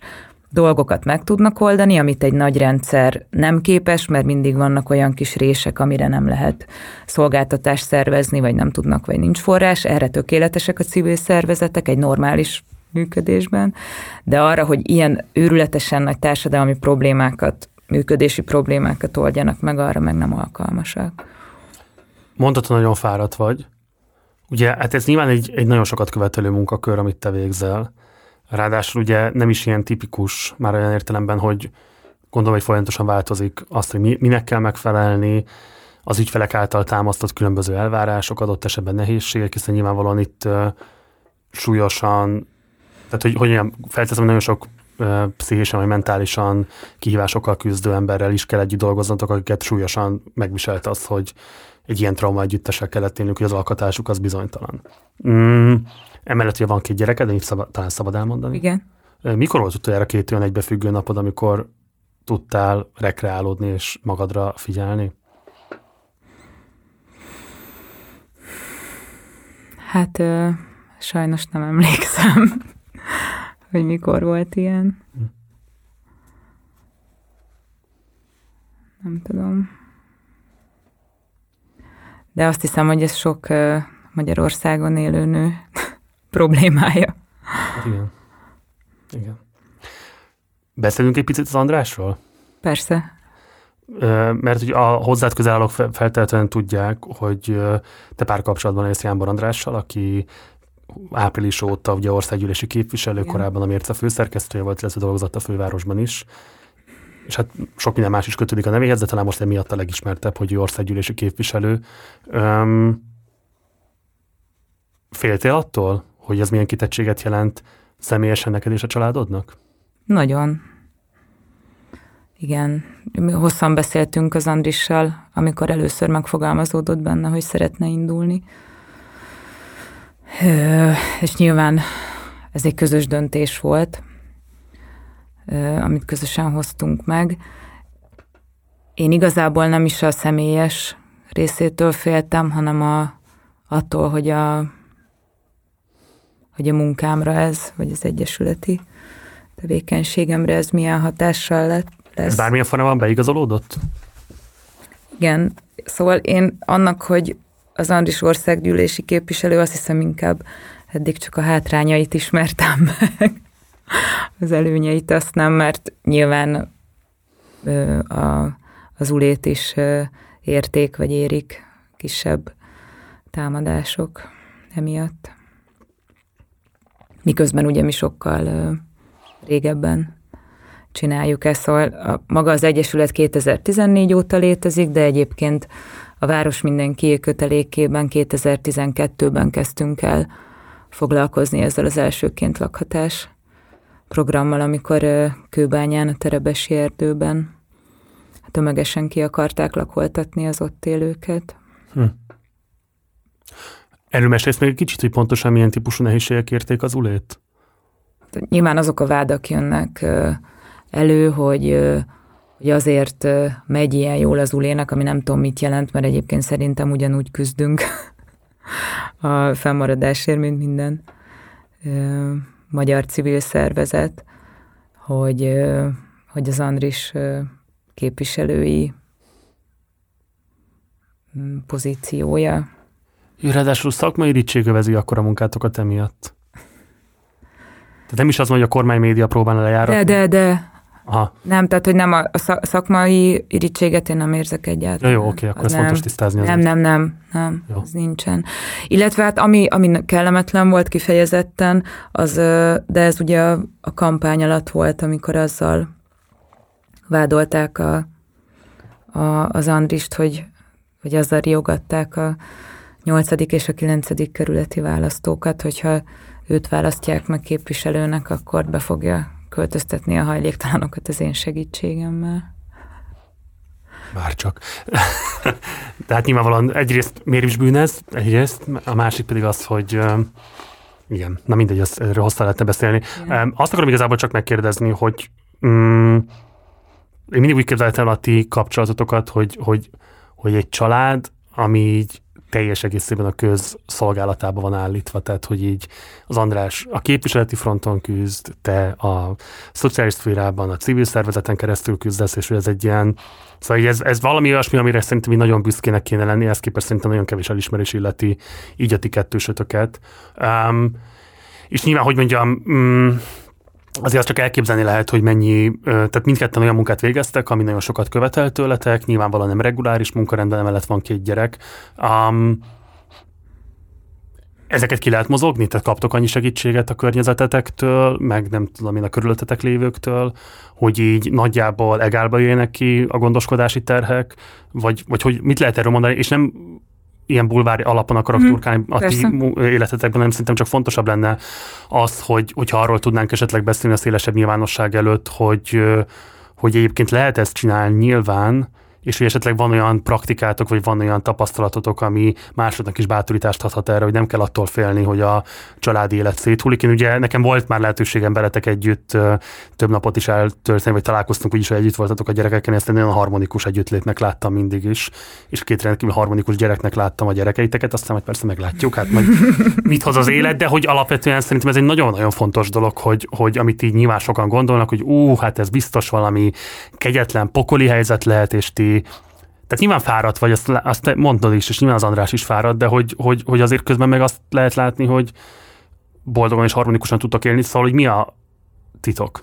dolgokat 0.53 1.05
meg 1.05 1.25
tudnak 1.25 1.61
oldani, 1.61 1.99
amit 1.99 2.23
egy 2.23 2.33
nagy 2.33 2.57
rendszer 2.57 3.27
nem 3.31 3.61
képes, 3.61 4.07
mert 4.07 4.25
mindig 4.25 4.57
vannak 4.57 4.91
olyan 4.91 5.13
kis 5.13 5.37
rések, 5.37 5.79
amire 5.79 6.09
nem 6.09 6.29
lehet 6.29 6.67
szolgáltatást 7.07 7.85
szervezni, 7.85 8.41
vagy 8.41 8.55
nem 8.55 8.71
tudnak, 8.71 9.07
vagy 9.07 9.19
nincs 9.19 9.39
forrás. 9.39 9.85
Erre 9.85 10.09
tökéletesek 10.09 10.79
a 10.79 10.85
civil 10.85 11.17
szervezetek 11.17 11.89
egy 11.89 11.99
normális 11.99 12.65
működésben, 12.91 13.75
de 14.25 14.41
arra, 14.41 14.65
hogy 14.65 14.91
ilyen 14.91 15.25
őrületesen 15.33 16.03
nagy 16.03 16.19
társadalmi 16.19 16.79
problémákat, 16.79 17.69
működési 17.87 18.43
problémákat 18.43 19.17
oldjanak 19.17 19.61
meg, 19.61 19.79
arra 19.79 20.01
meg 20.01 20.15
nem 20.15 20.35
alkalmasak. 20.35 21.27
Mondtad, 22.37 22.67
hogy 22.67 22.77
nagyon 22.77 22.95
fáradt 22.95 23.35
vagy. 23.35 23.67
Ugye, 24.51 24.69
hát 24.69 24.95
ez 24.95 25.07
nyilván 25.07 25.29
egy, 25.29 25.53
egy 25.55 25.67
nagyon 25.67 25.85
sokat 25.85 26.11
követelő 26.11 26.51
munkakör, 26.51 26.99
amit 26.99 27.17
te 27.17 27.31
végzel. 27.31 27.93
Ráadásul 28.53 29.03
ugye 29.03 29.31
nem 29.33 29.51
is 29.51 29.67
ilyen 29.67 29.85
tipikus, 29.85 30.55
már 30.59 30.75
olyan 30.75 30.93
értelemben, 30.93 31.39
hogy 31.39 31.71
gondolom, 32.31 32.59
hogy 32.59 32.67
folyamatosan 32.67 33.07
változik 33.07 33.65
azt, 33.69 33.91
hogy 33.91 34.01
mi, 34.01 34.17
minek 34.21 34.45
kell 34.45 34.59
megfelelni, 34.59 35.45
az 36.03 36.19
ügyfelek 36.19 36.55
által 36.55 36.85
támasztott 36.85 37.33
különböző 37.33 37.77
elvárások, 37.77 38.41
adott 38.41 38.65
esetben 38.65 38.95
nehézségek, 38.95 39.53
hiszen 39.53 39.75
nyilvánvalóan 39.75 40.19
itt 40.19 40.43
uh, 40.45 40.67
súlyosan, 41.51 42.49
tehát 43.05 43.23
hogy, 43.23 43.35
hogy 43.35 43.51
olyan, 43.51 43.75
felteszem, 43.89 44.25
nagyon 44.25 44.41
sok 44.41 44.67
uh, 44.99 45.27
pszichésen 45.37 45.79
vagy 45.79 45.89
mentálisan 45.89 46.67
kihívásokkal 46.99 47.57
küzdő 47.57 47.93
emberrel 47.93 48.33
is 48.33 48.47
kell 48.47 48.61
együtt 48.61 48.79
dolgoznatok, 48.79 49.31
akiket 49.31 49.63
súlyosan 49.63 50.23
megviselt 50.35 50.87
az, 50.87 51.07
hogy 51.07 51.33
egy 51.87 52.01
ilyen 52.01 52.15
trauma 52.15 52.43
együttesel 52.43 52.89
kellett 52.89 53.19
élnünk, 53.19 53.37
hogy 53.37 53.47
az 53.47 53.53
alkatásuk 53.53 54.09
az 54.09 54.19
bizonytalan. 54.19 54.81
Mm, 55.29 55.75
emellett 56.23 56.55
ugye 56.55 56.67
van 56.67 56.81
két 56.81 56.97
gyereked, 56.97 57.31
de 57.31 57.39
szabad, 57.39 57.71
talán 57.71 57.89
szabad 57.89 58.15
elmondani. 58.15 58.57
Igen. 58.57 58.91
Mikor 59.23 59.61
volt 59.61 59.75
utoljára 59.75 60.07
két 60.07 60.31
olyan 60.31 60.43
egybefüggő 60.43 60.91
napod, 60.91 61.17
amikor 61.17 61.69
tudtál 62.25 62.91
rekreálódni 62.95 63.67
és 63.67 63.99
magadra 64.03 64.53
figyelni? 64.57 65.13
Hát 69.89 70.19
ö, 70.19 70.49
sajnos 70.99 71.47
nem 71.47 71.63
emlékszem, 71.63 72.63
hogy 73.71 73.85
mikor 73.85 74.23
volt 74.23 74.55
ilyen. 74.55 74.99
Hm. 75.15 75.23
Nem 79.03 79.21
tudom 79.23 79.81
de 82.33 82.47
azt 82.47 82.61
hiszem, 82.61 82.87
hogy 82.87 83.03
ez 83.03 83.15
sok 83.15 83.47
Magyarországon 84.13 84.97
élő 84.97 85.25
nő 85.25 85.53
problémája. 86.33 87.15
Igen. 87.87 88.11
Igen. 89.11 89.39
Beszélünk 90.75 91.17
egy 91.17 91.25
picit 91.25 91.47
az 91.47 91.55
Andrásról? 91.55 92.19
Persze. 92.61 93.21
Mert 94.33 94.59
hogy 94.59 94.71
a 94.71 94.87
hozzád 94.87 95.35
közel 95.35 95.53
állók 95.53 95.71
feltétlenül 95.71 96.49
tudják, 96.49 96.99
hogy 97.05 97.61
te 98.15 98.25
párkapcsolatban 98.25 98.87
élsz 98.87 99.03
Jánbor 99.03 99.29
Andrással, 99.29 99.75
aki 99.75 100.27
április 101.11 101.63
óta 101.63 101.95
ugye 101.95 102.13
országgyűlési 102.13 102.67
képviselő, 102.67 103.21
Igen. 103.21 103.33
korábban 103.33 103.63
a 103.63 103.67
Mérce 103.67 103.93
főszerkesztője 103.93 104.65
volt, 104.65 104.81
illetve 104.81 105.01
dolgozott 105.01 105.37
a 105.37 105.41
fővárosban 105.41 105.99
is 105.99 106.25
és 107.27 107.37
hát 107.37 107.51
sok 107.77 107.93
minden 107.93 108.11
más 108.11 108.27
is 108.27 108.35
kötődik 108.35 108.67
a 108.67 108.71
nevéhez, 108.71 109.01
de 109.01 109.07
talán 109.07 109.25
most 109.25 109.41
emiatt 109.41 109.73
a 109.73 109.77
legismertebb, 109.77 110.37
hogy 110.37 110.53
ő 110.53 110.61
országgyűlési 110.61 111.15
képviselő. 111.15 111.81
Öm, 112.27 113.03
féltél 115.11 115.55
attól, 115.55 116.05
hogy 116.23 116.41
ez 116.41 116.51
milyen 116.51 116.67
kitettséget 116.67 117.23
jelent 117.23 117.63
személyesen 117.99 118.53
neked 118.53 118.73
és 118.73 118.83
a 118.83 118.87
családodnak? 118.87 119.57
Nagyon. 120.05 120.61
Igen. 122.39 122.85
Mi 123.21 123.33
hosszan 123.33 123.75
beszéltünk 123.75 124.35
az 124.35 124.47
Andrissal, 124.47 125.29
amikor 125.35 125.71
először 125.71 126.09
megfogalmazódott 126.09 126.99
benne, 126.99 127.29
hogy 127.29 127.41
szeretne 127.41 127.87
indulni. 127.87 128.43
És 131.21 131.37
nyilván 131.37 131.81
ez 132.53 132.65
egy 132.65 132.75
közös 132.75 133.07
döntés 133.07 133.61
volt, 133.61 134.03
amit 135.81 136.05
közösen 136.05 136.51
hoztunk 136.51 137.05
meg. 137.05 137.37
Én 138.95 139.13
igazából 139.13 139.69
nem 139.69 139.85
is 139.85 140.03
a 140.03 140.11
személyes 140.11 140.97
részétől 141.31 141.93
féltem, 141.93 142.51
hanem 142.51 142.83
a, 142.83 143.13
attól, 143.69 144.11
hogy 144.11 144.31
a, 144.31 144.59
hogy 146.55 146.69
a 146.69 146.73
munkámra 146.73 147.33
ez, 147.33 147.73
vagy 147.77 147.91
az 147.91 148.05
egyesületi 148.05 148.81
tevékenységemre 149.55 150.55
ez 150.55 150.69
milyen 150.71 151.01
hatással 151.01 151.67
lett, 151.67 151.89
lesz. 152.15 152.37
Bármilyen 152.37 152.65
formában 152.65 152.99
beigazolódott? 152.99 153.79
Igen, 155.19 155.53
szóval 155.85 156.17
én 156.17 156.57
annak, 156.61 157.03
hogy 157.03 157.37
az 157.75 157.91
Andris 157.91 158.23
országgyűlési 158.23 159.03
képviselő, 159.03 159.59
azt 159.59 159.73
hiszem 159.73 160.01
inkább 160.01 160.43
eddig 160.87 161.19
csak 161.19 161.37
a 161.37 161.41
hátrányait 161.41 162.15
ismertem 162.15 162.91
meg 163.19 163.41
az 164.41 164.53
előnyeit 164.53 165.11
azt 165.11 165.35
nem, 165.35 165.53
mert 165.53 165.93
nyilván 166.05 166.75
ö, 167.65 167.99
a, 167.99 168.57
az 168.99 169.11
ulét 169.11 169.47
is 169.47 169.73
ö, 169.77 170.03
érték, 170.41 170.97
vagy 170.97 171.11
érik 171.11 171.63
kisebb 171.97 172.53
támadások 173.31 174.21
emiatt. 174.75 175.31
Miközben 177.23 177.67
ugye 177.67 177.83
mi 177.83 177.91
sokkal 177.91 178.75
régebben 179.47 180.21
csináljuk 180.93 181.45
ezt, 181.45 181.63
szóval 181.63 181.89
a, 181.89 182.23
maga 182.27 182.51
az 182.51 182.65
Egyesület 182.65 183.11
2014 183.11 184.15
óta 184.15 184.37
létezik, 184.37 184.89
de 184.89 185.03
egyébként 185.03 185.69
a 186.19 186.27
Város 186.27 186.61
Mindenki 186.61 187.21
kötelékében 187.21 188.09
2012-ben 188.11 189.51
kezdtünk 189.51 190.03
el 190.03 190.27
foglalkozni 190.89 191.61
ezzel 191.61 191.85
az 191.85 191.97
elsőként 191.97 192.59
lakhatás 192.59 193.31
programmal, 194.09 194.61
amikor 194.61 195.05
Kőbányán, 195.49 196.09
a 196.09 196.15
Terebesi 196.19 196.75
erdőben 196.75 197.55
tömegesen 198.51 199.09
ki 199.09 199.23
akarták 199.23 199.75
lakoltatni 199.75 200.47
az 200.47 200.61
ott 200.61 200.87
élőket. 200.87 201.57
Hm. 201.93 202.03
Erről 204.13 204.29
mesélsz 204.29 204.59
még 204.59 204.69
egy 204.69 204.75
kicsit, 204.75 205.01
hogy 205.01 205.11
pontosan 205.11 205.53
milyen 205.53 205.71
típusú 205.71 206.05
nehézségek 206.05 206.51
érték 206.51 206.83
az 206.83 206.95
ulét? 206.95 207.41
Nyilván 208.49 208.77
azok 208.77 209.01
a 209.01 209.07
vádak 209.07 209.49
jönnek 209.49 210.07
elő, 210.91 211.31
hogy, 211.31 211.79
hogy 212.57 212.71
azért 212.71 213.27
megy 213.67 213.95
ilyen 213.95 214.17
jól 214.17 214.39
az 214.39 214.53
ulének, 214.53 214.91
ami 214.91 215.03
nem 215.03 215.21
tudom 215.21 215.41
mit 215.41 215.61
jelent, 215.61 215.93
mert 215.93 216.05
egyébként 216.05 216.43
szerintem 216.43 216.91
ugyanúgy 216.91 217.31
küzdünk 217.31 217.83
a 219.21 219.55
fennmaradásért, 219.55 220.39
mint 220.39 220.59
minden 220.59 221.03
magyar 222.69 223.07
civil 223.07 223.41
szervezet, 223.41 224.25
hogy, 224.97 225.63
hogy 226.29 226.49
az 226.49 226.61
Andris 226.61 227.13
képviselői 227.95 228.93
mm, 231.39 231.57
pozíciója. 231.67 232.81
Ráadásul 233.51 233.91
szakmai 233.91 234.29
irítség 234.29 234.67
övezi 234.67 234.95
akkor 234.95 235.19
a 235.19 235.23
munkátokat 235.23 235.79
emiatt. 235.79 236.35
Tehát 238.13 238.17
nem 238.17 238.29
is 238.29 238.39
az, 238.39 238.49
hogy 238.49 238.63
a 238.63 238.69
kormány 238.69 239.01
média 239.01 239.27
próbálna 239.27 239.63
lejáratni. 239.63 240.05
De, 240.05 240.05
de, 240.05 240.27
de. 240.27 240.71
Aha. 241.05 241.33
Nem, 241.43 241.67
tehát, 241.67 241.85
hogy 241.85 241.95
nem 241.95 242.13
a 242.13 242.31
szakmai 242.63 243.45
irítséget 243.49 244.09
én 244.09 244.17
nem 244.17 244.33
érzek 244.33 244.67
egyáltalán. 244.67 245.13
Ja, 245.13 245.19
jó, 245.19 245.29
oké, 245.29 245.49
akkor 245.49 245.65
ezt 245.65 245.75
fontos 245.75 246.01
tisztázni. 246.01 246.41
Nem, 246.41 246.59
nem, 246.61 246.79
nem, 246.79 247.19
nem, 247.33 247.65
Jó. 247.69 247.81
ez 247.83 247.91
nincsen. 247.91 248.45
Illetve 248.87 249.23
hát 249.23 249.39
ami, 249.39 249.67
ami 249.67 250.05
kellemetlen 250.05 250.71
volt 250.71 250.89
kifejezetten, 250.89 251.85
az, 252.13 252.35
de 252.87 253.01
ez 253.01 253.21
ugye 253.21 253.43
a, 253.43 253.65
a 253.81 253.95
kampány 253.95 254.43
alatt 254.43 254.71
volt, 254.71 255.03
amikor 255.03 255.37
azzal 255.37 255.89
vádolták 257.09 257.79
a, 257.79 258.07
a, 259.13 259.49
az 259.49 259.69
Andrist, 259.69 260.15
hogy, 260.15 260.45
hogy 261.01 261.15
azzal 261.15 261.41
riogatták 261.41 262.17
a 262.17 262.37
8. 263.05 263.31
és 263.53 263.69
a 263.69 263.73
9. 263.73 264.33
kerületi 264.33 264.81
választókat, 264.81 265.63
hogyha 265.63 266.03
őt 266.47 266.69
választják 266.69 267.27
meg 267.27 267.41
képviselőnek, 267.41 268.31
akkor 268.31 268.65
be 268.65 268.79
fogja 268.79 269.31
költöztetni 269.49 270.19
a 270.19 270.23
hajléktalanokat 270.23 271.09
az 271.09 271.21
én 271.21 271.33
segítségemmel. 271.33 272.55
Bárcsak. 274.15 274.61
De 276.07 276.15
hát 276.15 276.25
nyilvánvalóan 276.25 276.75
egyrészt 276.75 277.21
miért 277.25 277.45
is 277.45 277.57
bűn 277.57 277.77
ez, 277.77 277.99
egyrészt, 278.11 278.67
a 278.85 278.95
másik 278.95 279.27
pedig 279.27 279.45
az, 279.45 279.65
hogy 279.65 279.99
igen, 281.09 281.39
na 281.45 281.55
mindegy, 281.55 281.81
azt, 281.81 282.01
erről 282.01 282.23
hosszá 282.23 282.45
lehetne 282.45 282.65
beszélni. 282.65 283.01
Um, 283.29 283.53
azt 283.57 283.73
akarom 283.73 283.89
igazából 283.89 284.17
csak 284.17 284.33
megkérdezni, 284.33 284.91
hogy 284.91 285.31
um, 285.61 286.15
én 287.33 287.41
mindig 287.41 287.55
úgy 287.55 287.65
képzeltem 287.65 288.09
a 288.09 288.17
ti 288.17 288.47
kapcsolatotokat, 288.49 289.29
hogy, 289.29 289.59
hogy, 289.61 289.91
hogy 290.35 290.55
egy 290.55 290.69
család, 290.69 291.31
ami 291.55 291.79
így 291.79 292.23
teljes 292.53 292.85
egészében 292.85 293.27
a 293.27 293.33
közszolgálatába 293.33 294.61
van 294.61 294.75
állítva, 294.75 295.21
tehát 295.21 295.45
hogy 295.45 295.63
így 295.63 295.89
az 296.27 296.37
András 296.37 296.87
a 296.91 297.01
képviseleti 297.01 297.55
fronton 297.55 298.01
küzd, 298.01 298.55
te 298.63 298.89
a 298.89 299.35
szociális 299.73 300.15
szférában, 300.15 300.71
a 300.71 300.77
civil 300.77 301.05
szervezeten 301.05 301.57
keresztül 301.57 301.99
küzdesz, 301.99 302.37
és 302.37 302.49
hogy 302.49 302.57
ez 302.57 302.67
egy 302.67 302.85
ilyen, 302.85 303.17
szóval 303.59 303.87
ez, 303.87 304.01
ez 304.01 304.21
valami 304.21 304.51
olyasmi, 304.51 304.79
amire 304.79 305.01
szerintem 305.01 305.33
így 305.33 305.39
nagyon 305.39 305.63
büszkének 305.63 306.03
kéne 306.03 306.25
lenni, 306.25 306.47
ezt 306.47 306.61
képest 306.61 306.87
szerintem 306.87 307.11
nagyon 307.11 307.27
kevés 307.27 307.49
elismerés 307.49 307.93
illeti 307.93 308.37
így 308.77 308.93
a 308.93 308.99
ti 308.99 309.09
kettősötöket. 309.09 310.01
Um, 310.41 310.91
és 311.69 311.85
nyilván, 311.85 312.05
hogy 312.05 312.17
mondjam, 312.17 312.63
um, 312.67 313.21
azért 314.01 314.19
azt 314.19 314.27
csak 314.27 314.39
elképzelni 314.39 314.83
lehet, 314.83 315.11
hogy 315.11 315.23
mennyi, 315.23 315.73
tehát 315.85 316.25
mindketten 316.25 316.63
olyan 316.63 316.75
munkát 316.75 317.01
végeztek, 317.01 317.51
ami 317.51 317.63
nagyon 317.63 317.81
sokat 317.81 318.09
követel 318.09 318.51
tőletek, 318.51 319.05
nyilvánvalóan 319.05 319.49
nem 319.49 319.61
reguláris 319.61 320.13
munkarendben, 320.13 320.59
emellett 320.59 320.85
van 320.85 321.01
két 321.01 321.23
gyerek. 321.23 321.59
Um, 322.03 322.59
ezeket 324.73 324.99
ki 324.99 325.11
lehet 325.11 325.29
mozogni? 325.29 325.67
Tehát 325.67 325.87
kaptok 325.87 326.15
annyi 326.15 326.27
segítséget 326.27 326.91
a 326.91 326.95
környezetetektől, 326.95 328.17
meg 328.21 328.51
nem 328.51 328.67
tudom 328.67 328.97
én 328.97 329.05
a 329.05 329.09
körülöttetek 329.09 329.63
lévőktől, 329.63 330.33
hogy 330.75 330.99
így 330.99 331.33
nagyjából 331.33 332.03
egálba 332.03 332.39
jöjjenek 332.39 332.71
ki 332.71 333.07
a 333.09 333.19
gondoskodási 333.19 333.83
terhek, 333.83 334.35
vagy, 334.71 335.05
vagy 335.09 335.23
hogy 335.23 335.43
mit 335.43 335.59
lehet 335.59 335.79
erről 335.79 335.93
mondani, 335.93 336.15
és 336.15 336.29
nem 336.29 336.53
ilyen 337.27 337.49
bulvári 337.49 337.83
alapon 337.83 338.17
akarok 338.17 338.41
Mhm, 338.41 338.51
turkálni 338.51 338.85
a 338.89 338.99
ti 338.99 339.05
persze. 339.05 339.29
mu- 339.29 339.59
életetekben, 339.59 340.21
nem 340.21 340.31
szerintem 340.31 340.55
csak 340.55 340.67
fontosabb 340.67 341.07
lenne 341.07 341.37
az, 341.89 342.21
hogy, 342.21 342.53
hogyha 342.55 342.81
arról 342.81 342.99
tudnánk 342.99 343.33
esetleg 343.33 343.65
beszélni 343.65 343.97
a 343.97 343.99
szélesebb 343.99 344.35
nyilvánosság 344.35 344.95
előtt, 344.95 345.29
hogy, 345.29 345.83
hogy 346.57 346.77
egyébként 346.77 347.11
lehet 347.11 347.39
ezt 347.39 347.53
csinálni 347.53 347.97
nyilván, 347.97 348.69
és 349.03 349.19
hogy 349.19 349.27
esetleg 349.27 349.57
van 349.57 349.71
olyan 349.71 350.03
praktikátok, 350.03 350.69
vagy 350.69 350.83
van 350.83 351.01
olyan 351.01 351.23
tapasztalatotok, 351.23 352.01
ami 352.01 352.35
másodnak 352.55 352.99
is 352.99 353.07
bátorítást 353.07 353.65
adhat 353.65 353.89
erre, 353.89 354.05
hogy 354.05 354.13
nem 354.13 354.27
kell 354.27 354.41
attól 354.41 354.67
félni, 354.67 355.03
hogy 355.03 355.21
a 355.21 355.45
családi 355.79 356.17
élet 356.17 356.39
széthullik. 356.39 356.83
Én 356.83 356.91
ugye 356.91 357.19
nekem 357.19 357.43
volt 357.43 357.69
már 357.69 357.81
lehetőségem 357.81 358.33
veletek 358.33 358.67
együtt 358.67 359.17
több 359.77 359.91
napot 359.91 360.17
is 360.17 360.29
eltölteni, 360.29 360.95
vagy 360.95 361.03
találkoztunk 361.03 361.55
úgyis, 361.55 361.69
hogy 361.69 361.77
együtt 361.77 361.95
voltatok 361.95 362.29
a 362.29 362.33
gyerekekkel, 362.33 362.75
ezt 362.75 362.89
egy 362.89 362.95
nagyon 362.95 363.13
harmonikus 363.13 363.67
együttlétnek 363.67 364.19
láttam 364.19 364.53
mindig 364.53 364.85
is, 364.85 365.11
és 365.49 365.65
két 365.65 365.83
rendkívül 365.83 366.15
harmonikus 366.15 366.57
gyereknek 366.57 366.95
láttam 366.95 367.29
a 367.29 367.33
gyerekeiteket, 367.33 367.93
aztán 367.93 368.13
majd 368.13 368.25
persze 368.25 368.47
meglátjuk, 368.47 368.95
hát 368.95 369.11
majd 369.11 369.27
mit 369.83 370.03
hoz 370.03 370.17
az 370.17 370.29
élet, 370.29 370.57
de 370.57 370.67
hogy 370.67 370.87
alapvetően 370.87 371.41
szerintem 371.41 371.71
ez 371.71 371.77
egy 371.77 371.83
nagyon-nagyon 371.83 372.31
fontos 372.31 372.71
dolog, 372.71 372.99
hogy, 372.99 373.29
hogy 373.37 373.59
amit 373.59 373.83
így 373.83 373.95
nyilván 373.95 374.19
sokan 374.19 374.49
gondolnak, 374.49 374.89
hogy 374.89 375.03
ú, 375.03 375.37
hát 375.37 375.59
ez 375.59 375.69
biztos 375.69 376.09
valami 376.09 376.51
kegyetlen, 376.93 377.51
pokoli 377.51 377.87
helyzet 377.87 378.25
lehet, 378.25 378.53
és 378.53 378.73
ti 378.73 378.92
tehát 379.01 379.87
nyilván 379.87 380.01
fáradt 380.01 380.39
vagy, 380.39 380.53
azt, 380.53 380.69
azt 380.69 381.03
te 381.03 381.15
mondod 381.15 381.55
is, 381.55 381.69
és 381.69 381.79
nyilván 381.79 381.99
az 381.99 382.05
András 382.05 382.33
is 382.33 382.45
fáradt, 382.45 382.79
de 382.79 382.87
hogy, 382.87 383.15
hogy, 383.19 383.43
hogy 383.47 383.61
azért 383.61 383.83
közben 383.83 384.09
meg 384.09 384.21
azt 384.21 384.41
lehet 384.51 384.75
látni, 384.75 385.07
hogy 385.07 385.33
boldogan 386.23 386.65
és 386.65 386.73
harmonikusan 386.73 387.19
tudtok 387.19 387.45
élni, 387.45 387.63
szóval, 387.63 387.83
hogy 387.83 387.93
mi 387.93 388.07
a 388.07 388.35
titok? 389.01 389.43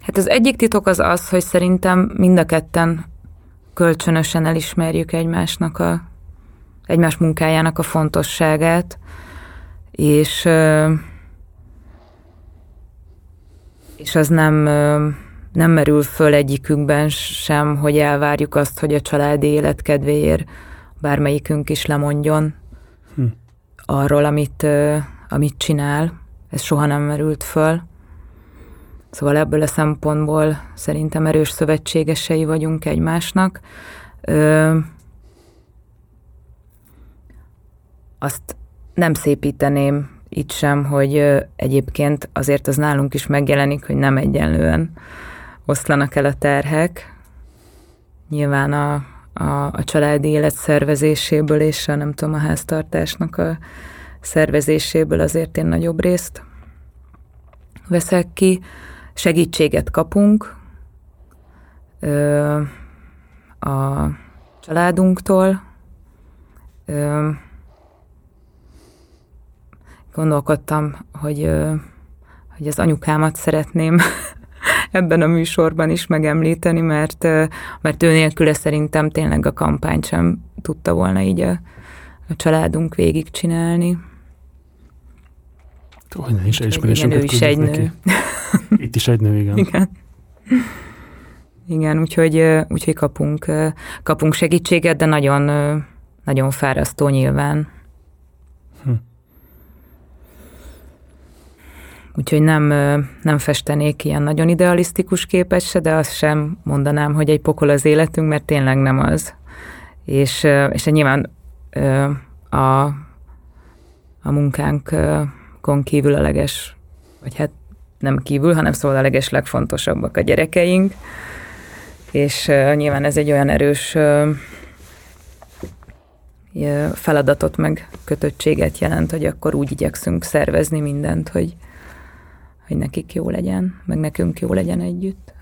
Hát 0.00 0.16
az 0.16 0.28
egyik 0.28 0.56
titok 0.56 0.86
az 0.86 0.98
az, 0.98 1.28
hogy 1.28 1.40
szerintem 1.40 2.12
mind 2.16 2.38
a 2.38 2.44
ketten 2.44 3.04
kölcsönösen 3.74 4.46
elismerjük 4.46 5.12
egymásnak 5.12 5.78
a, 5.78 6.02
egymás 6.86 7.16
munkájának 7.16 7.78
a 7.78 7.82
fontosságát, 7.82 8.98
és, 9.90 10.48
és 13.96 14.14
az 14.14 14.28
nem, 14.28 14.68
nem 15.54 15.70
merül 15.70 16.02
föl 16.02 16.34
egyikünkben 16.34 17.08
sem, 17.08 17.76
hogy 17.76 17.98
elvárjuk 17.98 18.54
azt, 18.54 18.80
hogy 18.80 18.94
a 18.94 19.00
családi 19.00 19.46
élet 19.46 19.82
kedvéért 19.82 20.44
bármelyikünk 21.00 21.70
is 21.70 21.86
lemondjon 21.86 22.54
Hm. 23.14 23.24
arról, 23.84 24.24
amit, 24.24 24.66
amit 25.28 25.54
csinál. 25.56 26.20
Ez 26.50 26.62
soha 26.62 26.86
nem 26.86 27.02
merült 27.02 27.42
föl. 27.42 27.82
Szóval 29.10 29.36
ebből 29.36 29.62
a 29.62 29.66
szempontból 29.66 30.60
szerintem 30.74 31.26
erős 31.26 31.50
szövetségesei 31.50 32.44
vagyunk 32.44 32.84
egymásnak. 32.84 33.60
Ö, 34.20 34.78
azt 38.18 38.56
nem 38.94 39.14
szépíteném 39.14 40.10
itt 40.28 40.50
sem, 40.50 40.84
hogy 40.84 41.42
egyébként 41.56 42.28
azért 42.32 42.66
az 42.66 42.76
nálunk 42.76 43.14
is 43.14 43.26
megjelenik, 43.26 43.86
hogy 43.86 43.96
nem 43.96 44.16
egyenlően 44.16 44.92
oszlanak 45.64 46.14
el 46.14 46.24
a 46.24 46.32
terhek. 46.32 47.12
Nyilván 48.28 48.72
a, 48.72 48.94
a, 49.32 49.66
a 49.72 49.84
családi 49.84 50.28
élet 50.28 50.54
szervezéséből 50.54 51.60
és 51.60 51.88
a 51.88 51.94
nem 51.94 52.12
tudom, 52.12 52.34
a 52.34 52.38
háztartásnak 52.38 53.36
a 53.36 53.58
szervezéséből 54.20 55.20
azért 55.20 55.56
én 55.56 55.66
nagyobb 55.66 56.00
részt 56.00 56.42
veszek 57.88 58.32
ki. 58.32 58.60
Segítséget 59.14 59.90
kapunk 59.90 60.56
ö, 62.00 62.60
a 63.60 64.06
családunktól. 64.60 65.62
Ö, 66.84 67.30
gondolkodtam, 70.14 70.96
hogy, 71.12 71.42
ö, 71.42 71.74
hogy 72.56 72.68
az 72.68 72.78
anyukámat 72.78 73.36
szeretném 73.36 73.98
ebben 74.94 75.22
a 75.22 75.26
műsorban 75.26 75.90
is 75.90 76.06
megemlíteni, 76.06 76.80
mert, 76.80 77.22
mert 77.80 78.02
ő 78.02 78.10
nélküle 78.10 78.52
szerintem 78.52 79.10
tényleg 79.10 79.46
a 79.46 79.52
kampányt 79.52 80.06
sem 80.06 80.44
tudta 80.62 80.94
volna 80.94 81.20
így 81.20 81.40
a, 81.40 81.50
a 82.28 82.36
családunk 82.36 82.94
végigcsinálni. 82.94 83.98
Hogy 86.10 86.34
ne 86.34 86.46
is 86.46 86.56
Igen, 86.56 86.68
elismerésünket 86.68 87.20
ő 87.20 87.24
is 87.24 87.40
egy 87.40 87.56
küldjük 87.56 87.76
nő. 87.76 87.92
neki. 88.70 88.84
Itt 88.84 88.96
is 88.96 89.08
egy 89.08 89.20
nő, 89.20 89.38
igen. 89.38 89.56
Igen. 89.56 89.90
Igen, 91.68 92.00
úgyhogy, 92.00 92.44
úgyhogy 92.68 92.94
kapunk, 92.94 93.46
kapunk 94.02 94.34
segítséget, 94.34 94.96
de 94.96 95.04
nagyon, 95.04 95.42
nagyon 96.24 96.50
fárasztó 96.50 97.08
nyilván. 97.08 97.68
Hm. 98.84 98.90
Úgyhogy 102.16 102.42
nem, 102.42 102.62
nem 103.22 103.38
festenék 103.38 104.04
ilyen 104.04 104.22
nagyon 104.22 104.48
idealisztikus 104.48 105.26
képet 105.26 105.62
se, 105.62 105.78
de 105.78 105.94
azt 105.94 106.16
sem 106.16 106.58
mondanám, 106.62 107.14
hogy 107.14 107.30
egy 107.30 107.40
pokol 107.40 107.68
az 107.68 107.84
életünk, 107.84 108.28
mert 108.28 108.44
tényleg 108.44 108.76
nem 108.76 108.98
az. 108.98 109.34
És, 110.04 110.46
és 110.70 110.84
nyilván 110.84 111.30
a, 112.50 112.82
a 114.22 114.30
munkánkon 114.30 115.82
kívül 115.82 116.14
a 116.14 116.20
leges, 116.20 116.76
vagy 117.20 117.36
hát 117.36 117.50
nem 117.98 118.18
kívül, 118.18 118.54
hanem 118.54 118.72
szóval 118.72 118.96
a 118.96 119.02
leges 119.02 119.28
legfontosabbak 119.28 120.16
a 120.16 120.20
gyerekeink, 120.20 120.92
és 122.10 122.46
nyilván 122.74 123.04
ez 123.04 123.16
egy 123.16 123.30
olyan 123.30 123.48
erős 123.48 123.96
feladatot 126.92 127.56
meg 127.56 127.88
kötöttséget 128.04 128.78
jelent, 128.78 129.10
hogy 129.10 129.24
akkor 129.24 129.54
úgy 129.54 129.72
igyekszünk 129.72 130.24
szervezni 130.24 130.80
mindent, 130.80 131.28
hogy, 131.28 131.56
hogy 132.66 132.76
nekik 132.76 133.12
jó 133.12 133.30
legyen, 133.30 133.80
meg 133.84 133.98
nekünk 133.98 134.40
jó 134.40 134.52
legyen 134.52 134.80
együtt. 134.80 135.32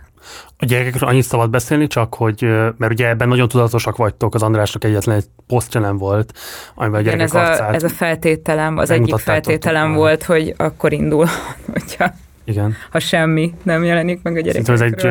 A 0.59 0.65
gyerekekről 0.65 1.09
annyit 1.09 1.25
szabad 1.25 1.51
beszélni, 1.51 1.87
csak 1.87 2.15
hogy, 2.15 2.43
mert 2.77 2.93
ugye 2.93 3.09
ebben 3.09 3.29
nagyon 3.29 3.49
tudatosak 3.49 3.97
vagytok, 3.97 4.35
az 4.35 4.43
Andrásnak 4.43 4.85
egyetlen 4.85 5.17
egy 5.17 5.25
posztja 5.47 5.81
nem 5.81 5.99
volt, 5.99 6.39
amiben 6.75 7.01
a 7.01 7.03
gyerekek 7.03 7.27
ez 7.27 7.35
a, 7.35 7.75
ez 7.75 7.83
a 7.83 7.89
feltételem, 7.89 8.77
az 8.77 8.91
egyik 8.91 9.17
feltételem 9.17 9.93
volt, 9.93 10.23
hogy 10.23 10.55
akkor 10.57 10.93
indul, 10.93 11.27
hogyha 11.73 12.13
Igen. 12.45 12.75
ha 12.91 12.99
semmi 12.99 13.55
nem 13.63 13.85
jelenik 13.85 14.23
meg 14.23 14.37
a 14.37 14.41
gyerekekről. 14.41 14.75
ez 14.75 14.83
egy 14.83 15.11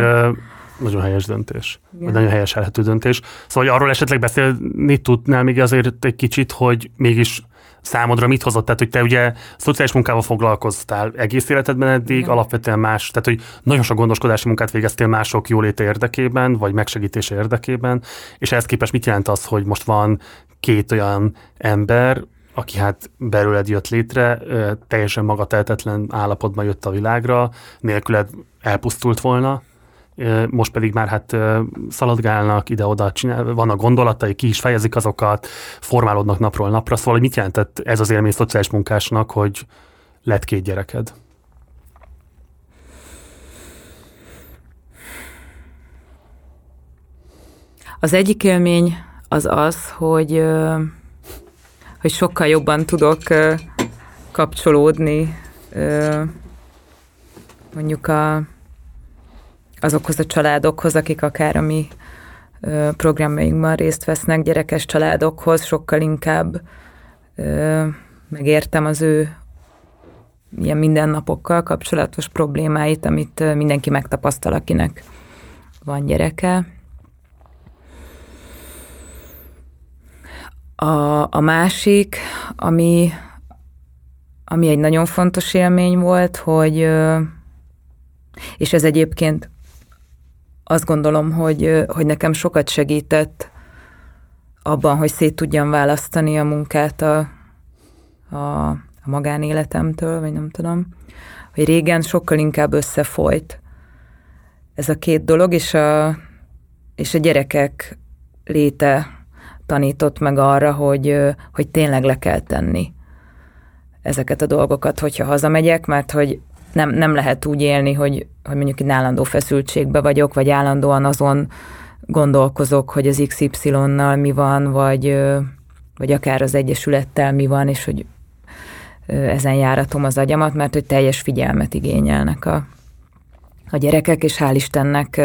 nagyon 0.82 1.02
helyes 1.02 1.26
döntés, 1.26 1.80
vagy 1.90 2.14
nagyon 2.14 2.30
helyes 2.30 2.56
elhető 2.56 2.82
döntés. 2.82 3.22
Szóval, 3.48 3.70
hogy 3.70 3.80
arról 3.80 3.90
esetleg 3.90 4.20
beszélni 4.20 4.98
tudnál 4.98 5.44
még 5.44 5.60
azért 5.60 6.06
egy 6.06 6.16
kicsit, 6.16 6.52
hogy 6.52 6.90
mégis 6.96 7.44
számodra 7.82 8.28
mit 8.28 8.44
hozott? 8.44 8.66
Tehát, 8.66 8.80
hogy 8.80 8.90
te 8.90 9.02
ugye 9.02 9.34
szociális 9.58 9.94
munkával 9.94 10.22
foglalkoztál 10.22 11.12
egész 11.16 11.50
életedben 11.50 11.90
eddig, 11.90 12.18
Igen. 12.18 12.30
alapvetően 12.30 12.80
más, 12.80 13.10
tehát, 13.10 13.26
hogy 13.26 13.48
nagyon 13.64 13.84
sok 13.84 13.98
gondoskodási 13.98 14.48
munkát 14.48 14.72
végeztél 14.72 15.08
mások 15.08 15.50
jóléte 15.50 15.84
érdekében, 15.84 16.58
vagy 16.58 16.74
megsegítése 16.74 17.36
érdekében, 17.36 18.02
és 18.38 18.52
ehhez 18.52 18.66
képest 18.66 18.92
mit 18.92 19.06
jelent 19.06 19.28
az, 19.28 19.46
hogy 19.46 19.66
most 19.66 19.84
van 19.84 20.20
két 20.60 20.92
olyan 20.92 21.36
ember, 21.58 22.24
aki 22.54 22.78
hát 22.78 23.10
belőled 23.18 23.68
jött 23.68 23.90
létre, 23.90 24.40
teljesen 24.88 25.26
magatehetetlen 25.26 26.08
állapotban 26.10 26.66
jött 26.66 26.86
a 26.86 26.90
világra, 26.90 27.52
nélküled 27.80 28.30
elpusztult 28.62 29.20
volna, 29.20 29.62
most 30.50 30.72
pedig 30.72 30.94
már 30.94 31.08
hát 31.08 31.36
szaladgálnak 31.90 32.70
ide-oda, 32.70 33.12
vannak 33.46 33.78
gondolatai, 33.78 34.34
ki 34.34 34.48
is 34.48 34.60
fejezik 34.60 34.96
azokat, 34.96 35.48
formálódnak 35.80 36.40
napról 36.40 36.70
napra, 36.70 36.96
szóval 36.96 37.20
mit 37.20 37.36
jelentett 37.36 37.80
ez 37.84 38.00
az 38.00 38.10
élmény 38.10 38.32
szociális 38.32 38.70
munkásnak, 38.70 39.32
hogy 39.32 39.66
lett 40.24 40.44
két 40.44 40.64
gyereked? 40.64 41.14
Az 48.00 48.14
egyik 48.14 48.44
élmény 48.44 48.96
az 49.28 49.46
az, 49.46 49.92
hogy, 49.92 50.44
hogy 52.02 52.12
sokkal 52.12 52.48
jobban 52.48 52.86
tudok 52.86 53.20
kapcsolódni 54.32 55.40
mondjuk 57.74 58.08
a 58.08 58.42
azokhoz 59.84 60.20
a 60.20 60.26
családokhoz, 60.26 60.96
akik 60.96 61.22
akár 61.22 61.56
a 61.56 61.62
mi 61.62 61.88
programjainkban 62.98 63.76
részt 63.76 64.06
vesznek, 64.06 64.42
gyerekes 64.42 64.86
családokhoz, 64.86 65.64
sokkal 65.64 66.02
inkább 66.02 66.62
megértem 68.30 68.86
az 68.86 69.02
ő 69.02 69.36
ilyen 70.58 70.78
mindennapokkal 70.78 71.64
kapcsolatos 71.64 72.28
problémáit, 72.28 73.06
amit 73.06 73.56
mindenki 73.56 73.90
megtapasztal, 73.90 74.54
akinek 74.54 75.04
van 75.84 76.06
gyereke. 76.06 76.66
A, 80.76 81.28
a 81.36 81.40
másik, 81.40 82.18
ami, 82.56 83.12
ami 84.46 84.68
egy 84.68 84.80
nagyon 84.80 85.06
fontos 85.06 85.54
élmény 85.54 85.98
volt, 86.00 86.38
hogy, 86.38 86.90
és 88.58 88.74
ez 88.74 88.84
egyébként 88.84 89.50
azt 90.72 90.86
gondolom, 90.86 91.32
hogy, 91.32 91.84
hogy 91.88 92.06
nekem 92.06 92.34
sokat 92.34 92.70
segített 92.70 93.52
abban, 94.62 94.98
hogy 94.98 95.12
szét 95.12 95.36
tudjam 95.36 95.70
választani 95.70 96.40
a 96.40 96.44
munkát 96.44 97.02
a, 97.02 97.18
a, 98.30 98.70
a 98.70 98.80
magánéletemtől, 99.06 100.20
vagy 100.20 100.34
nem 100.34 100.50
tudom, 100.50 100.88
hogy 101.54 101.66
régen 101.66 102.02
sokkal 102.02 102.38
inkább 102.38 102.74
összefolyt 102.74 103.60
ez 104.74 104.90
a 104.90 104.96
két 104.96 105.24
dolog, 105.24 105.54
és 105.54 105.74
a, 105.74 106.18
és 106.96 107.14
a 107.14 107.18
gyerekek 107.18 107.98
léte 108.46 109.08
tanított 109.66 110.20
meg 110.20 110.38
arra, 110.38 110.74
hogy, 110.74 111.18
hogy 111.54 111.68
tényleg 111.70 112.04
le 112.04 112.18
kell 112.20 112.40
tenni 112.40 112.94
ezeket 114.02 114.42
a 114.42 114.46
dolgokat, 114.46 115.00
hogyha 115.00 115.26
hazamegyek, 115.26 115.86
mert 115.86 116.12
hogy 116.12 116.40
nem, 116.74 116.90
nem 116.90 117.14
lehet 117.14 117.46
úgy 117.46 117.62
élni, 117.62 117.94
hogy, 117.94 118.28
hogy 118.44 118.56
mondjuk 118.56 118.80
egy 118.80 118.90
állandó 118.90 119.24
feszültségbe 119.24 120.02
vagyok, 120.02 120.34
vagy 120.34 120.50
állandóan 120.50 121.06
azon 121.06 121.48
gondolkozok, 122.02 122.90
hogy 122.90 123.08
az 123.08 123.24
XY-nal 123.28 124.16
mi 124.16 124.32
van, 124.32 124.72
vagy, 124.72 125.22
vagy 125.96 126.12
akár 126.12 126.42
az 126.42 126.56
Egyesülettel 126.56 127.34
mi 127.34 127.48
van, 127.48 127.68
és 127.68 127.86
hogy 127.86 128.06
ezen 129.08 129.54
járatom 129.54 130.04
az 130.04 130.18
agyamat, 130.18 130.54
mert 130.54 130.74
hogy 130.74 130.86
teljes 130.86 131.22
figyelmet 131.22 131.74
igényelnek 131.74 132.46
a, 132.46 132.66
a 133.70 133.78
gyerekek, 133.78 134.24
és 134.24 134.38
hál' 134.40 134.52
Istennek 134.54 135.22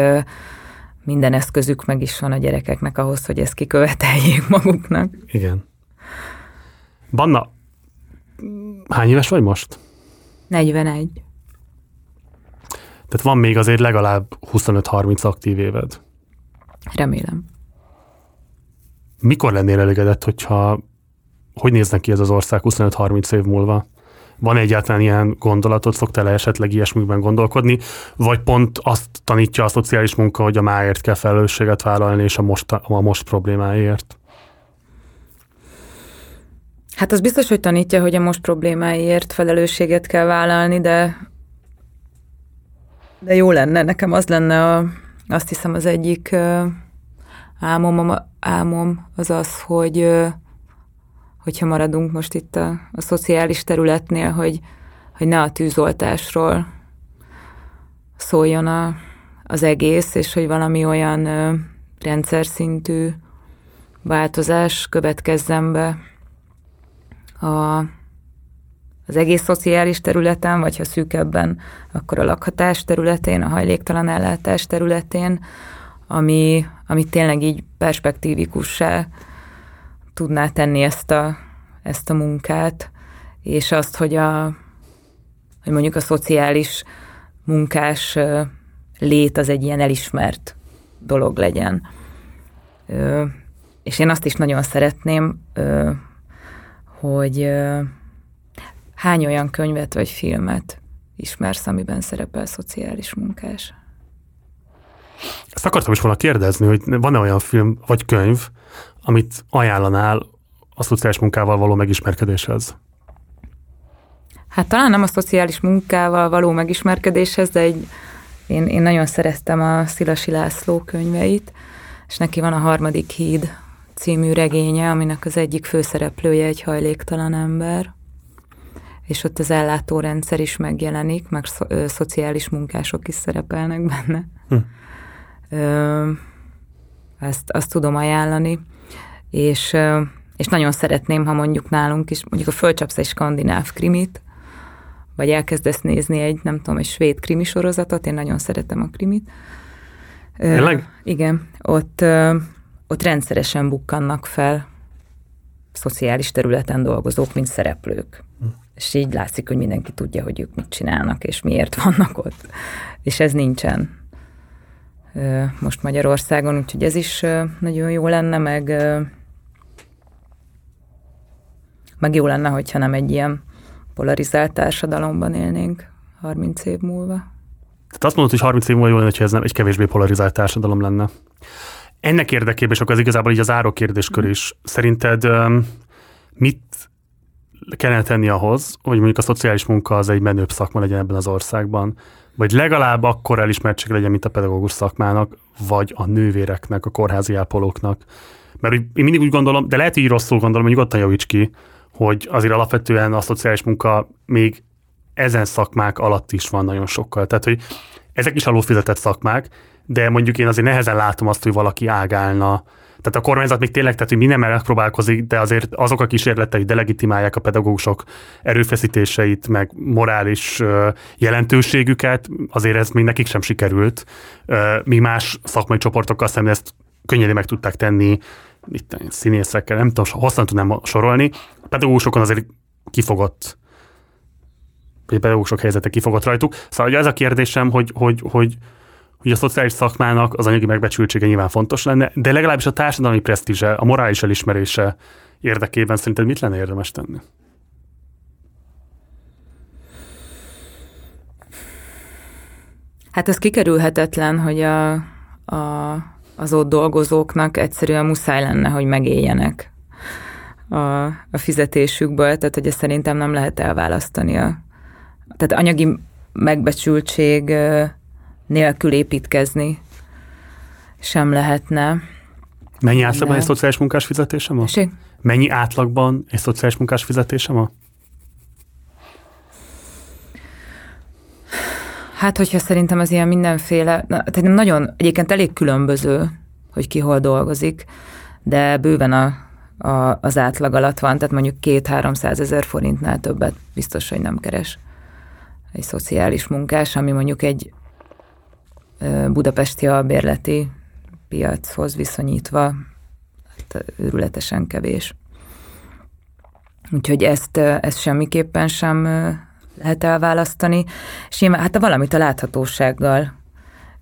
minden 1.03 1.33
eszközük 1.33 1.85
meg 1.85 2.01
is 2.01 2.19
van 2.19 2.31
a 2.31 2.37
gyerekeknek 2.37 2.97
ahhoz, 2.97 3.25
hogy 3.25 3.39
ezt 3.39 3.53
kiköveteljék 3.53 4.47
maguknak. 4.57 5.13
Igen. 5.27 5.65
Banna, 7.11 7.51
hány 8.89 9.09
éves 9.09 9.27
vagy 9.29 9.41
most? 9.41 9.79
41. 10.47 11.09
Tehát 13.07 13.25
van 13.25 13.37
még 13.37 13.57
azért 13.57 13.79
legalább 13.79 14.37
25-30 14.51 15.21
aktív 15.21 15.59
éved. 15.59 16.01
Remélem. 16.95 17.45
Mikor 19.21 19.51
lennél 19.51 19.79
elégedett, 19.79 20.23
hogyha 20.23 20.79
hogy 21.53 21.71
néznek 21.71 22.01
ki 22.01 22.11
ez 22.11 22.19
az 22.19 22.29
ország 22.29 22.61
25-30 22.63 23.33
év 23.33 23.43
múlva? 23.43 23.85
Van 24.39 24.57
egyáltalán 24.57 25.01
ilyen 25.01 25.35
gondolatod, 25.39 25.93
szoktál 25.93 26.29
esetleg 26.29 26.73
ilyesmikben 26.73 27.19
gondolkodni, 27.19 27.79
vagy 28.15 28.39
pont 28.39 28.79
azt 28.83 29.09
tanítja 29.23 29.63
a 29.63 29.67
szociális 29.67 30.15
munka, 30.15 30.43
hogy 30.43 30.57
a 30.57 30.61
máért 30.61 31.01
kell 31.01 31.13
felelősséget 31.13 31.81
vállalni, 31.81 32.23
és 32.23 32.37
a 32.37 32.41
most, 32.41 32.71
a 32.71 33.01
most 33.01 33.23
problémáért? 33.23 34.17
Hát 36.95 37.11
az 37.11 37.21
biztos, 37.21 37.47
hogy 37.47 37.59
tanítja, 37.59 38.01
hogy 38.01 38.15
a 38.15 38.19
most 38.19 38.41
problémáért 38.41 39.33
felelősséget 39.33 40.07
kell 40.07 40.25
vállalni, 40.25 40.81
de 40.81 41.17
de 43.19 43.35
jó 43.35 43.51
lenne, 43.51 43.83
nekem 43.83 44.11
az 44.11 44.27
lenne, 44.27 44.75
a, 44.75 44.85
azt 45.27 45.49
hiszem 45.49 45.73
az 45.73 45.85
egyik 45.85 46.35
álmom, 47.59 48.15
álmom 48.39 49.07
az 49.15 49.29
az, 49.29 49.61
hogy 49.61 50.09
hogyha 51.43 51.65
maradunk 51.65 52.11
most 52.11 52.33
itt 52.33 52.55
a, 52.55 52.69
a 52.91 53.01
szociális 53.01 53.63
területnél, 53.63 54.31
hogy, 54.31 54.59
hogy 55.17 55.27
ne 55.27 55.41
a 55.41 55.51
tűzoltásról 55.51 56.67
szóljon 58.15 58.67
a, 58.67 58.95
az 59.43 59.63
egész, 59.63 60.15
és 60.15 60.33
hogy 60.33 60.47
valami 60.47 60.85
olyan 60.85 61.27
rendszer 61.99 62.45
szintű 62.45 63.09
változás 64.01 64.87
következzen 64.89 65.71
be 65.71 65.97
a, 67.39 67.83
az 69.07 69.15
egész 69.15 69.43
szociális 69.43 70.01
területen, 70.01 70.59
vagy 70.59 70.77
ha 70.77 70.85
szűkebben, 70.85 71.59
akkor 71.91 72.19
a 72.19 72.23
lakhatás 72.23 72.83
területén, 72.83 73.41
a 73.41 73.47
hajléktalan 73.47 74.07
ellátás 74.07 74.65
területén, 74.65 75.45
ami, 76.07 76.65
ami 76.87 77.03
tényleg 77.03 77.41
így 77.41 77.63
perspektívikussá 77.77 79.07
tudná 80.13 80.47
tenni 80.47 80.81
ezt 80.81 81.11
a, 81.11 81.37
ezt 81.83 82.09
a 82.09 82.13
munkát, 82.13 82.91
és 83.41 83.71
azt, 83.71 83.97
hogy, 83.97 84.15
a, 84.15 84.43
hogy 85.63 85.73
mondjuk 85.73 85.95
a 85.95 85.99
szociális 85.99 86.83
munkás 87.43 88.17
lét 88.99 89.37
az 89.37 89.49
egy 89.49 89.63
ilyen 89.63 89.79
elismert 89.79 90.55
dolog 90.99 91.37
legyen. 91.37 91.81
És 93.83 93.99
én 93.99 94.09
azt 94.09 94.25
is 94.25 94.33
nagyon 94.33 94.61
szeretném, 94.61 95.41
hogy 96.99 97.49
Hány 98.97 99.25
olyan 99.25 99.49
könyvet 99.49 99.93
vagy 99.93 100.09
filmet 100.09 100.81
ismersz, 101.15 101.67
amiben 101.67 102.01
szerepel 102.01 102.45
szociális 102.45 103.13
munkás? 103.13 103.73
Ezt 105.49 105.65
akartam 105.65 105.93
is 105.93 105.99
volna 105.99 106.17
kérdezni, 106.17 106.67
hogy 106.67 106.81
van-e 106.85 107.19
olyan 107.19 107.39
film 107.39 107.79
vagy 107.87 108.05
könyv, 108.05 108.47
amit 109.01 109.45
ajánlanál 109.49 110.25
a 110.75 110.83
szociális 110.83 111.19
munkával 111.19 111.57
való 111.57 111.75
megismerkedéshez? 111.75 112.77
Hát 114.47 114.67
talán 114.67 114.89
nem 114.89 115.03
a 115.03 115.07
szociális 115.07 115.59
munkával 115.59 116.29
való 116.29 116.51
megismerkedéshez, 116.51 117.49
de 117.49 117.59
egy, 117.59 117.87
én, 118.47 118.67
én 118.67 118.81
nagyon 118.81 119.05
szerettem 119.05 119.61
a 119.61 119.85
Szilasi 119.85 120.31
László 120.31 120.79
könyveit, 120.79 121.51
és 122.07 122.17
neki 122.17 122.39
van 122.39 122.53
a 122.53 122.57
Harmadik 122.57 123.09
híd 123.09 123.51
című 123.93 124.31
regénye, 124.31 124.89
aminek 124.89 125.25
az 125.25 125.37
egyik 125.37 125.65
főszereplője 125.65 126.45
egy 126.45 126.61
hajléktalan 126.61 127.33
ember 127.33 127.95
és 129.07 129.23
ott 129.23 129.39
az 129.39 129.51
ellátórendszer 129.51 130.39
is 130.39 130.57
megjelenik, 130.57 131.29
meg 131.29 131.45
szo- 131.45 131.71
ö, 131.71 131.87
szociális 131.87 132.49
munkások 132.49 133.07
is 133.07 133.15
szerepelnek 133.15 133.81
benne. 133.85 134.27
Hm. 134.49 134.55
Ö, 135.49 136.11
ezt 137.19 137.49
azt 137.49 137.71
tudom 137.71 137.95
ajánlani, 137.95 138.59
és, 139.29 139.73
ö, 139.73 140.01
és 140.37 140.45
nagyon 140.45 140.71
szeretném, 140.71 141.25
ha 141.25 141.33
mondjuk 141.33 141.69
nálunk 141.69 142.11
is, 142.11 142.23
mondjuk 142.29 142.53
a 142.53 142.57
fölcsapsz 142.57 142.97
egy 142.97 143.05
skandináv 143.05 143.73
krimit, 143.73 144.21
vagy 145.15 145.29
elkezdesz 145.29 145.81
nézni 145.81 146.19
egy, 146.19 146.39
nem 146.43 146.57
tudom, 146.57 146.77
egy 146.77 146.85
svéd 146.85 147.19
krimi 147.19 147.43
sorozatot, 147.43 148.05
én 148.05 148.13
nagyon 148.13 148.37
szeretem 148.37 148.81
a 148.81 148.87
krimit. 148.87 149.29
Tényleg? 150.37 150.89
Igen, 151.03 151.47
ott, 151.61 152.03
ott 152.87 153.03
rendszeresen 153.03 153.69
bukkannak 153.69 154.25
fel 154.25 154.67
szociális 155.71 156.31
területen 156.31 156.83
dolgozók, 156.83 157.33
mint 157.33 157.47
szereplők. 157.47 158.25
És 158.77 158.93
így 158.93 159.13
látszik, 159.13 159.47
hogy 159.47 159.57
mindenki 159.57 159.91
tudja, 159.91 160.23
hogy 160.23 160.39
ők 160.39 160.55
mit 160.55 160.69
csinálnak, 160.69 161.23
és 161.23 161.41
miért 161.41 161.83
vannak 161.83 162.17
ott. 162.17 162.47
És 163.01 163.19
ez 163.19 163.31
nincsen 163.31 163.89
most 165.59 165.83
Magyarországon, 165.83 166.57
úgyhogy 166.57 166.83
ez 166.83 166.95
is 166.95 167.25
nagyon 167.59 167.91
jó 167.91 168.07
lenne, 168.07 168.37
meg, 168.37 168.63
meg 171.99 172.15
jó 172.15 172.27
lenne, 172.27 172.49
hogyha 172.49 172.79
nem 172.79 172.93
egy 172.93 173.11
ilyen 173.11 173.43
polarizált 173.93 174.53
társadalomban 174.53 175.33
élnénk 175.33 175.85
30 176.21 176.65
év 176.65 176.79
múlva. 176.79 177.13
Tehát 177.87 178.03
azt 178.03 178.15
mondod, 178.15 178.31
hogy 178.31 178.43
30 178.43 178.67
év 178.67 178.75
múlva 178.75 178.89
jó 178.89 178.95
lenne, 178.95 179.09
hogyha 179.09 179.23
ez 179.23 179.31
nem 179.31 179.43
egy 179.43 179.53
kevésbé 179.53 179.85
polarizált 179.85 180.33
társadalom 180.33 180.81
lenne. 180.81 181.09
Ennek 181.99 182.31
érdekében, 182.31 182.75
és 182.75 182.81
akkor 182.81 182.93
ez 182.93 183.01
igazából 183.01 183.31
így 183.31 183.39
az 183.39 183.49
árok 183.49 183.73
kérdéskör 183.73 184.25
mm. 184.25 184.29
is. 184.29 184.53
Szerinted 184.63 185.27
mit 186.33 186.89
kellene 187.75 188.01
tenni 188.01 188.29
ahhoz, 188.29 188.75
hogy 188.81 188.95
mondjuk 188.95 189.17
a 189.17 189.21
szociális 189.21 189.65
munka 189.65 189.97
az 189.97 190.09
egy 190.09 190.21
menőbb 190.21 190.51
szakma 190.51 190.79
legyen 190.79 190.99
ebben 190.99 191.15
az 191.15 191.27
országban? 191.27 191.97
Vagy 192.35 192.51
legalább 192.51 193.03
akkor 193.03 193.39
elismertség 193.39 193.91
legyen, 193.91 194.11
mint 194.11 194.25
a 194.25 194.29
pedagógus 194.29 194.71
szakmának, 194.71 195.37
vagy 195.67 195.93
a 195.95 196.05
nővéreknek, 196.05 196.85
a 196.85 196.89
kórházi 196.89 197.35
ápolóknak. 197.35 198.03
Mert 198.59 198.73
én 198.73 199.03
mindig 199.03 199.21
úgy 199.21 199.29
gondolom, 199.29 199.67
de 199.67 199.77
lehet 199.77 199.95
így 199.95 200.07
rosszul 200.07 200.39
gondolom, 200.39 200.67
hogy 200.67 200.75
nyugodtan 200.75 200.99
javíts 200.99 201.25
ki, 201.25 201.49
hogy 201.93 202.27
azért 202.31 202.53
alapvetően 202.53 203.13
a 203.13 203.21
szociális 203.21 203.63
munka 203.63 204.09
még 204.25 204.63
ezen 205.13 205.45
szakmák 205.45 205.99
alatt 205.99 206.31
is 206.31 206.49
van 206.49 206.65
nagyon 206.65 206.85
sokkal. 206.85 207.27
Tehát, 207.27 207.43
hogy 207.43 207.59
ezek 208.13 208.35
is 208.35 208.45
alulfizetett 208.45 208.97
szakmák, 208.97 209.49
de 209.85 210.09
mondjuk 210.09 210.37
én 210.37 210.47
azért 210.47 210.67
nehezen 210.67 210.95
látom 210.95 211.27
azt, 211.27 211.43
hogy 211.43 211.53
valaki 211.53 211.87
ágálna. 211.87 212.63
Tehát 213.07 213.25
a 213.25 213.29
kormányzat 213.29 213.59
még 213.59 213.71
tényleg, 213.71 213.93
tehát 213.93 214.09
hogy 214.09 214.17
minden 214.17 214.39
megpróbálkozik, 214.39 215.23
de 215.23 215.39
azért 215.39 215.75
azok 215.75 216.01
a 216.01 216.07
kísérletei 216.07 216.63
delegitimálják 216.63 217.35
a 217.35 217.39
pedagógusok 217.39 218.03
erőfeszítéseit, 218.41 219.47
meg 219.47 219.71
morális 219.75 220.61
jelentőségüket, 221.17 222.27
azért 222.49 222.75
ez 222.75 222.89
még 222.89 223.03
nekik 223.03 223.27
sem 223.27 223.41
sikerült. 223.41 224.05
Mi 224.83 224.99
más 224.99 225.39
szakmai 225.43 225.77
csoportokkal 225.77 226.27
szemben 226.27 226.53
ezt 226.53 226.73
könnyedén 227.05 227.33
meg 227.33 227.45
tudták 227.45 227.75
tenni, 227.75 228.17
itt 228.71 228.97
színészekkel, 229.09 229.77
nem 229.77 229.87
tudom, 229.87 230.21
hosszan 230.21 230.45
tudnám 230.45 230.79
sorolni. 230.83 231.29
A 231.61 231.67
pedagógusokon 231.67 232.21
azért 232.21 232.45
kifogott 232.91 233.57
pedagógusok 235.05 235.59
helyzete 235.59 235.89
kifogott 235.89 236.23
rajtuk. 236.23 236.55
Szóval 236.69 236.95
ez 236.95 237.05
a 237.05 237.13
kérdésem, 237.13 237.71
hogy, 237.71 237.91
hogy, 237.93 238.21
hogy, 238.29 238.57
hogy 239.27 239.35
a 239.35 239.39
szociális 239.39 239.71
szakmának 239.71 240.33
az 240.33 240.47
anyagi 240.47 240.65
megbecsültsége 240.65 241.27
nyilván 241.27 241.49
fontos 241.49 241.83
lenne, 241.83 242.11
de 242.13 242.31
legalábbis 242.31 242.65
a 242.65 242.73
társadalmi 242.73 243.19
presztízse, 243.19 243.73
a 243.73 243.85
morális 243.85 244.23
elismerése 244.23 244.95
érdekében 245.41 245.97
szerinted 245.97 246.25
mit 246.25 246.39
lenne 246.39 246.57
érdemes 246.57 246.91
tenni? 246.91 247.17
Hát 253.11 253.27
ez 253.27 253.37
kikerülhetetlen, 253.37 254.39
hogy 254.39 254.61
a, 254.61 254.91
a, 255.45 255.93
az 256.35 256.53
ott 256.53 256.69
dolgozóknak 256.69 257.57
egyszerűen 257.57 258.05
muszáj 258.05 258.41
lenne, 258.41 258.69
hogy 258.69 258.85
megéljenek 258.85 259.71
a, 260.69 261.05
a 261.05 261.37
fizetésükből, 261.37 262.37
tehát 262.37 262.53
hogy 262.53 262.67
ezt 262.67 262.79
szerintem 262.79 263.17
nem 263.17 263.33
lehet 263.33 263.59
elválasztani 263.59 264.37
a, 264.37 264.57
tehát 265.37 265.63
anyagi 265.63 265.99
megbecsültség 266.33 267.53
nélkül 268.47 268.91
építkezni 268.91 269.79
sem 270.99 271.31
lehetne. 271.31 272.01
Mennyi 272.81 273.01
átlagban 273.01 273.37
egy 273.37 273.43
szociális 273.43 273.77
munkás 273.77 274.05
fizetése 274.05 274.53
van? 274.53 274.67
Ség? 274.67 274.89
Mennyi 275.21 275.49
átlagban 275.49 276.25
egy 276.29 276.39
szociális 276.39 276.77
munkás 276.77 277.03
fizetése 277.03 277.53
van? 277.53 277.71
Hát, 282.17 282.37
hogyha 282.37 282.59
szerintem 282.59 282.99
az 282.99 283.11
ilyen 283.11 283.27
mindenféle, 283.27 284.05
tehát 284.07 284.41
nagyon, 284.41 284.93
egyébként 284.97 285.31
elég 285.31 285.53
különböző, 285.53 286.29
hogy 286.73 286.87
ki 286.87 286.99
hol 286.99 287.19
dolgozik, 287.19 287.85
de 288.43 288.77
bőven 288.77 289.11
a, 289.11 289.35
a, 289.89 290.17
az 290.21 290.37
átlag 290.37 290.73
alatt 290.73 290.99
van, 290.99 291.17
tehát 291.17 291.33
mondjuk 291.33 291.59
két-háromszáz 291.59 292.39
ezer 292.39 292.63
forintnál 292.63 293.19
többet 293.19 293.53
biztos, 293.73 294.09
hogy 294.09 294.21
nem 294.21 294.37
keres 294.37 294.79
egy 295.71 295.83
szociális 295.83 296.47
munkás, 296.47 296.95
ami 296.95 297.11
mondjuk 297.11 297.41
egy 297.41 297.71
budapesti 299.27 299.87
albérleti 299.87 300.71
piachoz 301.27 301.95
viszonyítva 301.95 302.73
hát 303.57 303.85
őrületesen 303.95 304.67
kevés. 304.67 305.15
Úgyhogy 306.91 307.23
ezt, 307.23 307.57
ezt 307.57 307.99
semmiképpen 307.99 308.67
sem 308.67 309.03
lehet 309.77 310.03
elválasztani, 310.03 310.85
és 311.29 311.39
nyilván 311.39 311.59
hát 311.59 311.75
a 311.75 311.79
valamit 311.79 312.13
a 312.13 312.17
láthatósággal 312.17 313.33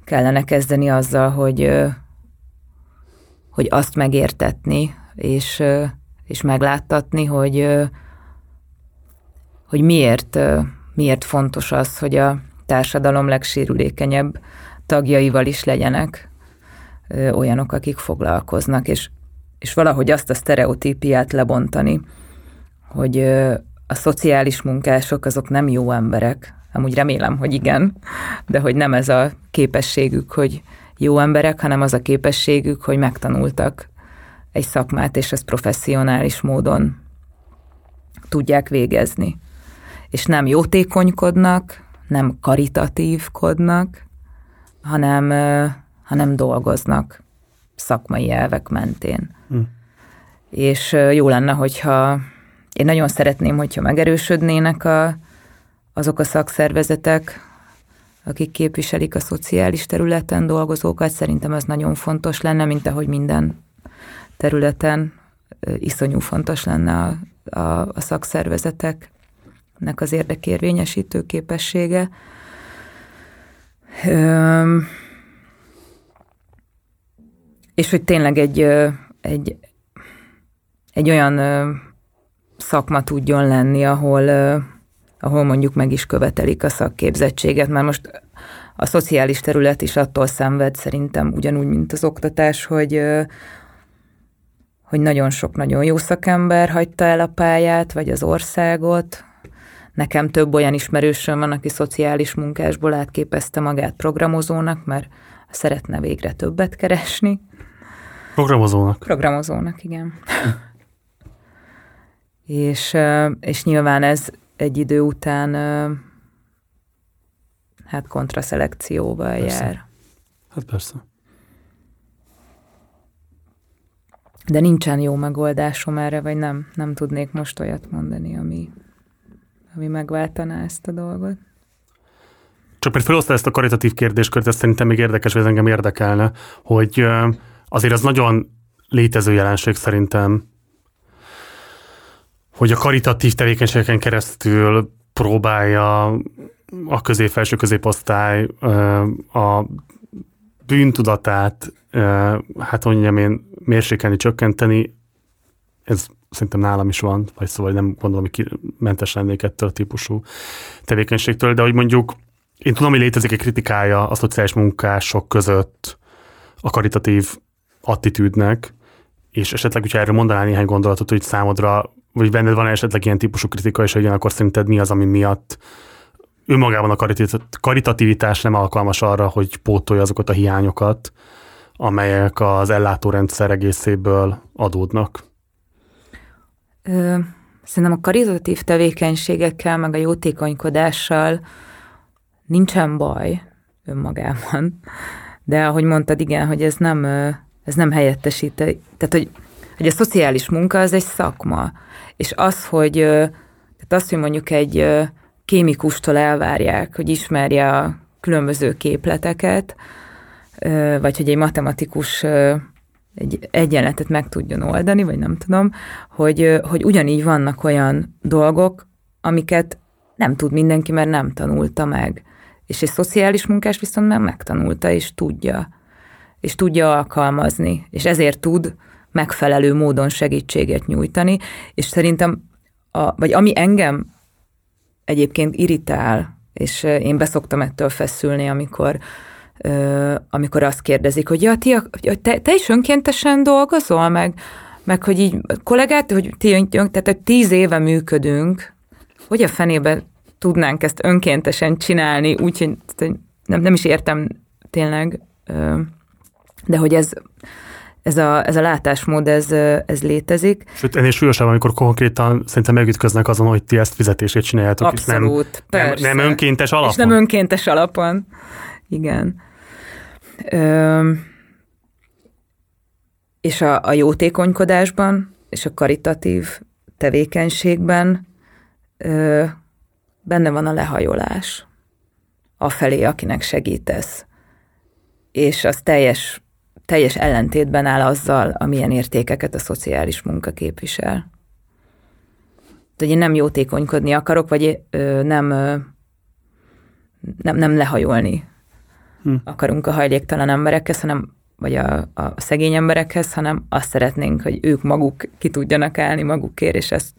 kellene 0.03 0.43
kezdeni 0.43 0.89
azzal, 0.89 1.29
hogy, 1.29 1.71
hogy 3.49 3.67
azt 3.69 3.95
megértetni, 3.95 4.95
és, 5.15 5.63
és 6.23 6.41
megláttatni, 6.41 7.25
hogy, 7.25 7.67
hogy 9.67 9.81
miért, 9.81 10.39
miért 10.93 11.23
fontos 11.23 11.71
az, 11.71 11.99
hogy 11.99 12.15
a 12.15 12.39
társadalom 12.65 13.27
legsérülékenyebb 13.27 14.39
tagjaival 14.85 15.45
is 15.45 15.63
legyenek 15.63 16.29
olyanok, 17.31 17.71
akik 17.71 17.97
foglalkoznak, 17.97 18.87
és, 18.87 19.09
és 19.59 19.73
valahogy 19.73 20.11
azt 20.11 20.29
a 20.29 20.33
sztereotípiát 20.33 21.31
lebontani, 21.31 22.01
hogy 22.87 23.19
a 23.87 23.93
szociális 23.95 24.61
munkások 24.61 25.25
azok 25.25 25.49
nem 25.49 25.67
jó 25.67 25.91
emberek, 25.91 26.53
amúgy 26.73 26.93
remélem, 26.93 27.37
hogy 27.37 27.53
igen, 27.53 27.97
de 28.47 28.59
hogy 28.59 28.75
nem 28.75 28.93
ez 28.93 29.09
a 29.09 29.31
képességük, 29.51 30.31
hogy 30.31 30.61
jó 30.97 31.19
emberek, 31.19 31.61
hanem 31.61 31.81
az 31.81 31.93
a 31.93 32.01
képességük, 32.01 32.81
hogy 32.81 32.97
megtanultak 32.97 33.89
egy 34.51 34.63
szakmát, 34.63 35.17
és 35.17 35.31
ezt 35.31 35.45
professzionális 35.45 36.41
módon 36.41 36.95
tudják 38.29 38.69
végezni. 38.69 39.37
És 40.09 40.25
nem 40.25 40.45
jótékonykodnak, 40.45 41.83
nem 42.07 42.37
karitatívkodnak, 42.41 44.04
hanem, 44.85 45.29
hanem 46.03 46.35
dolgoznak 46.35 47.23
szakmai 47.75 48.31
elvek 48.31 48.69
mentén. 48.69 49.35
Hm. 49.47 49.59
És 50.49 50.91
jó 51.11 51.29
lenne, 51.29 51.51
hogyha 51.51 52.19
én 52.73 52.85
nagyon 52.85 53.07
szeretném, 53.07 53.57
hogyha 53.57 53.81
megerősödnének 53.81 54.83
a, 54.83 55.17
azok 55.93 56.19
a 56.19 56.23
szakszervezetek, 56.23 57.39
akik 58.23 58.51
képviselik 58.51 59.15
a 59.15 59.19
szociális 59.19 59.85
területen 59.85 60.47
dolgozókat. 60.47 61.09
Szerintem 61.09 61.53
ez 61.53 61.63
nagyon 61.63 61.95
fontos 61.95 62.41
lenne, 62.41 62.65
mint 62.65 62.87
ahogy 62.87 63.07
minden 63.07 63.63
területen 64.37 65.13
iszonyú 65.77 66.19
fontos 66.19 66.63
lenne 66.63 67.03
a, 67.03 67.17
a, 67.59 67.91
a 67.93 68.01
szakszervezeteknek 68.01 70.01
az 70.01 70.11
érdekérvényesítő 70.11 71.25
képessége. 71.25 72.09
És 77.75 77.89
hogy 77.89 78.03
tényleg 78.03 78.37
egy, 78.37 78.61
egy, 79.21 79.57
egy 80.93 81.09
olyan 81.09 81.39
szakma 82.57 83.03
tudjon 83.03 83.47
lenni, 83.47 83.85
ahol, 83.85 84.29
ahol 85.19 85.43
mondjuk 85.43 85.73
meg 85.73 85.91
is 85.91 86.05
követelik 86.05 86.63
a 86.63 86.69
szakképzettséget, 86.69 87.67
mert 87.67 87.85
most 87.85 88.23
a 88.75 88.85
szociális 88.85 89.39
terület 89.39 89.81
is 89.81 89.95
attól 89.95 90.27
szenved 90.27 90.75
szerintem 90.75 91.31
ugyanúgy, 91.33 91.67
mint 91.67 91.93
az 91.93 92.03
oktatás, 92.03 92.65
hogy, 92.65 93.01
hogy 94.83 94.99
nagyon 94.99 95.29
sok 95.29 95.55
nagyon 95.55 95.83
jó 95.83 95.97
szakember 95.97 96.69
hagyta 96.69 97.03
el 97.03 97.19
a 97.19 97.27
pályát, 97.27 97.93
vagy 97.93 98.09
az 98.09 98.23
országot, 98.23 99.23
Nekem 99.95 100.29
több 100.29 100.53
olyan 100.53 100.73
ismerősöm 100.73 101.39
van, 101.39 101.51
aki 101.51 101.69
szociális 101.69 102.33
munkásból 102.33 102.93
átképezte 102.93 103.59
magát 103.59 103.93
programozónak, 103.93 104.85
mert 104.85 105.07
szeretne 105.49 105.99
végre 105.99 106.33
többet 106.33 106.75
keresni. 106.75 107.41
Programozónak? 108.33 108.99
Programozónak, 108.99 109.83
igen. 109.83 110.13
és, 112.45 112.97
és 113.39 113.63
nyilván 113.63 114.03
ez 114.03 114.29
egy 114.55 114.77
idő 114.77 115.01
után 115.01 115.53
hát 117.85 118.07
kontraszelekcióval 118.07 119.37
persze. 119.39 119.63
jár. 119.63 119.85
Hát 120.49 120.63
persze. 120.63 121.05
De 124.47 124.59
nincsen 124.59 124.99
jó 124.99 125.15
megoldásom 125.15 125.97
erre, 125.97 126.21
vagy 126.21 126.37
nem, 126.37 126.67
nem 126.73 126.93
tudnék 126.93 127.31
most 127.31 127.59
olyat 127.59 127.91
mondani, 127.91 128.37
ami, 128.37 128.71
ami 129.75 129.87
megváltaná 129.87 130.63
ezt 130.63 130.87
a 130.87 130.91
dolgot. 130.91 131.37
Csak 132.79 132.93
mert 132.93 133.05
felosztál 133.05 133.35
ezt 133.35 133.47
a 133.47 133.51
karitatív 133.51 133.93
kérdéskört, 133.93 134.47
ez 134.47 134.55
szerintem 134.55 134.87
még 134.87 134.97
érdekes, 134.97 135.31
hogy 135.33 135.41
ez 135.41 135.47
engem 135.47 135.67
érdekelne, 135.67 136.31
hogy 136.63 137.05
azért 137.67 137.93
az 137.93 138.01
nagyon 138.01 138.49
létező 138.89 139.33
jelenség 139.33 139.75
szerintem, 139.75 140.43
hogy 142.55 142.71
a 142.71 142.77
karitatív 142.77 143.33
tevékenységeken 143.33 143.99
keresztül 143.99 144.91
próbálja 145.13 146.05
a 146.85 147.01
közép-felső 147.01 147.55
középosztály 147.55 148.47
a 149.33 149.65
bűntudatát, 150.65 151.73
hát 152.59 152.83
mondjam 152.85 153.17
én, 153.17 153.49
mérsékelni, 153.59 154.15
csökkenteni, 154.15 154.95
ez 155.83 156.07
szerintem 156.35 156.59
nálam 156.59 156.89
is 156.89 156.99
van, 156.99 157.27
vagy 157.35 157.47
szóval 157.47 157.71
nem 157.71 157.95
gondolom, 157.99 158.29
hogy 158.35 158.59
mentes 158.79 159.13
lennék 159.13 159.43
ettől 159.43 159.69
a 159.69 159.71
típusú 159.71 160.21
tevékenységtől, 160.83 161.53
de 161.53 161.61
hogy 161.61 161.73
mondjuk 161.73 162.13
én 162.57 162.73
tudom, 162.73 162.91
hogy 162.91 162.99
létezik 162.99 163.31
egy 163.31 163.39
kritikája 163.39 164.07
a 164.07 164.15
szociális 164.15 164.53
munkások 164.53 165.27
között 165.27 165.97
a 166.61 166.69
karitatív 166.69 167.37
attitűdnek, 167.81 168.73
és 169.31 169.53
esetleg, 169.53 169.81
hogyha 169.81 169.99
erről 169.99 170.15
mondanál 170.15 170.45
néhány 170.45 170.65
gondolatot, 170.65 171.09
hogy 171.09 171.21
számodra, 171.21 171.93
vagy 172.11 172.31
benned 172.31 172.53
van 172.53 172.67
esetleg 172.67 173.05
ilyen 173.05 173.17
típusú 173.17 173.47
kritika, 173.47 173.83
és 173.83 173.95
ugyanakkor 173.95 174.31
szerinted 174.31 174.67
mi 174.67 174.79
az, 174.79 174.91
ami 174.91 175.05
miatt 175.05 175.57
önmagában 176.45 176.89
a 176.89 177.15
karitativitás 177.59 178.41
nem 178.41 178.53
alkalmas 178.53 179.01
arra, 179.01 179.27
hogy 179.27 179.57
pótolja 179.57 180.01
azokat 180.01 180.29
a 180.29 180.33
hiányokat, 180.33 181.11
amelyek 181.75 182.39
az 182.39 182.69
ellátórendszer 182.69 183.51
egészéből 183.51 184.41
adódnak? 184.55 185.24
Ö, 186.87 187.17
szerintem 187.63 187.97
a 187.97 188.01
karitatív 188.01 188.61
tevékenységekkel, 188.61 189.77
meg 189.77 189.93
a 189.93 189.97
jótékonykodással 189.97 191.39
nincsen 192.45 192.97
baj 192.97 193.41
önmagában, 193.85 194.79
de 195.43 195.65
ahogy 195.65 195.83
mondtad, 195.83 196.19
igen, 196.19 196.47
hogy 196.47 196.61
ez 196.61 196.75
nem, 196.75 197.05
ez 197.63 197.75
nem 197.75 197.91
helyettesít, 197.91 198.53
tehát 198.53 199.07
hogy, 199.09 199.29
hogy 199.77 199.87
a 199.87 199.91
szociális 199.91 200.49
munka 200.49 200.79
az 200.79 200.93
egy 200.93 201.03
szakma, 201.03 201.71
és 202.15 202.33
az, 202.35 202.65
hogy, 202.65 202.91
tehát 202.91 203.93
az, 203.93 204.09
hogy 204.09 204.19
mondjuk 204.19 204.49
egy 204.49 204.87
kémikustól 205.45 206.17
elvárják, 206.17 206.95
hogy 206.95 207.09
ismerje 207.09 207.69
a 207.77 207.95
különböző 208.19 208.73
képleteket, 208.73 209.75
vagy 211.01 211.17
hogy 211.17 211.29
egy 211.29 211.37
matematikus 211.37 212.25
egy 213.15 213.47
egyenletet 213.51 214.09
meg 214.09 214.29
tudjon 214.29 214.61
oldani, 214.61 215.03
vagy 215.03 215.17
nem 215.17 215.37
tudom, 215.37 215.71
hogy, 216.09 216.59
hogy 216.63 216.83
ugyanígy 216.85 217.23
vannak 217.23 217.63
olyan 217.63 218.17
dolgok, 218.21 218.87
amiket 219.21 219.77
nem 220.15 220.35
tud 220.35 220.51
mindenki, 220.51 220.91
mert 220.91 221.09
nem 221.09 221.31
tanulta 221.31 221.85
meg. 221.85 222.23
És 222.65 222.81
egy 222.81 222.89
szociális 222.89 223.45
munkás 223.45 223.79
viszont 223.79 224.07
már 224.07 224.19
megtanulta, 224.19 224.89
és 224.89 225.13
tudja. 225.13 225.69
És 226.39 226.55
tudja 226.55 226.97
alkalmazni. 226.97 227.85
És 227.89 228.05
ezért 228.05 228.39
tud 228.39 228.75
megfelelő 229.11 229.73
módon 229.73 230.09
segítséget 230.09 230.85
nyújtani. 230.85 231.37
És 231.73 231.85
szerintem, 231.85 232.43
a, 232.91 233.15
vagy 233.15 233.33
ami 233.33 233.51
engem 233.55 234.05
egyébként 235.05 235.55
irritál, 235.55 236.37
és 236.53 236.83
én 236.83 237.17
beszoktam 237.17 237.61
ettől 237.61 237.89
feszülni, 237.89 238.49
amikor 238.49 238.99
amikor 240.29 240.63
azt 240.63 240.81
kérdezik, 240.81 241.27
hogy 241.27 241.41
ja, 241.41 241.55
ti, 241.55 241.75
te, 242.21 242.39
te 242.39 242.53
is 242.53 242.69
önkéntesen 242.69 243.43
dolgozol, 243.43 244.09
meg, 244.09 244.33
meg 244.83 245.03
hogy 245.03 245.19
így 245.19 245.35
kollégát, 245.63 246.11
hogy 246.11 246.29
ti, 246.37 246.67
tehát 246.69 247.01
hogy 247.05 247.17
tíz 247.17 247.51
éve 247.51 247.79
működünk, 247.79 248.73
hogy 249.27 249.41
a 249.41 249.47
fenébe 249.47 250.03
tudnánk 250.37 250.83
ezt 250.83 250.99
önkéntesen 251.03 251.77
csinálni, 251.77 252.35
úgyhogy 252.41 252.77
nem, 253.45 253.61
nem 253.61 253.73
is 253.73 253.85
értem 253.85 254.27
tényleg, 254.69 255.19
de 256.65 256.77
hogy 256.77 256.93
ez, 256.93 257.11
ez 258.01 258.17
a, 258.17 258.47
ez 258.47 258.55
a 258.55 258.61
látásmód, 258.61 259.27
ez, 259.27 259.51
ez 259.85 260.03
létezik. 260.03 260.63
Sőt, 260.73 260.95
ennél 260.95 261.11
súlyosabb, 261.11 261.47
amikor 261.47 261.73
konkrétan 261.73 262.43
szerintem 262.45 262.73
megütköznek 262.73 263.27
azon, 263.27 263.47
hogy 263.47 263.63
ti 263.63 263.77
ezt 263.77 263.93
fizetését 263.93 264.43
csináljátok, 264.43 264.87
Abszolút, 264.87 265.45
és 265.45 265.61
nem, 265.69 265.85
nem, 265.87 266.17
nem 266.17 266.25
önkéntes 266.25 266.71
alapon. 266.71 266.89
És 266.89 266.95
nem 266.95 267.09
önkéntes 267.09 267.67
alapon. 267.67 268.27
Igen. 268.89 269.43
Ö, 270.51 271.11
és 273.41 273.61
a, 273.61 273.81
a 273.83 273.91
jótékonykodásban 273.91 275.35
és 275.49 275.65
a 275.65 275.73
karitatív 275.73 276.61
tevékenységben 276.97 278.27
ö, 278.97 279.43
benne 280.21 280.49
van 280.49 280.65
a 280.65 280.73
lehajolás 280.73 281.67
felé, 282.69 283.03
akinek 283.03 283.41
segítesz. 283.41 284.25
És 285.31 285.63
az 285.63 285.81
teljes, 285.81 286.41
teljes 286.85 287.15
ellentétben 287.15 287.85
áll 287.85 288.01
azzal, 288.01 288.49
amilyen 288.49 288.91
értékeket 288.91 289.55
a 289.55 289.59
szociális 289.59 290.21
munka 290.21 290.51
képvisel. 290.51 291.29
hogy 292.97 293.09
én 293.09 293.17
nem 293.17 293.33
jótékonykodni 293.33 294.13
akarok, 294.13 294.49
vagy 294.49 294.79
ö, 294.89 295.23
nem, 295.23 295.49
ö, 295.49 295.75
nem, 297.41 297.55
nem 297.55 297.77
lehajolni 297.77 298.53
hm. 299.25 299.35
akarunk 299.43 299.87
a 299.87 299.91
hajléktalan 299.91 300.49
emberekhez, 300.49 301.01
hanem 301.01 301.33
vagy 301.57 301.75
a, 301.75 302.09
a 302.13 302.33
szegény 302.41 302.73
emberekhez, 302.73 303.33
hanem 303.33 303.65
azt 303.69 303.89
szeretnénk, 303.89 304.41
hogy 304.41 304.59
ők 304.61 304.83
maguk 304.83 305.23
ki 305.37 305.49
tudjanak 305.49 305.97
állni 305.97 306.23
magukért, 306.23 306.75
és 306.75 306.91
ezt, 306.91 307.15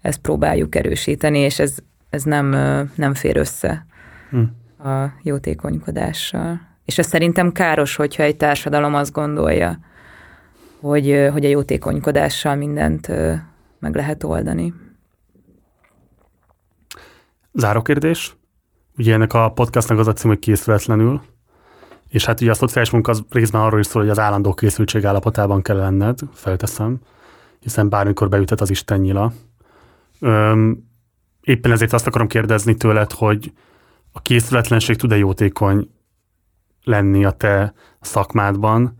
ezt 0.00 0.18
próbáljuk 0.18 0.74
erősíteni, 0.74 1.38
és 1.38 1.58
ez, 1.58 1.76
ez 2.10 2.22
nem, 2.22 2.48
nem 2.94 3.14
fér 3.14 3.36
össze 3.36 3.86
hm. 4.30 4.88
a 4.88 5.12
jótékonykodással. 5.22 6.60
És 6.84 6.98
ez 6.98 7.06
szerintem 7.06 7.52
káros, 7.52 7.96
hogyha 7.96 8.22
egy 8.22 8.36
társadalom 8.36 8.94
azt 8.94 9.12
gondolja, 9.12 9.78
hogy, 10.80 11.28
hogy 11.32 11.44
a 11.44 11.48
jótékonykodással 11.48 12.54
mindent 12.54 13.08
meg 13.78 13.94
lehet 13.94 14.24
oldani. 14.24 14.74
Záró 17.52 17.82
kérdés. 17.82 18.36
Ugye 18.96 19.14
ennek 19.14 19.32
a 19.32 19.52
podcastnak 19.52 19.98
az 19.98 20.06
a 20.06 20.12
cím, 20.12 20.30
hogy 20.30 20.38
készületlenül. 20.38 21.22
És 22.08 22.24
hát 22.24 22.40
ugye 22.40 22.50
a 22.50 22.54
szociális 22.54 22.90
munka 22.90 23.10
az 23.10 23.24
részben 23.30 23.60
arról 23.60 23.80
is 23.80 23.86
szól, 23.86 24.02
hogy 24.02 24.10
az 24.10 24.18
állandó 24.18 24.54
készültség 24.54 25.04
állapotában 25.04 25.62
kell 25.62 25.76
lenned, 25.76 26.18
felteszem, 26.32 26.98
hiszen 27.60 27.88
bármikor 27.88 28.28
beütet 28.28 28.60
az 28.60 28.70
Isten 28.70 29.00
nyila. 29.00 29.32
Öm, 30.20 30.88
éppen 31.40 31.72
ezért 31.72 31.92
azt 31.92 32.06
akarom 32.06 32.26
kérdezni 32.26 32.74
tőled, 32.74 33.12
hogy 33.12 33.52
a 34.12 34.20
készületlenség 34.20 34.96
tud-e 34.96 35.16
jótékony 35.16 35.90
lenni 36.84 37.24
a 37.24 37.30
te 37.30 37.72
szakmádban, 38.00 38.96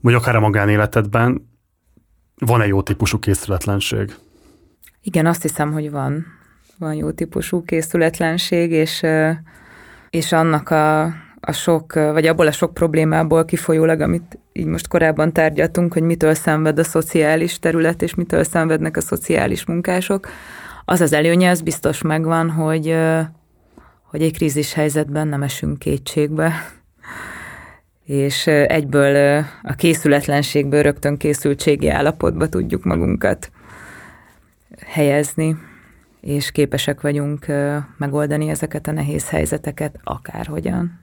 vagy 0.00 0.14
akár 0.14 0.36
a 0.36 0.40
magánéletedben, 0.40 1.50
van-e 2.38 2.66
jó 2.66 2.82
típusú 2.82 3.18
készületlenség? 3.18 4.14
Igen, 5.02 5.26
azt 5.26 5.42
hiszem, 5.42 5.72
hogy 5.72 5.90
van. 5.90 6.26
Van 6.78 6.94
jó 6.94 7.10
típusú 7.10 7.64
készületlenség, 7.64 8.70
és, 8.70 9.02
és 10.10 10.32
annak 10.32 10.70
a 10.70 11.12
a 11.44 11.52
sok, 11.52 11.94
vagy 11.94 12.26
abból 12.26 12.46
a 12.46 12.52
sok 12.52 12.74
problémából 12.74 13.44
kifolyólag, 13.44 14.00
amit 14.00 14.38
így 14.52 14.66
most 14.66 14.88
korábban 14.88 15.32
tárgyaltunk, 15.32 15.92
hogy 15.92 16.02
mitől 16.02 16.34
szenved 16.34 16.78
a 16.78 16.84
szociális 16.84 17.58
terület, 17.58 18.02
és 18.02 18.14
mitől 18.14 18.44
szenvednek 18.44 18.96
a 18.96 19.00
szociális 19.00 19.64
munkások, 19.64 20.28
az 20.84 21.00
az 21.00 21.12
előnye, 21.12 21.50
az 21.50 21.60
biztos 21.60 22.02
megvan, 22.02 22.50
hogy, 22.50 22.96
hogy 24.02 24.22
egy 24.22 24.36
krízis 24.36 24.72
helyzetben 24.72 25.28
nem 25.28 25.42
esünk 25.42 25.78
kétségbe, 25.78 26.52
és 28.04 28.46
egyből 28.46 29.44
a 29.62 29.74
készületlenségből 29.74 30.82
rögtön 30.82 31.16
készültségi 31.16 31.88
állapotba 31.88 32.48
tudjuk 32.48 32.84
magunkat 32.84 33.50
helyezni, 34.86 35.56
és 36.20 36.50
képesek 36.50 37.00
vagyunk 37.00 37.46
megoldani 37.96 38.48
ezeket 38.48 38.86
a 38.86 38.92
nehéz 38.92 39.28
helyzeteket 39.28 40.00
akárhogyan. 40.04 41.01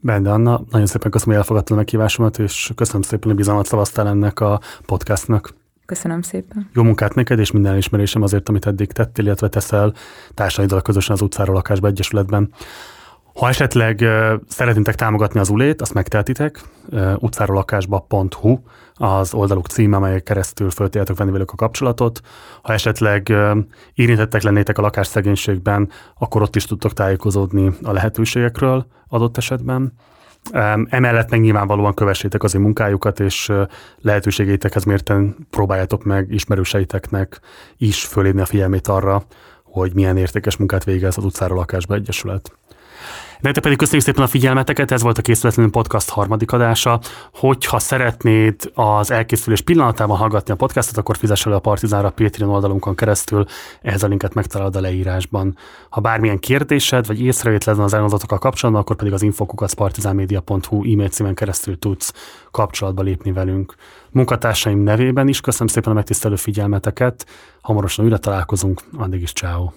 Bende 0.00 0.30
Anna, 0.30 0.62
nagyon 0.70 0.86
szépen 0.86 1.10
köszönöm, 1.10 1.34
hogy 1.34 1.42
elfogadtad 1.42 1.76
a 1.76 1.80
meghívásomat, 1.80 2.38
és 2.38 2.72
köszönöm 2.74 3.02
szépen, 3.02 3.28
hogy 3.28 3.36
bizalmat 3.36 3.66
szavaztál 3.66 4.08
ennek 4.08 4.40
a 4.40 4.60
podcastnak. 4.86 5.54
Köszönöm 5.86 6.22
szépen. 6.22 6.70
Jó 6.72 6.82
munkát 6.82 7.14
neked, 7.14 7.38
és 7.38 7.50
minden 7.50 7.76
ismerésem 7.76 8.22
azért, 8.22 8.48
amit 8.48 8.66
eddig 8.66 8.92
tettél, 8.92 9.24
illetve 9.24 9.48
teszel 9.48 9.92
társaiddal 10.34 10.82
közösen 10.82 11.14
az 11.14 11.22
utcáról 11.22 11.54
lakásba 11.54 11.86
egyesületben. 11.86 12.52
Ha 13.34 13.48
esetleg 13.48 14.04
szeretnétek 14.48 14.94
támogatni 14.94 15.40
az 15.40 15.48
ulét, 15.48 15.80
azt 15.80 15.94
megteltitek, 15.94 16.62
utcárolakásba.hu 17.18 18.58
az 18.98 19.34
oldaluk 19.34 19.66
címe, 19.66 19.96
amelyek 19.96 20.22
keresztül 20.22 20.70
föltéletek 20.70 21.16
venni 21.16 21.30
velük 21.30 21.50
a 21.50 21.56
kapcsolatot. 21.56 22.20
Ha 22.62 22.72
esetleg 22.72 23.32
érintettek 23.94 24.42
lennétek 24.42 24.78
a 24.78 24.82
lakásszegénységben, 24.82 25.90
akkor 26.18 26.42
ott 26.42 26.56
is 26.56 26.64
tudtok 26.64 26.92
tájékozódni 26.92 27.72
a 27.82 27.92
lehetőségekről 27.92 28.86
adott 29.08 29.36
esetben. 29.36 29.92
Emellett 30.88 31.30
meg 31.30 31.40
nyilvánvalóan 31.40 31.94
kövessétek 31.94 32.42
az 32.42 32.54
ő 32.54 32.58
munkájukat, 32.58 33.20
és 33.20 33.52
lehetőségeitekhez 34.00 34.84
mérten 34.84 35.36
próbáljátok 35.50 36.04
meg 36.04 36.32
ismerőseiteknek 36.32 37.40
is 37.76 38.04
fölépni 38.04 38.40
a 38.40 38.46
figyelmét 38.46 38.88
arra, 38.88 39.22
hogy 39.64 39.94
milyen 39.94 40.16
értékes 40.16 40.56
munkát 40.56 40.84
végez 40.84 41.16
az 41.18 41.24
utcáról 41.24 41.56
lakásba 41.56 41.94
egyesület. 41.94 42.52
Nektek 43.40 43.62
pedig 43.62 43.78
köszönjük 43.78 44.04
szépen 44.04 44.22
a 44.22 44.26
figyelmeteket, 44.26 44.90
ez 44.90 45.02
volt 45.02 45.18
a 45.18 45.22
Készületlenül 45.22 45.70
Podcast 45.70 46.08
harmadik 46.08 46.52
adása. 46.52 47.00
Hogyha 47.32 47.78
szeretnéd 47.78 48.70
az 48.74 49.10
elkészülés 49.10 49.60
pillanatában 49.60 50.16
hallgatni 50.16 50.52
a 50.52 50.56
podcastot, 50.56 50.96
akkor 50.96 51.16
fizess 51.16 51.46
elő 51.46 51.54
a 51.54 51.58
Partizánra 51.58 52.10
Patreon 52.10 52.50
oldalunkon 52.50 52.94
keresztül, 52.94 53.44
ehhez 53.82 54.02
a 54.02 54.06
linket 54.06 54.34
megtalálod 54.34 54.76
a 54.76 54.80
leírásban. 54.80 55.56
Ha 55.88 56.00
bármilyen 56.00 56.38
kérdésed 56.38 57.06
vagy 57.06 57.20
észrevétled 57.20 57.78
az 57.78 57.94
elmondatokkal 57.94 58.38
kapcsolatban, 58.38 58.82
akkor 58.82 58.96
pedig 58.96 59.12
az 59.12 59.22
infokukacpartizánmedia.hu 59.22 60.92
e-mail 60.92 61.08
címen 61.08 61.34
keresztül 61.34 61.78
tudsz 61.78 62.12
kapcsolatba 62.50 63.02
lépni 63.02 63.32
velünk. 63.32 63.74
Munkatársaim 64.10 64.78
nevében 64.78 65.28
is 65.28 65.40
köszönöm 65.40 65.68
szépen 65.68 65.92
a 65.92 65.94
megtisztelő 65.94 66.36
figyelmeteket, 66.36 67.26
hamarosan 67.60 68.04
újra 68.04 68.18
találkozunk, 68.18 68.80
addig 68.96 69.22
is 69.22 69.32
ciao. 69.32 69.70